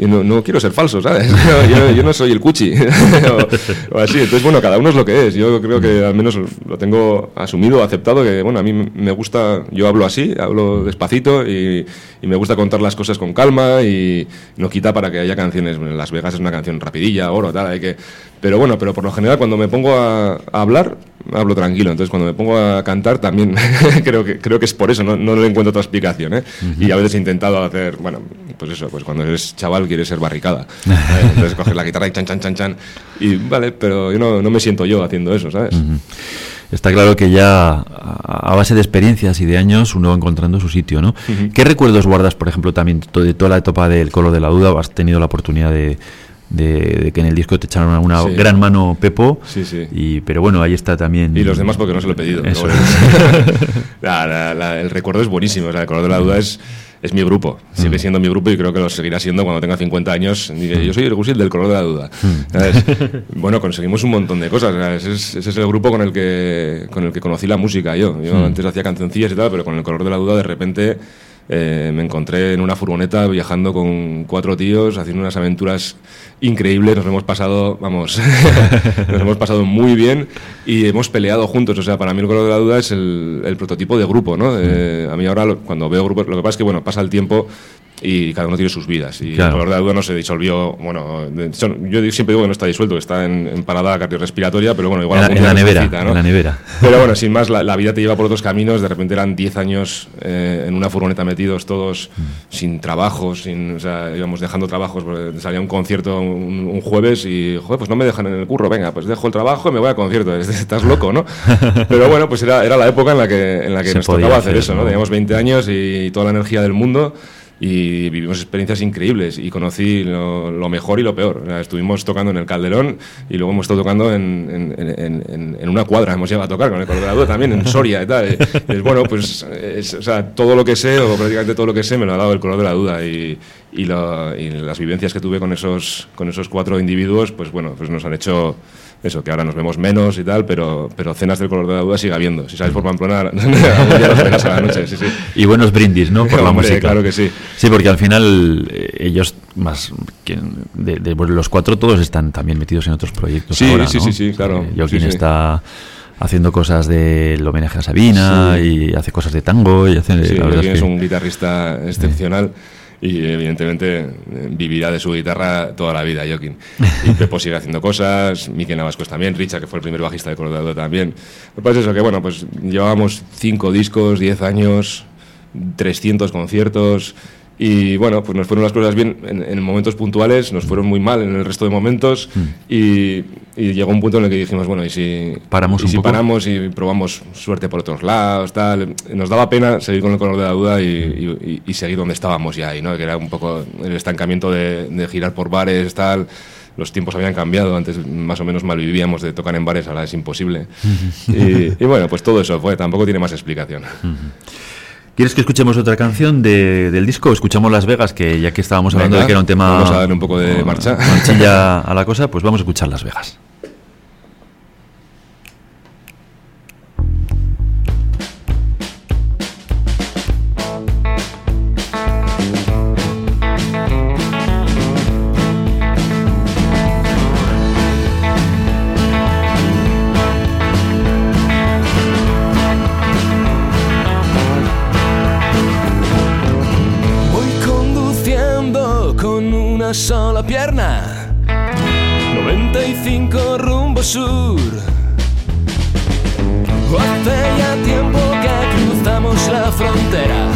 Y 0.00 0.06
no, 0.06 0.24
no 0.24 0.42
quiero 0.42 0.58
ser 0.58 0.72
falso, 0.72 1.02
¿sabes? 1.02 1.30
Yo, 1.94 2.02
no 2.02 2.14
soy 2.14 2.32
el 2.32 2.40
cuchi 2.40 2.72
o, 3.92 3.98
así. 3.98 4.14
Entonces, 4.14 4.42
bueno, 4.42 4.62
cada 4.62 4.78
uno 4.78 4.88
es 4.88 4.94
lo 4.94 5.04
que 5.04 5.26
es. 5.26 5.34
Yo 5.34 5.60
creo 5.60 5.78
que 5.78 6.02
al 6.02 6.14
menos 6.14 6.38
lo 6.66 6.78
tengo 6.78 7.32
asumido, 7.34 7.82
aceptado, 7.82 8.24
que 8.24 8.40
bueno, 8.42 8.58
a 8.58 8.62
mí 8.62 8.72
me 8.72 9.10
gusta, 9.10 9.62
yo 9.70 9.86
hablo 9.88 10.06
así, 10.06 10.34
hablo 10.40 10.84
despacito 10.84 11.46
y, 11.46 11.86
y 12.22 12.26
me 12.26 12.36
gusta 12.36 12.56
contar 12.56 12.80
las 12.80 12.96
cosas 12.96 13.18
con 13.18 13.34
calma 13.34 13.82
y 13.82 14.26
no 14.56 14.70
quita 14.70 14.94
para 14.94 15.10
que 15.10 15.18
haya 15.18 15.36
canciones. 15.36 15.78
Las 15.78 16.10
Vegas 16.10 16.32
es 16.32 16.40
una 16.40 16.50
canción 16.50 16.80
rapidilla, 16.80 17.30
oro, 17.30 17.52
tal, 17.52 17.66
hay 17.66 17.80
que... 17.80 17.96
Pero 18.40 18.56
bueno, 18.56 18.78
pero 18.78 18.94
por 18.94 19.04
lo 19.04 19.12
general 19.12 19.36
cuando 19.36 19.58
me 19.58 19.68
pongo 19.68 19.92
a, 19.92 20.40
a 20.50 20.62
hablar, 20.62 20.96
hablo 21.32 21.54
tranquilo. 21.54 21.90
Entonces 21.90 22.10
cuando 22.10 22.26
me 22.26 22.34
pongo 22.34 22.58
a 22.58 22.82
cantar 22.82 23.18
también 23.18 23.54
creo 24.04 24.24
que 24.24 24.38
creo 24.38 24.58
que 24.58 24.64
es 24.64 24.74
por 24.74 24.90
eso, 24.90 25.02
no, 25.02 25.16
no 25.16 25.36
le 25.36 25.46
encuentro 25.46 25.70
otra 25.70 25.82
explicación. 25.82 26.34
¿eh? 26.34 26.44
Y 26.78 26.90
a 26.90 26.96
veces 26.96 27.14
he 27.14 27.18
intentado 27.18 27.62
hacer, 27.62 27.96
bueno, 27.96 28.20
pues 28.58 28.72
eso, 28.72 28.88
pues 28.88 29.04
cuando 29.04 29.24
eres 29.24 29.54
chaval 29.56 29.86
quieres 29.86 30.08
ser 30.08 30.18
barricada. 30.18 30.66
Entonces 31.22 31.54
coges 31.54 31.74
la 31.74 31.84
guitarra 31.84 32.06
y 32.06 32.10
chan, 32.12 32.24
chan, 32.24 32.40
chan, 32.40 32.54
chan. 32.54 32.76
Y 33.20 33.36
vale, 33.36 33.72
pero 33.72 34.12
yo 34.12 34.18
no, 34.18 34.42
no 34.42 34.50
me 34.50 34.60
siento 34.60 34.86
yo 34.86 35.02
haciendo 35.02 35.34
eso, 35.34 35.50
¿sabes? 35.50 35.74
Está 36.72 36.92
claro 36.92 37.16
que 37.16 37.30
ya 37.30 37.80
a 37.80 38.54
base 38.54 38.74
de 38.74 38.80
experiencias 38.80 39.40
y 39.40 39.44
de 39.44 39.58
años 39.58 39.96
uno 39.96 40.10
va 40.10 40.14
encontrando 40.14 40.60
su 40.60 40.68
sitio, 40.68 41.02
¿no? 41.02 41.14
¿Qué 41.52 41.64
recuerdos 41.64 42.06
guardas, 42.06 42.36
por 42.36 42.48
ejemplo, 42.48 42.72
también 42.72 43.00
de 43.12 43.34
toda 43.34 43.48
la 43.48 43.56
etapa 43.56 43.88
del 43.88 44.12
color 44.12 44.32
de 44.32 44.40
la 44.40 44.48
duda? 44.48 44.78
¿Has 44.78 44.90
tenido 44.90 45.18
la 45.18 45.26
oportunidad 45.26 45.72
de, 45.72 45.98
de- 46.50 47.00
de 47.04 47.12
que 47.12 47.20
en 47.20 47.26
el 47.26 47.34
disco 47.34 47.58
te 47.58 47.66
echaron 47.66 47.96
una 48.04 48.22
Sí. 48.22 48.30
gran 48.34 48.58
mano 48.58 48.96
Pepo? 49.00 49.40
Sí, 49.46 49.64
sí. 49.64 49.86
Y, 49.92 50.20
pero 50.20 50.40
bueno, 50.42 50.60
ahí 50.62 50.74
está 50.74 50.96
también... 50.96 51.36
Y 51.36 51.44
los 51.44 51.56
demás 51.56 51.76
porque 51.76 51.94
no 51.94 52.00
se 52.00 52.06
lo 52.06 52.12
he 52.12 52.16
pedido. 52.16 52.44
Eso. 52.44 52.66
La- 54.02 54.26
la- 54.26 54.54
la- 54.54 54.80
el 54.80 54.90
recuerdo 54.90 55.22
es 55.22 55.28
buenísimo. 55.28 55.68
o 55.68 55.72
sea, 55.72 55.82
el 55.82 55.86
color 55.86 56.02
de 56.02 56.08
la 56.08 56.18
duda 56.18 56.38
es, 56.38 56.58
es 57.02 57.12
mi 57.14 57.22
grupo. 57.22 57.58
Sigue 57.72 57.98
siendo 57.98 58.18
mi 58.20 58.28
grupo 58.28 58.50
y 58.50 58.56
creo 58.56 58.72
que 58.72 58.80
lo 58.80 58.88
seguirá 58.90 59.20
siendo 59.20 59.44
cuando 59.44 59.60
tenga 59.60 59.76
50 59.76 60.12
años. 60.12 60.52
Diré, 60.54 60.84
Yo 60.84 60.92
soy 60.92 61.04
el 61.04 61.14
Gusil 61.14 61.36
del 61.38 61.48
color 61.48 61.68
de 61.68 61.74
la 61.74 61.82
duda. 61.82 62.10
¿Sabes? 62.52 62.84
Bueno, 63.34 63.60
conseguimos 63.60 64.02
un 64.04 64.10
montón 64.10 64.40
de 64.40 64.48
cosas. 64.48 64.74
es, 65.04 65.34
ese 65.36 65.50
es 65.50 65.56
el 65.56 65.66
grupo 65.66 65.90
con 65.90 66.02
el, 66.02 66.12
que, 66.12 66.86
con 66.90 67.04
el 67.04 67.12
que 67.12 67.20
conocí 67.20 67.46
la 67.46 67.56
música 67.56 67.96
yo. 67.96 68.20
Yo 68.22 68.44
antes 68.44 68.64
hacía 68.64 68.82
cancioncillas 68.82 69.32
y 69.32 69.34
tal, 69.34 69.50
pero 69.50 69.64
con 69.64 69.76
el 69.76 69.82
color 69.82 70.04
de 70.04 70.10
la 70.10 70.16
duda 70.16 70.36
de 70.36 70.42
repente... 70.42 70.98
eh, 71.52 71.90
me 71.92 72.04
encontré 72.04 72.54
en 72.54 72.60
una 72.60 72.76
furgoneta 72.76 73.26
viajando 73.26 73.72
con 73.72 74.22
cuatro 74.22 74.56
tíos, 74.56 74.96
haciendo 74.98 75.20
unas 75.20 75.36
aventuras 75.36 75.96
increíbles. 76.40 76.96
Nos 76.96 77.04
hemos 77.04 77.24
pasado, 77.24 77.76
vamos, 77.80 78.20
nos 79.10 79.20
hemos 79.20 79.36
pasado 79.36 79.64
muy 79.64 79.96
bien 79.96 80.28
y 80.64 80.86
hemos 80.86 81.08
peleado 81.08 81.48
juntos. 81.48 81.76
O 81.76 81.82
sea, 81.82 81.98
para 81.98 82.14
mí 82.14 82.20
el 82.20 82.28
color 82.28 82.44
de 82.44 82.50
la 82.50 82.56
duda 82.56 82.78
es 82.78 82.92
el, 82.92 83.56
prototipo 83.58 83.98
de 83.98 84.06
grupo, 84.06 84.36
¿no? 84.36 84.52
Eh, 84.60 85.08
a 85.10 85.16
mí 85.16 85.26
ahora 85.26 85.44
lo- 85.44 85.58
cuando 85.58 85.88
veo 85.88 86.04
grupos, 86.04 86.28
lo 86.28 86.36
que 86.36 86.42
pasa 86.42 86.50
es 86.50 86.56
que 86.56 86.62
bueno, 86.62 86.84
pasa 86.84 87.00
el 87.00 87.10
tiempo 87.10 87.48
y 88.02 88.32
cada 88.34 88.48
uno 88.48 88.56
tiene 88.56 88.70
sus 88.70 88.86
vidas. 88.86 89.20
Y 89.20 89.34
Claro. 89.34 89.48
el 89.48 89.52
color 89.52 89.68
de 89.68 89.74
la 89.74 89.80
duda 89.80 89.92
no 89.94 90.02
se 90.02 90.14
disolvió, 90.14 90.72
bueno, 90.74 91.26
son- 91.52 91.90
yo 91.90 92.00
siempre 92.12 92.32
digo 92.34 92.42
que 92.42 92.48
no 92.48 92.52
está 92.52 92.66
disuelto, 92.66 92.94
que 92.94 92.98
está 93.00 93.24
en, 93.24 93.46
en 93.46 93.62
parada 93.62 93.98
cardiorrespiratoria, 93.98 94.74
pero 94.74 94.88
bueno, 94.88 95.02
igual 95.04 95.20
En 95.24 95.28
la- 95.28 95.36
en 95.36 95.42
la 95.44 95.54
nevera, 95.54 95.80
necesita, 95.82 96.02
¿no? 96.04 96.10
en 96.10 96.14
la 96.16 96.22
nevera. 96.22 96.58
Pero 96.80 96.98
bueno, 96.98 97.14
sin 97.14 97.32
más, 97.32 97.50
la, 97.50 97.62
la 97.62 97.76
vida 97.76 97.92
te 97.92 98.00
lleva 98.00 98.16
por 98.16 98.24
otros 98.26 98.42
caminos. 98.42 98.80
De 98.80 98.88
repente 98.88 99.14
eran 99.14 99.36
10 99.36 99.56
años 99.56 100.08
eh, 100.22 100.64
en 100.66 100.74
una 100.74 100.88
furgoneta 100.90 101.24
metidos 101.24 101.66
todos 101.66 102.10
Mm. 102.16 102.22
sin 102.54 102.80
trabajo, 102.80 103.34
sin, 103.34 103.76
o 103.76 103.80
sea, 103.80 104.12
íbamos 104.16 104.40
dejando 104.40 104.66
trabajos. 104.66 105.04
porque 105.04 105.38
Salía 105.40 105.60
un 105.60 105.66
concierto 105.66 106.20
un, 106.20 106.68
un 106.72 106.80
jueves 106.80 107.24
y, 107.26 107.58
joder, 107.62 107.78
pues 107.78 107.90
no 107.90 107.96
me 107.96 108.04
dejan 108.04 108.26
en 108.26 108.34
el 108.34 108.46
curro. 108.46 108.68
Venga, 108.68 108.92
pues 108.92 109.06
dejo 109.06 109.26
el 109.26 109.32
trabajo 109.32 109.68
y 109.68 109.72
me 109.72 109.78
voy 109.80 109.88
al 109.88 109.94
concierto. 109.94 110.34
Estás 110.40 110.84
loco, 110.84 111.12
¿no? 111.12 111.24
Pero 111.88 112.08
bueno, 112.08 112.28
pues 112.28 112.42
era, 112.42 112.64
era 112.64 112.76
la 112.76 112.88
época 112.88 113.12
en 113.12 113.18
la 113.18 113.28
que, 113.28 113.64
en 113.66 113.74
la 113.74 113.82
que 113.82 113.90
Se 113.90 113.94
nos 113.96 114.06
tocaba 114.06 114.36
hacer 114.36 114.50
hacer, 114.52 114.56
eso, 114.56 114.72
¿no? 114.74 114.78
¿no? 114.80 114.84
Teníamos 114.84 115.10
20 115.10 115.34
años 115.34 115.66
y 115.68 116.10
toda 116.12 116.24
la 116.24 116.30
energía 116.30 116.62
del 116.62 116.72
mundo. 116.72 117.14
Y 117.62 118.08
vivimos 118.08 118.38
experiencias 118.40 118.80
increíbles 118.80 119.36
y 119.38 119.50
conocí 119.50 120.02
lo, 120.02 120.50
lo 120.50 120.68
mejor 120.70 120.98
y 120.98 121.02
lo 121.02 121.14
peor. 121.14 121.42
O 121.42 121.46
sea, 121.46 121.60
estuvimos 121.60 122.06
tocando 122.06 122.30
en 122.30 122.38
el 122.38 122.46
Calderón 122.46 122.96
y 123.28 123.36
luego 123.36 123.52
hemos 123.52 123.64
estado 123.64 123.80
tocando 123.82 124.14
en, 124.14 124.74
en- 124.78 124.94
en- 125.28 125.56
en- 125.60 125.68
una 125.68 125.84
cuadra, 125.84 126.14
hemos 126.14 126.30
llegado 126.30 126.46
a 126.46 126.48
tocar 126.48 126.70
con 126.70 126.80
el 126.80 126.86
Color 126.86 127.00
de 127.02 127.06
la 127.06 127.12
Duda 127.12 127.26
también, 127.26 127.52
en 127.52 127.66
Soria 127.66 128.02
y 128.02 128.06
tal. 128.06 128.38
Y 128.66 128.72
es 128.72 128.82
bueno, 128.82 129.02
pues 129.02 129.42
es- 129.52 129.92
o 129.92 130.00
sea, 130.02 130.26
todo 130.34 130.56
lo 130.56 130.64
que 130.64 130.74
sé, 130.74 130.98
o 131.00 131.14
prácticamente 131.16 131.54
todo 131.54 131.66
lo 131.66 131.74
que 131.74 131.82
sé, 131.82 131.98
me 131.98 132.06
lo 132.06 132.14
ha 132.14 132.16
dado 132.16 132.32
el 132.32 132.40
Color 132.40 132.56
de 132.56 132.64
la 132.64 132.72
Duda. 132.72 133.04
Y, 133.04 133.36
y, 133.72 133.84
lo- 133.84 134.34
y 134.34 134.48
las 134.50 134.78
vivencias 134.78 135.12
que 135.12 135.20
tuve 135.20 135.38
con 135.38 135.52
esos, 135.52 136.08
con 136.14 136.30
esos 136.30 136.48
cuatro 136.48 136.80
individuos, 136.80 137.30
pues 137.30 137.52
bueno, 137.52 137.74
pues 137.76 137.90
nos 137.90 138.02
han 138.06 138.14
hecho 138.14 138.56
eso, 139.02 139.24
que 139.24 139.30
ahora 139.30 139.44
nos 139.44 139.54
vemos 139.54 139.78
menos 139.78 140.18
y 140.18 140.24
tal, 140.24 140.44
pero, 140.44 140.90
pero 140.94 141.14
cenas 141.14 141.38
del 141.38 141.48
Color 141.48 141.66
de 141.68 141.74
la 141.74 141.80
Duda 141.80 141.96
sigue 141.98 142.12
habiendo. 142.12 142.48
Si 142.48 142.56
sales 142.56 142.72
por 142.74 142.82
Pamplona, 142.82 143.20
algún 143.20 143.50
día 143.52 144.08
los 144.08 144.18
verás 144.18 144.44
a 144.44 144.48
la 144.56 144.60
noche, 144.60 144.86
sí, 144.86 144.96
sí. 144.96 145.06
Y 145.36 145.44
buenos 145.46 145.72
brindis, 145.72 146.10
¿no? 146.10 146.26
Por 146.26 146.42
la 146.42 146.52
música. 146.52 146.80
claro 146.80 147.02
que 147.02 147.10
sí. 147.12 147.30
Sí, 147.56 147.68
porque 147.70 147.88
al 147.88 147.96
final 147.98 148.68
eh, 148.70 148.90
ellos, 149.00 149.34
más 149.56 149.92
que 150.24 150.38
de, 150.74 150.96
de- 150.96 151.16
pues 151.16 151.30
los 151.30 151.48
cuatro, 151.48 151.78
todos 151.78 151.98
están 152.00 152.30
también 152.32 152.58
metidos 152.58 152.86
en 152.88 152.92
otros 152.92 153.12
proyectos. 153.12 153.56
Sí, 153.56 153.70
ahora, 153.70 153.86
sí, 153.86 153.98
¿no? 153.98 154.04
sí, 154.04 154.12
sí, 154.12 154.32
claro. 154.36 154.62
Eh, 154.64 154.72
Joaquín 154.76 155.00
Sí, 155.00 155.06
está 155.08 155.62
haciendo 156.18 156.52
cosas 156.52 156.86
del 156.86 157.46
homenaje 157.46 157.78
a 157.78 157.82
Sabina 157.82 158.58
y 158.60 158.92
hace 158.94 159.10
cosas 159.12 159.32
de 159.32 159.40
tango 159.40 159.88
y 159.88 159.96
hace. 159.96 160.26
Sí, 160.26 160.34
la 160.34 160.60
es 160.60 160.78
que- 160.78 160.84
un 160.84 161.00
guitarrista 161.00 161.80
excepcional 161.86 162.50
y 163.02 163.24
evidentemente 163.24 164.06
vivirá 164.50 164.90
de 164.90 165.00
su 165.00 165.12
guitarra 165.12 165.74
toda 165.74 165.92
la 165.94 166.02
vida, 166.02 166.22
Joaquín. 166.26 166.56
Y 167.04 167.10
Pepo 167.12 167.38
sigue 167.38 167.56
haciendo 167.56 167.80
cosas, 167.80 168.48
Miki 168.48 168.74
Navascos 168.74 169.08
también, 169.08 169.34
Richa, 169.34 169.58
que 169.58 169.66
fue 169.66 169.78
el 169.78 169.82
primer 169.82 170.00
bajista 170.02 170.30
de 170.30 170.36
Colorado 170.36 170.74
también. 170.74 171.14
Pues 171.62 171.76
eso, 171.76 171.94
que 171.94 172.00
bueno, 172.00 172.20
pues 172.20 172.46
llevábamos 172.62 173.22
cinco 173.34 173.72
discos, 173.72 174.20
10 174.20 174.42
años, 174.42 175.04
300 175.76 176.30
conciertos. 176.30 177.14
Y 177.62 177.98
bueno, 177.98 178.22
pues 178.22 178.34
nos 178.38 178.46
fueron 178.46 178.62
las 178.64 178.72
cosas 178.72 178.94
bien 178.94 179.18
en, 179.26 179.42
en 179.42 179.62
momentos 179.62 179.94
puntuales, 179.94 180.50
nos 180.50 180.64
fueron 180.64 180.86
muy 180.86 180.98
mal 180.98 181.20
en 181.20 181.34
el 181.36 181.44
resto 181.44 181.66
de 181.66 181.70
momentos. 181.70 182.30
Y, 182.70 183.22
y 183.54 183.74
llegó 183.74 183.90
un 183.90 184.00
punto 184.00 184.16
en 184.16 184.24
el 184.24 184.30
que 184.30 184.36
dijimos, 184.36 184.66
bueno, 184.66 184.82
¿y 184.82 184.88
si 184.88 185.34
Paramos 185.50 185.82
y 185.82 185.84
un 185.84 185.90
si 185.90 185.96
poco? 185.98 186.04
paramos 186.04 186.46
y 186.46 186.70
probamos 186.70 187.20
suerte 187.34 187.68
por 187.68 187.80
otros 187.80 188.02
lados, 188.02 188.54
tal. 188.54 188.94
Nos 189.12 189.28
daba 189.28 189.50
pena 189.50 189.78
seguir 189.82 190.00
con 190.00 190.10
el 190.12 190.16
color 190.18 190.38
de 190.38 190.42
la 190.44 190.52
duda 190.52 190.80
y, 190.80 190.86
y- 190.86 191.62
y 191.70 191.74
seguir 191.74 191.98
donde 191.98 192.14
estábamos 192.14 192.56
ya 192.56 192.70
ahí, 192.70 192.80
¿no? 192.80 192.96
Que 192.96 193.02
era 193.02 193.18
un 193.18 193.28
poco 193.28 193.62
el 193.84 193.92
estancamiento 193.92 194.50
de, 194.50 194.88
de 194.88 195.06
girar 195.08 195.34
por 195.34 195.50
bares, 195.50 195.92
tal. 195.92 196.26
Los 196.78 196.92
tiempos 196.92 197.14
habían 197.14 197.34
cambiado, 197.34 197.76
antes 197.76 197.98
más 198.06 198.40
o 198.40 198.44
menos 198.46 198.64
mal 198.64 198.78
vivíamos 198.78 199.20
de 199.20 199.34
tocar 199.34 199.54
en 199.54 199.66
bares, 199.66 199.86
ahora 199.86 200.04
es 200.04 200.14
imposible. 200.14 200.66
y, 201.28 201.72
y 201.78 201.84
bueno, 201.84 202.08
pues 202.08 202.22
todo 202.22 202.40
eso 202.40 202.58
fue, 202.58 202.74
tampoco 202.78 203.04
tiene 203.04 203.18
más 203.18 203.32
explicación. 203.32 203.82
¿Quieres 205.16 205.34
que 205.34 205.42
escuchemos 205.42 205.76
otra 205.76 205.96
canción 205.96 206.40
de- 206.42 206.90
del 206.90 207.04
disco? 207.04 207.32
Escuchamos 207.32 207.70
Las 207.70 207.84
Vegas, 207.84 208.14
que 208.14 208.40
ya 208.40 208.52
que 208.52 208.60
estábamos 208.62 208.94
hablando 208.94 209.16
Venga, 209.16 209.24
de 209.24 209.26
que 209.26 209.32
era 209.32 209.40
un 209.40 209.46
tema. 209.46 209.70
vamos 209.74 209.90
a 209.90 209.96
darle 209.98 210.14
un 210.14 210.20
poco 210.20 210.38
de 210.38 210.64
marcha. 210.64 210.96
Marchilla 210.96 211.80
a 211.80 211.92
la 211.94 212.04
cosa, 212.06 212.30
pues 212.30 212.42
vamos 212.42 212.60
a 212.60 212.62
escuchar 212.62 212.88
Las 212.88 213.04
Vegas. 213.04 213.38
Sola 239.94 240.42
pierna. 240.42 241.02
95 242.34 243.58
rumbo 243.58 244.02
sur. 244.02 244.60
Hace 246.98 247.36
ya 247.58 247.74
tiempo 247.84 248.18
que 248.42 248.54
cruzamos 248.76 249.48
la 249.48 249.70
frontera 249.72 250.48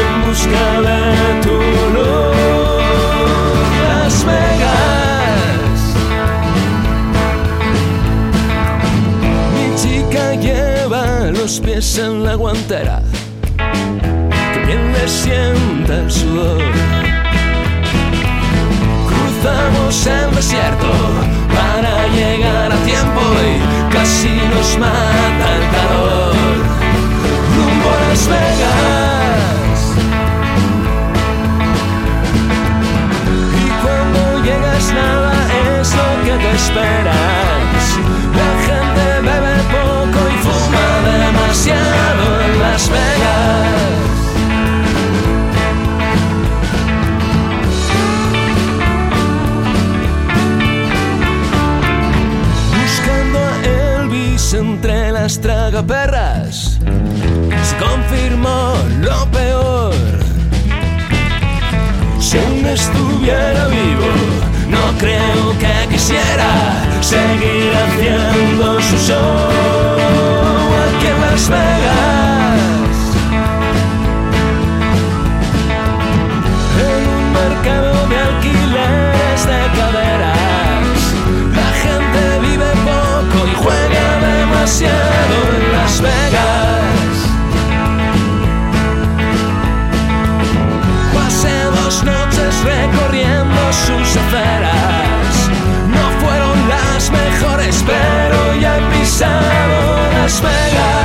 en 0.00 0.26
busca 0.26 0.80
de 0.80 1.40
tu 1.42 1.56
luz. 1.94 2.76
Las 3.88 4.24
Vegas. 4.24 5.80
Mi 9.54 9.66
chica 9.76 10.34
lleva 10.34 11.04
los 11.30 11.60
pies 11.60 11.98
en 11.98 12.24
la 12.24 12.34
guantera 12.34 13.02
que 13.56 14.60
bien 14.66 14.92
le 14.92 15.08
sienta 15.08 16.00
el 16.00 16.10
sudor. 16.10 17.07
Cruzamos 19.48 20.06
el 20.06 20.34
desierto 20.34 20.90
para 21.54 22.06
llegar 22.08 22.70
a 22.70 22.76
tiempo 22.84 23.20
y 23.40 23.92
casi 23.92 24.36
nos 24.52 24.78
mata 24.78 25.46
el 25.56 25.64
calor. 25.74 26.34
Rumbo 27.56 27.88
a 27.88 28.08
Las 28.08 28.26
Vegas. 28.28 29.80
Y 33.56 33.68
cuando 33.82 34.44
llegas 34.44 34.92
nada 34.92 35.32
es 35.80 35.94
lo 35.94 36.08
que 36.24 36.34
te 36.44 36.50
esperas. 36.54 37.84
La 38.38 38.50
gente 38.66 39.04
bebe 39.22 39.56
poco 39.72 40.20
y 40.28 40.36
fuma 40.44 40.88
demasiado 41.08 42.24
en 42.44 42.60
Las 42.60 42.90
Vegas. 42.90 44.07
Sus 93.88 94.16
aceras. 94.16 95.50
No 95.88 96.04
fueron 96.20 96.68
las 96.68 97.10
mejores, 97.10 97.82
pero 97.86 98.60
ya 98.60 98.76
he 98.76 98.82
pisado 98.92 100.10
Las 100.12 100.42
Vegas. 100.42 100.97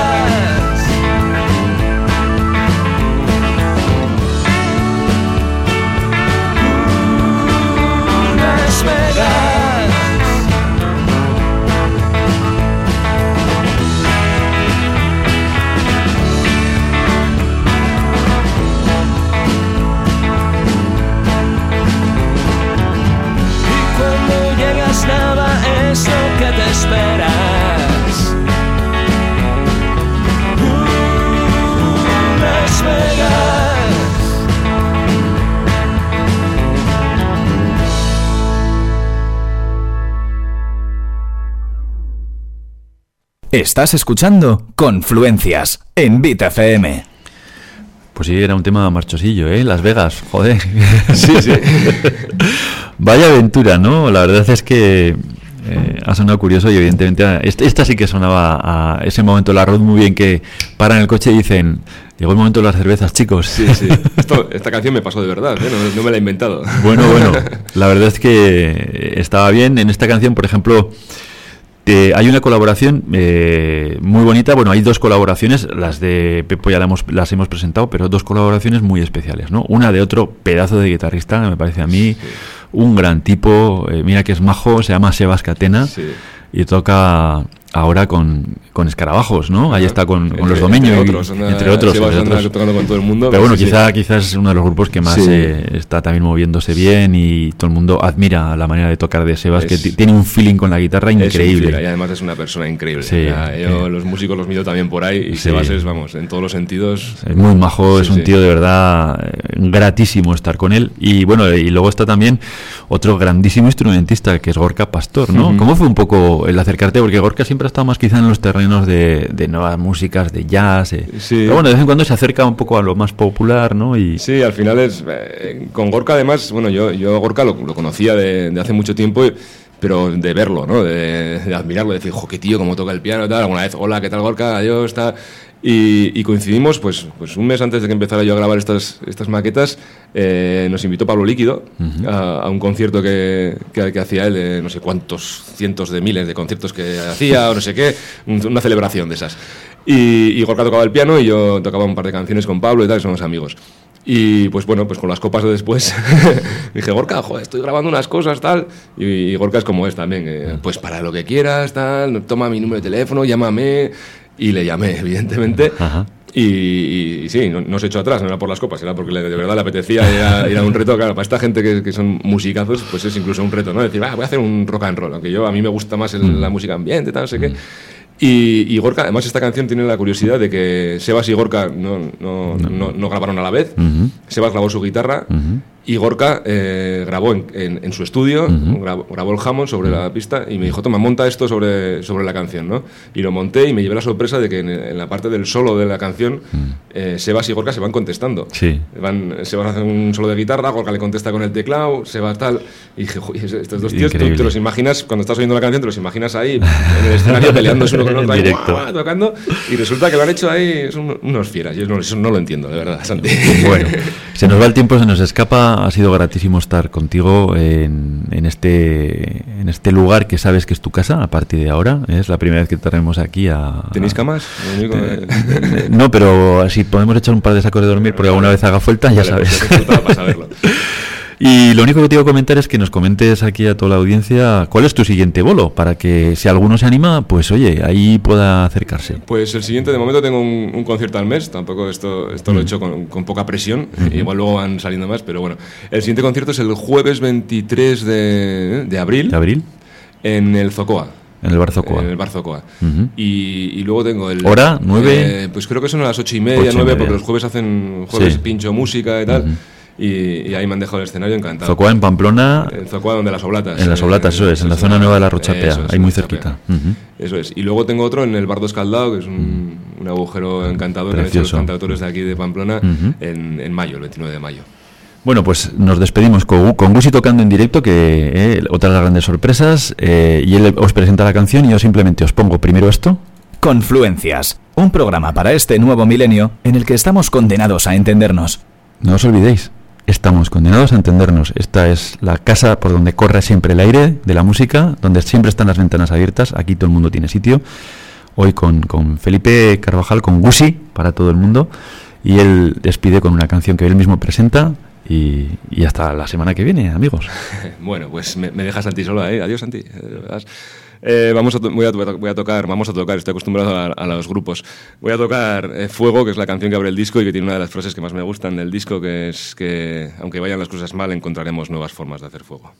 Estás 43.53 43.93
escuchando 43.93 44.67
Confluencias 44.75 45.79
en 45.95 46.23
Beat 46.23 46.41
FM. 46.41 47.05
Pues 48.13 48.27
sí, 48.27 48.35
era 48.35 48.55
un 48.55 48.63
tema 48.63 48.89
marchosillo, 48.89 49.47
¿eh? 49.47 49.63
Las 49.63 49.83
Vegas, 49.83 50.23
joder. 50.31 50.59
Sí, 51.13 51.33
sí. 51.39 51.51
Vaya 52.97 53.27
aventura, 53.27 53.77
¿no? 53.77 54.09
La 54.09 54.21
verdad 54.21 54.49
es 54.49 54.63
que 54.63 55.15
eh, 55.65 55.99
ha 56.05 56.13
sonado 56.15 56.37
curioso 56.39 56.69
y 56.71 56.75
evidentemente 56.75 57.23
a- 57.25 57.37
esta 57.37 57.85
sí 57.85 57.95
que 57.95 58.07
sonaba 58.07 58.59
a 58.99 59.03
ese 59.03 59.23
momento 59.23 59.53
la 59.53 59.65
road 59.65 59.79
muy 59.79 59.99
bien 59.99 60.15
que 60.15 60.41
paran 60.77 60.99
el 60.99 61.07
coche 61.07 61.31
y 61.31 61.37
dicen, 61.37 61.79
llegó 62.19 62.31
el 62.31 62.37
momento 62.37 62.59
de 62.61 62.65
las 62.67 62.75
cervezas, 62.75 63.13
chicos. 63.13 63.47
Sí, 63.47 63.65
sí. 63.73 63.87
Esto- 64.17 64.49
esta 64.51 64.71
canción 64.71 64.93
me 64.93 65.01
pasó 65.01 65.21
de 65.21 65.27
verdad, 65.27 65.55
¿eh? 65.61 65.69
no, 65.71 65.95
no 65.95 66.03
me 66.03 66.11
la 66.11 66.17
he 66.17 66.19
inventado. 66.19 66.63
Bueno, 66.83 67.07
bueno, 67.11 67.31
la 67.75 67.87
verdad 67.87 68.07
es 68.07 68.19
que 68.19 69.13
estaba 69.17 69.49
bien. 69.51 69.77
En 69.77 69.89
esta 69.89 70.07
canción, 70.07 70.35
por 70.35 70.45
ejemplo, 70.45 70.91
eh, 71.85 72.13
hay 72.15 72.29
una 72.29 72.39
colaboración 72.39 73.03
eh, 73.11 73.97
muy 74.01 74.23
bonita. 74.23 74.55
Bueno, 74.55 74.71
hay 74.71 74.81
dos 74.81 74.99
colaboraciones, 74.99 75.67
las 75.75 75.99
de 75.99 76.45
Pepo 76.47 76.69
ya 76.69 76.79
la 76.79 76.85
hemos- 76.85 77.03
las 77.11 77.31
hemos 77.33 77.49
presentado, 77.49 77.89
pero 77.89 78.07
dos 78.07 78.23
colaboraciones 78.23 78.81
muy 78.81 79.01
especiales, 79.01 79.51
¿no? 79.51 79.65
Una 79.67 79.91
de 79.91 80.01
otro 80.01 80.31
pedazo 80.31 80.79
de 80.79 80.89
guitarrista, 80.89 81.39
me 81.49 81.57
parece 81.57 81.81
a 81.81 81.87
mí 81.87 82.15
un 82.73 82.95
gran 82.95 83.21
tipo. 83.21 83.87
eh, 83.89 84.03
mira 84.03 84.23
que 84.23 84.31
es 84.33 84.41
majo, 84.41 84.83
se 84.83 84.93
llama 84.93 85.11
Sebas 85.13 85.41
Catena 85.43 85.87
Sí. 85.87 86.03
y 86.51 86.65
toca 86.65 87.45
ahora 87.73 88.07
con, 88.07 88.45
con 88.71 88.87
Escarabajos, 88.87 89.49
¿no? 89.49 89.73
Ahí 89.73 89.83
está 89.85 90.05
con, 90.05 90.29
con 90.29 90.47
los 90.47 90.59
Domeños, 90.59 90.89
entre 90.91 91.01
otros, 91.09 91.31
anda- 91.31 91.49
entre 91.51 91.69
otros. 91.71 91.95
Entre 91.95 92.19
otros. 92.19 92.51
tocando 92.51 92.73
con 92.73 92.85
todo 92.85 92.95
el 92.97 93.03
mundo. 93.03 93.29
Pero 93.31 93.41
bueno, 93.41 93.55
sí, 93.57 93.61
sí. 93.63 93.65
quizá, 93.65 93.91
quizás 93.91 94.25
es 94.27 94.35
uno 94.35 94.49
de 94.49 94.55
los 94.55 94.63
grupos 94.63 94.89
que 94.89 95.01
más 95.01 95.15
Sí. 95.15 95.25
eh, 95.27 95.65
está 95.73 96.01
también 96.01 96.23
moviéndose 96.23 96.73
bien 96.73 97.13
y 97.15 97.51
todo 97.53 97.67
el 97.67 97.73
mundo 97.73 98.03
admira 98.03 98.55
la 98.55 98.67
manera 98.67 98.89
de 98.89 98.97
tocar 98.97 99.25
de 99.25 99.35
Sebas, 99.35 99.65
que 99.65 99.73
Es- 99.75 99.81
ti- 99.81 99.91
tiene 99.93 100.13
un 100.13 100.23
feeling 100.23 100.55
con 100.55 100.69
la 100.69 100.79
guitarra 100.79 101.11
increíble. 101.11 101.71
y 101.81 101.85
además 101.85 102.11
es 102.11 102.21
una 102.21 102.35
persona 102.35 102.69
increíble. 102.69 103.03
Sí, 103.03 103.09
sea, 103.25 103.57
yo 103.57 103.85
sí. 103.85 103.91
los 103.91 104.05
músicos 104.05 104.37
los 104.37 104.47
mido 104.47 104.63
también 104.63 104.87
por 104.89 105.03
ahí 105.03 105.17
y 105.31 105.35
Sí. 105.35 105.49
Sebas 105.49 105.69
es, 105.69 105.83
vamos, 105.83 106.13
en 106.15 106.27
todos 106.27 106.43
los 106.43 106.51
sentidos. 106.51 107.15
Es 107.27 107.35
muy 107.35 107.55
majo, 107.55 107.97
Sí, 107.97 108.03
es 108.03 108.09
un 108.11 108.15
sí. 108.17 108.21
tío 108.23 108.39
de 108.39 108.47
verdad 108.49 109.19
eh, 109.25 109.31
gratísimo 109.57 110.33
estar 110.35 110.57
con 110.57 110.73
él. 110.73 110.91
Y 110.99 111.25
bueno, 111.25 111.51
y 111.51 111.69
luego 111.71 111.89
está 111.89 112.05
también 112.05 112.39
otro 112.87 113.17
grandísimo 113.17 113.67
instrumentista 113.67 114.37
que 114.39 114.51
es 114.51 114.57
Gorka 114.57 114.91
Pastor, 114.91 115.31
¿no? 115.31 115.49
Ujú. 115.49 115.57
¿Cómo 115.57 115.75
fue 115.75 115.87
un 115.87 115.95
poco 115.95 116.47
el 116.47 116.57
acercarte? 116.59 116.99
Porque 116.99 117.19
Gorka 117.19 117.43
siempre 117.43 117.62
ha 117.65 117.67
estado 117.67 117.85
más 117.85 117.97
quizá 117.97 118.19
en 118.19 118.27
los 118.27 118.39
terrenos 118.39 118.85
de, 118.87 119.29
de 119.33 119.47
nuevas 119.47 119.77
músicas, 119.77 120.31
de 120.31 120.45
jazz. 120.45 120.93
eh. 120.93 121.05
Sí. 121.19 121.35
Pero 121.43 121.53
bueno, 121.55 121.69
de 121.69 121.73
vez 121.75 121.79
en 121.81 121.85
cuando 121.85 122.05
se 122.05 122.13
acerca 122.13 122.45
un 122.45 122.55
poco 122.55 122.77
a 122.77 122.81
lo 122.81 122.95
más 122.95 123.13
popular, 123.13 123.75
¿no? 123.75 123.95
Y 123.97 124.19
Sí, 124.19 124.41
al 124.41 124.53
final 124.53 124.79
es. 124.79 125.03
eh, 125.07 125.67
con 125.71 125.91
Gorka, 125.91 126.13
además, 126.13 126.51
bueno, 126.51 126.69
yo, 126.69 126.91
yo 126.91 127.19
Gorka 127.19 127.43
lo, 127.43 127.53
lo 127.55 127.73
conocía 127.73 128.15
de, 128.15 128.49
de 128.51 128.61
hace 128.61 128.73
mucho 128.73 128.93
tiempo, 128.95 129.25
y- 129.25 129.33
pero 129.79 130.09
de 130.11 130.33
verlo, 130.33 130.65
¿no? 130.65 130.81
De, 130.83 131.39
de 131.39 131.53
admirarlo, 131.55 131.91
de 131.91 131.97
decir, 131.99 132.11
jo, 132.13 132.25
qué 132.27 132.39
tío, 132.39 132.57
cómo 132.57 132.73
toca 132.75 132.93
el 132.93 133.01
piano 133.01 133.27
tal. 133.27 133.41
Alguna 133.41 133.63
vez, 133.63 133.75
hola, 133.77 133.99
¿qué 133.99 134.09
tal 134.09 134.21
Gorka? 134.21 134.55
Adiós, 134.57 134.93
tal. 134.93 135.15
Y, 135.65 136.11
y 136.19 136.23
coincidimos, 136.23 136.77
pues, 136.79 137.07
pues 137.17 137.37
un 137.37 137.47
mes 137.47 137.61
antes 137.61 137.81
de 137.81 137.87
que 137.87 137.93
empezara 137.93 138.21
yo 138.23 138.33
a 138.33 138.35
grabar 138.35 138.57
estas, 138.57 138.99
estas 139.07 139.29
maquetas, 139.29 139.77
eh, 140.13 140.67
nos 140.69 140.83
invitó 140.83 141.05
Pablo 141.05 141.23
Líquido 141.23 141.63
a, 142.05 142.41
a 142.41 142.49
un 142.49 142.59
concierto 142.59 143.01
que, 143.01 143.57
que, 143.71 143.93
que 143.93 143.99
hacía 144.01 144.27
él, 144.27 144.33
de 144.33 144.61
no 144.61 144.69
sé 144.69 144.81
cuántos 144.81 145.41
cientos 145.55 145.89
de 145.89 146.01
miles 146.01 146.27
de 146.27 146.33
conciertos 146.33 146.73
que 146.73 146.99
hacía, 146.99 147.49
o 147.49 147.55
no 147.55 147.61
sé 147.61 147.73
qué, 147.73 147.95
un- 148.27 148.45
una 148.45 148.59
celebración 148.59 149.07
de 149.07 149.15
esas. 149.15 149.37
Y, 149.85 150.31
y 150.37 150.43
Gorka 150.43 150.65
tocaba 150.65 150.83
el 150.83 150.91
piano 150.91 151.17
y 151.17 151.25
yo 151.25 151.61
tocaba 151.61 151.85
un 151.85 151.95
par 151.95 152.05
de 152.07 152.11
canciones 152.11 152.45
con 152.45 152.59
Pablo 152.59 152.83
y 152.83 152.87
tal, 152.89 152.97
y 152.97 153.01
somos 153.01 153.21
amigos. 153.21 153.55
Y 154.05 154.49
pues 154.49 154.65
bueno, 154.65 154.85
pues 154.85 154.99
con 154.99 155.07
las 155.09 155.21
copas 155.21 155.43
de 155.45 155.51
después 155.51 155.95
dije, 156.73 156.91
Gorka, 156.91 157.21
joder, 157.21 157.43
estoy 157.43 157.61
grabando 157.61 157.87
unas 157.89 158.09
cosas, 158.09 158.41
tal. 158.41 158.67
Y, 158.97 159.05
y 159.05 159.35
Gorka 159.37 159.59
es 159.59 159.63
como 159.63 159.87
es 159.87 159.95
también, 159.95 160.25
eh, 160.27 160.57
pues 160.61 160.77
para 160.77 161.01
lo 161.01 161.09
que 161.13 161.23
quieras, 161.23 161.71
tal, 161.71 162.21
toma 162.23 162.49
mi 162.49 162.59
número 162.59 162.81
de 162.81 162.89
teléfono, 162.89 163.23
llámame. 163.23 163.91
Y 164.37 164.51
le 164.51 164.65
llamé, 164.65 164.97
evidentemente. 164.99 165.71
Ajá. 165.77 166.05
Y, 166.35 166.41
y- 166.41 167.21
y 167.25 167.29
sí, 167.29 167.47
no, 167.47 167.61
no 167.61 167.77
se 167.77 167.85
echó 167.87 167.99
atrás, 167.99 168.21
no 168.23 168.27
era 168.27 168.39
por 168.39 168.49
las 168.49 168.59
copas, 168.59 168.81
era 168.81 168.95
porque 168.95 169.11
le- 169.11 169.21
de 169.21 169.35
verdad 169.35 169.53
le 169.53 169.61
apetecía, 169.61 170.09
era, 170.09 170.47
era 170.47 170.63
un 170.63 170.73
reto, 170.73 170.95
claro, 170.97 171.13
para 171.13 171.21
esta 171.21 171.37
gente 171.37 171.61
que, 171.61 171.83
que 171.83 171.91
son 171.91 172.19
musicazos, 172.23 172.83
pues 172.89 173.05
es 173.05 173.15
incluso 173.15 173.43
un 173.43 173.51
reto, 173.51 173.71
¿no? 173.71 173.83
Decir, 173.83 174.03
ah, 174.03 174.15
voy 174.15 174.23
a 174.23 174.25
hacer 174.25 174.39
un 174.39 174.65
rock 174.67 174.83
and 174.85 174.97
roll, 174.97 175.13
aunque 175.13 175.29
yo 175.31 175.45
a 175.45 175.51
mí 175.51 175.61
me 175.61 175.69
gusta 175.69 175.95
más 175.95 176.13
el- 176.15 176.41
la 176.41 176.49
música 176.49 176.73
ambiente, 176.73 177.11
tal, 177.11 177.23
no 177.23 177.27
sé 177.27 177.39
qué. 177.39 177.53
Y, 178.19 178.65
y 178.73 178.77
Gorka, 178.79 179.03
además 179.03 179.25
esta 179.27 179.39
canción 179.39 179.67
tiene 179.67 179.83
la 179.83 179.95
curiosidad 179.97 180.39
de 180.39 180.49
que 180.49 180.97
Sebas 180.99 181.27
y 181.29 181.33
Gorka 181.33 181.67
no, 181.67 181.99
no, 182.19 182.57
no, 182.57 182.91
no 182.91 183.09
grabaron 183.09 183.37
a 183.37 183.41
la 183.43 183.51
vez, 183.51 183.73
Ujú. 183.77 184.09
Sebas 184.27 184.51
grabó 184.51 184.69
su 184.71 184.81
guitarra 184.81 185.25
Ujú. 185.29 185.59
Y 185.85 185.97
Gorka 185.97 186.41
eh, 186.45 187.03
grabó 187.05 187.33
en, 187.33 187.45
en- 187.53 187.79
en 187.83 187.91
su 187.93 188.03
estudio, 188.03 188.47
grabó, 188.81 189.05
grabó 189.09 189.33
el 189.33 189.39
Hammond 189.43 189.67
sobre 189.69 189.89
la 189.89 190.11
pista 190.13 190.45
y 190.49 190.57
me 190.57 190.65
dijo, 190.65 190.81
toma, 190.81 190.97
monta 190.97 191.27
esto 191.27 191.47
sobre, 191.47 192.01
sobre 192.03 192.23
la 192.23 192.33
canción, 192.33 192.69
¿no? 192.69 192.83
Y 193.13 193.21
lo 193.21 193.31
monté 193.31 193.67
y 193.67 193.73
me 193.73 193.81
llevé 193.83 193.95
la 193.95 194.01
sorpresa 194.01 194.39
de 194.39 194.47
que 194.47 194.59
en, 194.59 194.69
en 194.69 194.97
la 194.97 195.07
parte 195.09 195.29
del 195.29 195.45
solo 195.45 195.77
de 195.77 195.85
la 195.85 195.97
canción, 195.97 196.41
eh, 196.93 197.15
Sebas 197.17 197.49
y 197.49 197.53
Gorka 197.53 197.73
se 197.73 197.79
van 197.81 197.91
contestando. 197.91 198.47
Sí. 198.51 198.79
Van, 199.01 199.35
Sebas 199.43 199.67
hace 199.71 199.81
un 199.81 200.13
solo 200.13 200.29
de 200.29 200.35
guitarra, 200.35 200.69
Gorka 200.69 200.91
le 200.91 200.99
contesta 200.99 201.31
con 201.31 201.41
el 201.43 201.51
teclado, 201.51 202.05
Sebas 202.05 202.37
tal. 202.37 202.61
Y 202.95 203.01
dije, 203.01 203.19
"Joder, 203.19 203.43
estos 203.43 203.81
dos 203.81 203.91
tíos, 203.93 204.11
tú 204.11 204.17
te 204.37 204.43
los 204.43 204.55
imaginas, 204.55 205.03
cuando 205.03 205.21
estás 205.21 205.37
oyendo 205.37 205.55
la 205.55 205.61
canción, 205.61 205.81
te 205.81 205.87
los 205.87 205.97
imaginas 205.97 206.35
ahí 206.35 206.55
en 206.55 207.05
el 207.07 207.13
escenario 207.13 207.53
peleándose 207.53 207.95
uno 207.95 208.05
con 208.05 208.15
otro, 208.17 208.31
ahí, 208.31 208.43
tocando. 208.93 209.33
Y 209.71 209.75
resulta 209.75 210.09
que 210.09 210.15
lo 210.17 210.23
han 210.23 210.29
hecho 210.29 210.49
ahí, 210.49 210.91
son 210.91 211.19
unos 211.23 211.49
fieras. 211.49 211.75
Yo 211.75 211.85
no, 211.87 211.99
eso 211.99 212.15
no 212.15 212.29
lo 212.29 212.37
entiendo, 212.37 212.69
de 212.69 212.75
verdad, 212.77 212.99
Santi. 213.03 213.29
Bueno, 213.67 213.89
se 214.43 214.47
nos 214.49 214.61
va 214.61 214.65
el 214.65 214.73
tiempo, 214.73 214.99
se 214.99 215.05
nos 215.05 215.21
escapa. 215.21 215.85
Ha 215.85 215.91
sido 215.91 216.11
gratísimo 216.11 216.59
estar 216.59 216.89
contigo 216.89 217.55
en, 217.55 218.23
en 218.31 218.45
este 218.45 219.43
en 219.61 219.69
este 219.69 219.93
lugar 219.93 220.27
que 220.27 220.37
sabes 220.37 220.65
que 220.65 220.73
es 220.73 220.81
tu 220.81 220.91
casa 220.91 221.23
a 221.23 221.27
partir 221.27 221.59
de 221.63 221.69
ahora. 221.69 222.01
Es 222.09 222.27
la 222.27 222.37
primera 222.37 222.61
vez 222.61 222.67
que 222.67 222.75
te 222.75 222.89
traemos 222.89 223.17
aquí 223.19 223.47
a. 223.47 223.83
¿Tenéis 223.93 224.13
camas? 224.13 224.45
No, 225.89 226.11
pero 226.11 226.69
si 226.69 226.83
podemos 226.83 227.15
echar 227.15 227.33
un 227.33 227.41
par 227.41 227.53
de 227.53 227.61
sacos 227.61 227.81
de 227.81 227.87
dormir 227.87 228.13
porque 228.15 228.29
alguna 228.29 228.49
vez 228.49 228.63
haga 228.63 228.79
falta, 228.79 229.11
ya 229.13 229.23
Vale, 229.23 229.45
pues 229.45 229.49
sabes. 229.49 229.85
para 230.01 230.13
saberlo. 230.15 230.47
Y 231.39 231.73
lo 231.73 231.83
único 231.83 232.01
que 232.01 232.09
te 232.09 232.15
iba 232.15 232.21
a 232.21 232.25
comentar 232.25 232.57
es 232.57 232.67
que 232.67 232.77
nos 232.77 232.89
comentes 232.89 233.43
aquí 233.43 233.65
a 233.67 233.75
toda 233.75 233.89
la 233.89 233.95
audiencia 233.97 234.67
cuál 234.69 234.85
es 234.85 234.93
tu 234.93 235.03
siguiente 235.05 235.41
bolo, 235.41 235.69
para 235.71 235.95
que 235.97 236.35
si 236.35 236.47
alguno 236.47 236.77
se 236.77 236.85
anima, 236.85 237.27
pues 237.27 237.51
oye, 237.51 237.81
ahí 237.83 238.17
pueda 238.19 238.65
acercarse. 238.65 239.15
Pues 239.25 239.53
el 239.55 239.63
siguiente, 239.63 239.91
de 239.91 239.97
momento 239.97 240.21
tengo 240.21 240.39
un, 240.39 240.71
un 240.73 240.83
concierto 240.83 241.17
al 241.17 241.25
mes, 241.25 241.49
tampoco 241.51 241.89
esto, 241.89 242.31
esto 242.31 242.53
lo 242.53 242.59
he 242.59 242.63
hecho 242.63 242.79
con, 242.79 243.05
con 243.05 243.25
poca 243.25 243.45
presión, 243.45 243.87
igual 244.13 244.37
luego 244.37 244.55
van 244.55 244.79
saliendo 244.79 245.07
más, 245.07 245.23
pero 245.23 245.41
bueno. 245.41 245.57
El 245.91 246.01
siguiente 246.01 246.21
concierto 246.21 246.51
es 246.51 246.59
el 246.59 246.73
jueves 246.73 247.19
23 247.19 248.03
de, 248.05 248.85
de 248.87 248.99
abril 248.99 249.29
¿De 249.31 249.35
abril? 249.37 249.63
en 250.23 250.55
el 250.55 250.71
Zocoa. 250.71 251.07
En 251.41 251.51
el 251.51 251.57
Barzocoa. 251.57 252.01
En 252.01 252.09
el 252.09 252.15
Barzocoa. 252.15 252.63
Ujú. 252.81 253.09
y, 253.17 253.71
y 253.77 253.83
luego 253.83 254.05
tengo 254.05 254.31
el... 254.31 254.45
¿Hora? 254.45 254.79
¿Nueve? 254.81 255.43
Eh, 255.43 255.49
pues 255.51 255.67
creo 255.67 255.81
que 255.81 255.89
son 255.89 255.99
a 255.99 256.05
las 256.05 256.17
ocho 256.17 256.37
y 256.37 256.39
media, 256.39 256.61
Ocho 256.61 256.71
y 256.71 256.75
nueve, 256.75 256.91
media. 256.93 256.97
porque 256.99 257.13
los 257.15 257.21
jueves 257.21 257.43
hacen 257.43 258.05
jueves 258.07 258.35
Sí. 258.35 258.39
pincho 258.41 258.71
música 258.71 259.21
y 259.21 259.25
tal. 259.25 259.57
Y, 259.97 260.49
y 260.49 260.55
ahí 260.55 260.65
me 260.67 260.73
han 260.73 260.79
dejado 260.79 260.97
el 260.99 261.03
escenario 261.03 261.35
encantado. 261.35 261.67
Zocoa 261.71 261.91
en 261.91 261.99
Pamplona, 261.99 262.67
En 262.71 262.87
Zocoa, 262.87 263.15
donde 263.15 263.31
las 263.31 263.43
oblatas. 263.43 263.79
en 263.79 263.89
las 263.89 264.01
eh, 264.01 264.05
Oblatas, 264.05 264.33
eso 264.35 264.49
es, 264.49 264.61
en 264.61 264.69
la 264.69 264.75
zona 264.75 264.97
nueva 264.97 265.15
de 265.15 265.19
la 265.19 265.29
Rochapea, 265.29 265.69
es, 265.69 265.79
ahí 265.93 265.99
muy 265.99 266.11
cerquita. 266.11 266.57
Eso 267.19 267.37
es. 267.37 267.53
Y 267.55 267.61
luego 267.61 267.85
tengo 267.85 268.03
otro 268.03 268.23
en 268.23 268.33
el 268.35 268.47
Bardo 268.47 268.65
Escaldado, 268.65 269.13
que 269.13 269.19
es 269.19 269.25
un, 269.25 269.77
un 269.99 270.07
agujero 270.07 270.67
encantador 270.69 271.13
que 271.13 271.21
han 271.21 271.27
hecho 271.27 271.39
los 271.39 271.49
Precioso. 271.49 271.57
cantautores 271.57 271.99
de 271.99 272.05
aquí 272.07 272.21
de 272.21 272.35
Pamplona 272.35 272.79
en, 273.19 273.59
en 273.59 273.71
mayo, 273.73 273.95
el 273.97 274.01
29 274.01 274.33
de 274.33 274.39
mayo. 274.39 274.63
Bueno, 275.23 275.41
pues 275.41 275.71
nos 275.77 275.99
despedimos 275.99 276.43
con, 276.43 276.73
con 276.73 276.93
Gusi 276.93 277.09
tocando 277.09 277.43
en 277.43 277.47
directo, 277.49 277.81
que 277.81 278.31
eh, 278.35 278.63
otra 278.69 278.89
de 278.89 278.95
las 278.95 279.03
grandes 279.03 279.23
sorpresas, 279.23 279.95
eh, 279.97 280.43
y 280.45 280.55
él 280.55 280.73
os 280.77 280.91
presenta 280.91 281.23
la 281.23 281.31
canción 281.31 281.63
y 281.65 281.69
yo 281.69 281.79
simplemente 281.79 282.25
os 282.25 282.33
pongo 282.33 282.59
primero 282.59 282.89
esto. 282.89 283.17
Confluencias, 283.61 284.59
un 284.75 284.91
programa 284.91 285.33
para 285.33 285.53
este 285.53 285.79
nuevo 285.79 286.05
milenio 286.05 286.51
en 286.65 286.75
el 286.75 286.85
que 286.85 286.93
estamos 286.93 287.29
condenados 287.29 287.87
a 287.87 287.95
entendernos. 287.95 288.59
No 288.99 289.15
os 289.15 289.23
olvidéis, 289.23 289.71
estamos 290.07 290.49
condenados 290.49 290.91
a 290.91 290.95
entendernos. 290.95 291.53
Esta 291.55 291.89
es 291.89 292.17
la 292.21 292.37
casa 292.37 292.79
por 292.79 292.91
donde 292.91 293.13
corre 293.13 293.41
siempre 293.41 293.73
el 293.73 293.79
aire 293.79 294.19
de 294.23 294.33
la 294.33 294.43
música, 294.43 294.95
donde 295.01 295.21
siempre 295.21 295.49
están 295.49 295.67
las 295.67 295.77
ventanas 295.77 296.11
abiertas. 296.11 296.53
Aquí 296.55 296.75
todo 296.75 296.87
el 296.87 296.93
mundo 296.93 297.11
tiene 297.11 297.27
sitio. 297.27 297.61
Hoy 298.35 298.53
con, 298.53 298.81
con 298.81 299.17
Felipe 299.17 299.79
Carvajal, 299.79 300.21
con 300.21 300.41
Gusi, 300.41 300.71
para 300.71 301.11
todo 301.11 301.29
el 301.29 301.35
mundo. 301.35 301.69
Y 302.23 302.39
él 302.39 302.77
despide 302.81 303.21
con 303.21 303.33
una 303.33 303.47
canción 303.47 303.77
que 303.77 303.85
él 303.85 303.95
mismo 303.95 304.19
presenta. 304.19 304.73
Y, 305.07 305.49
hasta 305.85 306.13
la 306.13 306.27
semana 306.27 306.53
que 306.53 306.63
viene, 306.63 306.89
amigos. 306.89 307.27
Bueno, 307.81 308.09
pues 308.09 308.37
me, 308.37 308.51
me 308.51 308.63
dejas 308.63 308.85
Santi 308.85 309.03
solo 309.03 309.21
ahí. 309.21 309.39
Adiós, 309.39 309.59
Santi. 309.59 309.79
Eh. 309.79 310.45
Eh, 311.05 311.33
vamos 311.35 311.53
a 311.53 311.59
voy, 311.59 311.85
a, 311.85 311.91
voy 311.91 312.29
a 312.29 312.33
tocar, 312.33 312.65
vamos 312.65 312.87
a 312.87 312.93
tocar, 312.93 313.17
estoy 313.17 313.33
acostumbrado 313.33 313.75
a, 313.75 313.87
a 313.87 314.07
los 314.07 314.27
grupos. 314.27 314.63
Voy 315.01 315.11
a 315.11 315.17
tocar 315.17 315.69
eh, 315.75 315.89
Fuego, 315.89 316.23
que 316.23 316.31
es 316.31 316.37
la 316.37 316.47
canción 316.47 316.71
que 316.71 316.77
abre 316.77 316.89
el 316.89 316.95
disco 316.95 317.19
y 317.21 317.25
que 317.25 317.33
tiene 317.33 317.45
una 317.45 317.53
de 317.55 317.59
las 317.59 317.69
frases 317.69 317.93
que 317.93 317.99
más 317.99 318.13
me 318.13 318.21
gustan 318.21 318.55
del 318.55 318.71
disco, 318.71 319.01
que 319.01 319.29
es 319.29 319.53
que 319.53 320.11
aunque 320.19 320.39
vayan 320.39 320.59
las 320.59 320.69
cosas 320.69 320.93
mal, 320.93 321.11
encontraremos 321.11 321.69
nuevas 321.69 321.91
formas 321.91 322.21
de 322.21 322.27
hacer 322.27 322.43
fuego. 322.43 322.71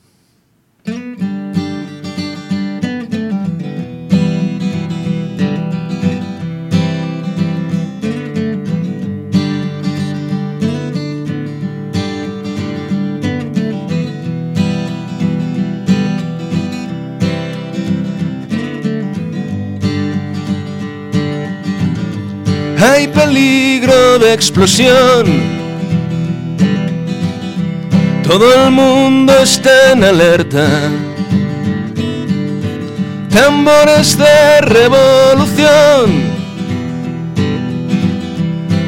Hay 22.83 23.07
peligro 23.07 24.19
de 24.19 24.33
explosión. 24.33 25.25
Todo 28.27 28.65
el 28.65 28.71
mundo 28.71 29.33
está 29.41 29.93
en 29.93 30.03
alerta. 30.03 30.67
Tambores 33.29 34.17
de 34.17 34.61
revolución. 34.61 36.23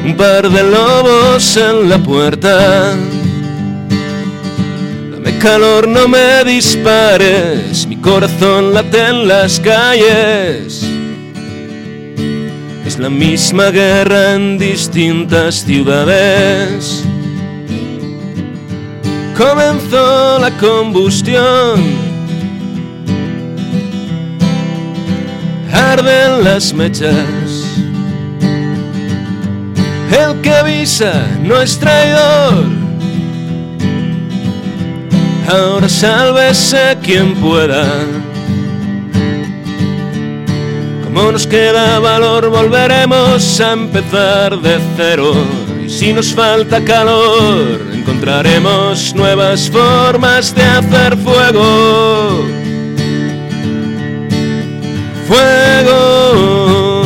Un 0.04 0.14
par 0.14 0.50
de 0.50 0.62
lobos 0.62 1.56
en 1.56 1.88
la 1.88 1.96
puerta. 1.96 2.94
Dame 5.10 5.38
calor, 5.38 5.88
no 5.88 6.06
me 6.06 6.44
dispares. 6.44 7.86
Mi 7.86 7.96
corazón 7.96 8.74
late 8.74 9.00
en 9.08 9.26
las 9.26 9.58
calles. 9.58 10.95
La 12.98 13.10
misma 13.10 13.70
guerra 13.70 14.32
en 14.34 14.56
distintas 14.56 15.56
ciudades. 15.56 17.04
Comenzó 19.36 20.38
la 20.38 20.50
combustión. 20.56 21.78
Arden 25.70 26.42
las 26.42 26.72
mechas. 26.72 27.14
El 30.10 30.40
que 30.40 30.50
avisa 30.54 31.12
no 31.42 31.60
es 31.60 31.78
traidor. 31.78 32.64
Ahora 35.48 35.88
sálvese 35.88 36.96
quien 37.02 37.34
pueda. 37.34 37.84
Como 41.16 41.32
nos 41.32 41.46
queda 41.46 41.98
valor, 41.98 42.50
volveremos 42.50 43.58
a 43.62 43.72
empezar 43.72 44.60
de 44.60 44.78
cero. 44.98 45.32
Y 45.82 45.88
si 45.88 46.12
nos 46.12 46.34
falta 46.34 46.84
calor, 46.84 47.80
encontraremos 47.94 49.14
nuevas 49.14 49.70
formas 49.70 50.54
de 50.54 50.62
hacer 50.62 51.16
fuego. 51.16 52.44
Fuego. 55.26 57.02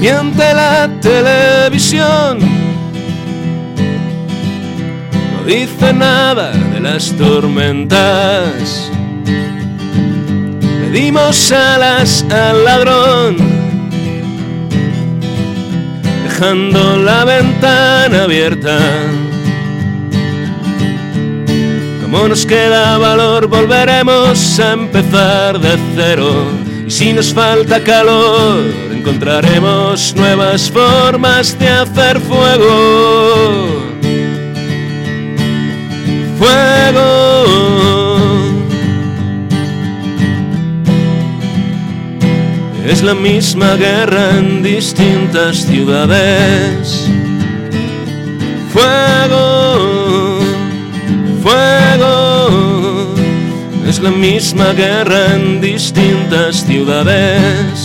Miente 0.00 0.54
la 0.54 0.88
televisión 1.02 2.63
dice 5.46 5.92
nada 5.92 6.52
de 6.52 6.80
las 6.80 7.12
tormentas. 7.12 8.90
Le 10.80 10.90
dimos 10.90 11.52
alas 11.52 12.24
al 12.30 12.64
ladrón, 12.64 13.36
dejando 16.24 16.96
la 16.96 17.24
ventana 17.24 18.24
abierta. 18.24 18.78
Como 22.02 22.28
nos 22.28 22.46
queda 22.46 22.96
valor, 22.98 23.46
volveremos 23.48 24.58
a 24.60 24.72
empezar 24.72 25.58
de 25.58 25.78
cero. 25.94 26.32
Y 26.86 26.90
si 26.90 27.12
nos 27.12 27.32
falta 27.32 27.80
calor, 27.80 28.62
encontraremos 28.92 30.14
nuevas 30.14 30.70
formas 30.70 31.58
de 31.58 31.68
hacer 31.68 32.20
fuego 32.20 33.83
fuego. 36.44 38.34
Es 42.86 43.02
la 43.02 43.14
misma 43.14 43.76
guerra 43.76 44.38
en 44.38 44.62
distintas 44.62 45.64
ciudades. 45.64 47.08
Fuego, 48.72 50.40
fuego. 51.42 53.14
Es 53.86 54.00
la 54.00 54.10
misma 54.10 54.72
guerra 54.72 55.34
en 55.34 55.60
distintas 55.60 56.64
ciudades. 56.66 57.83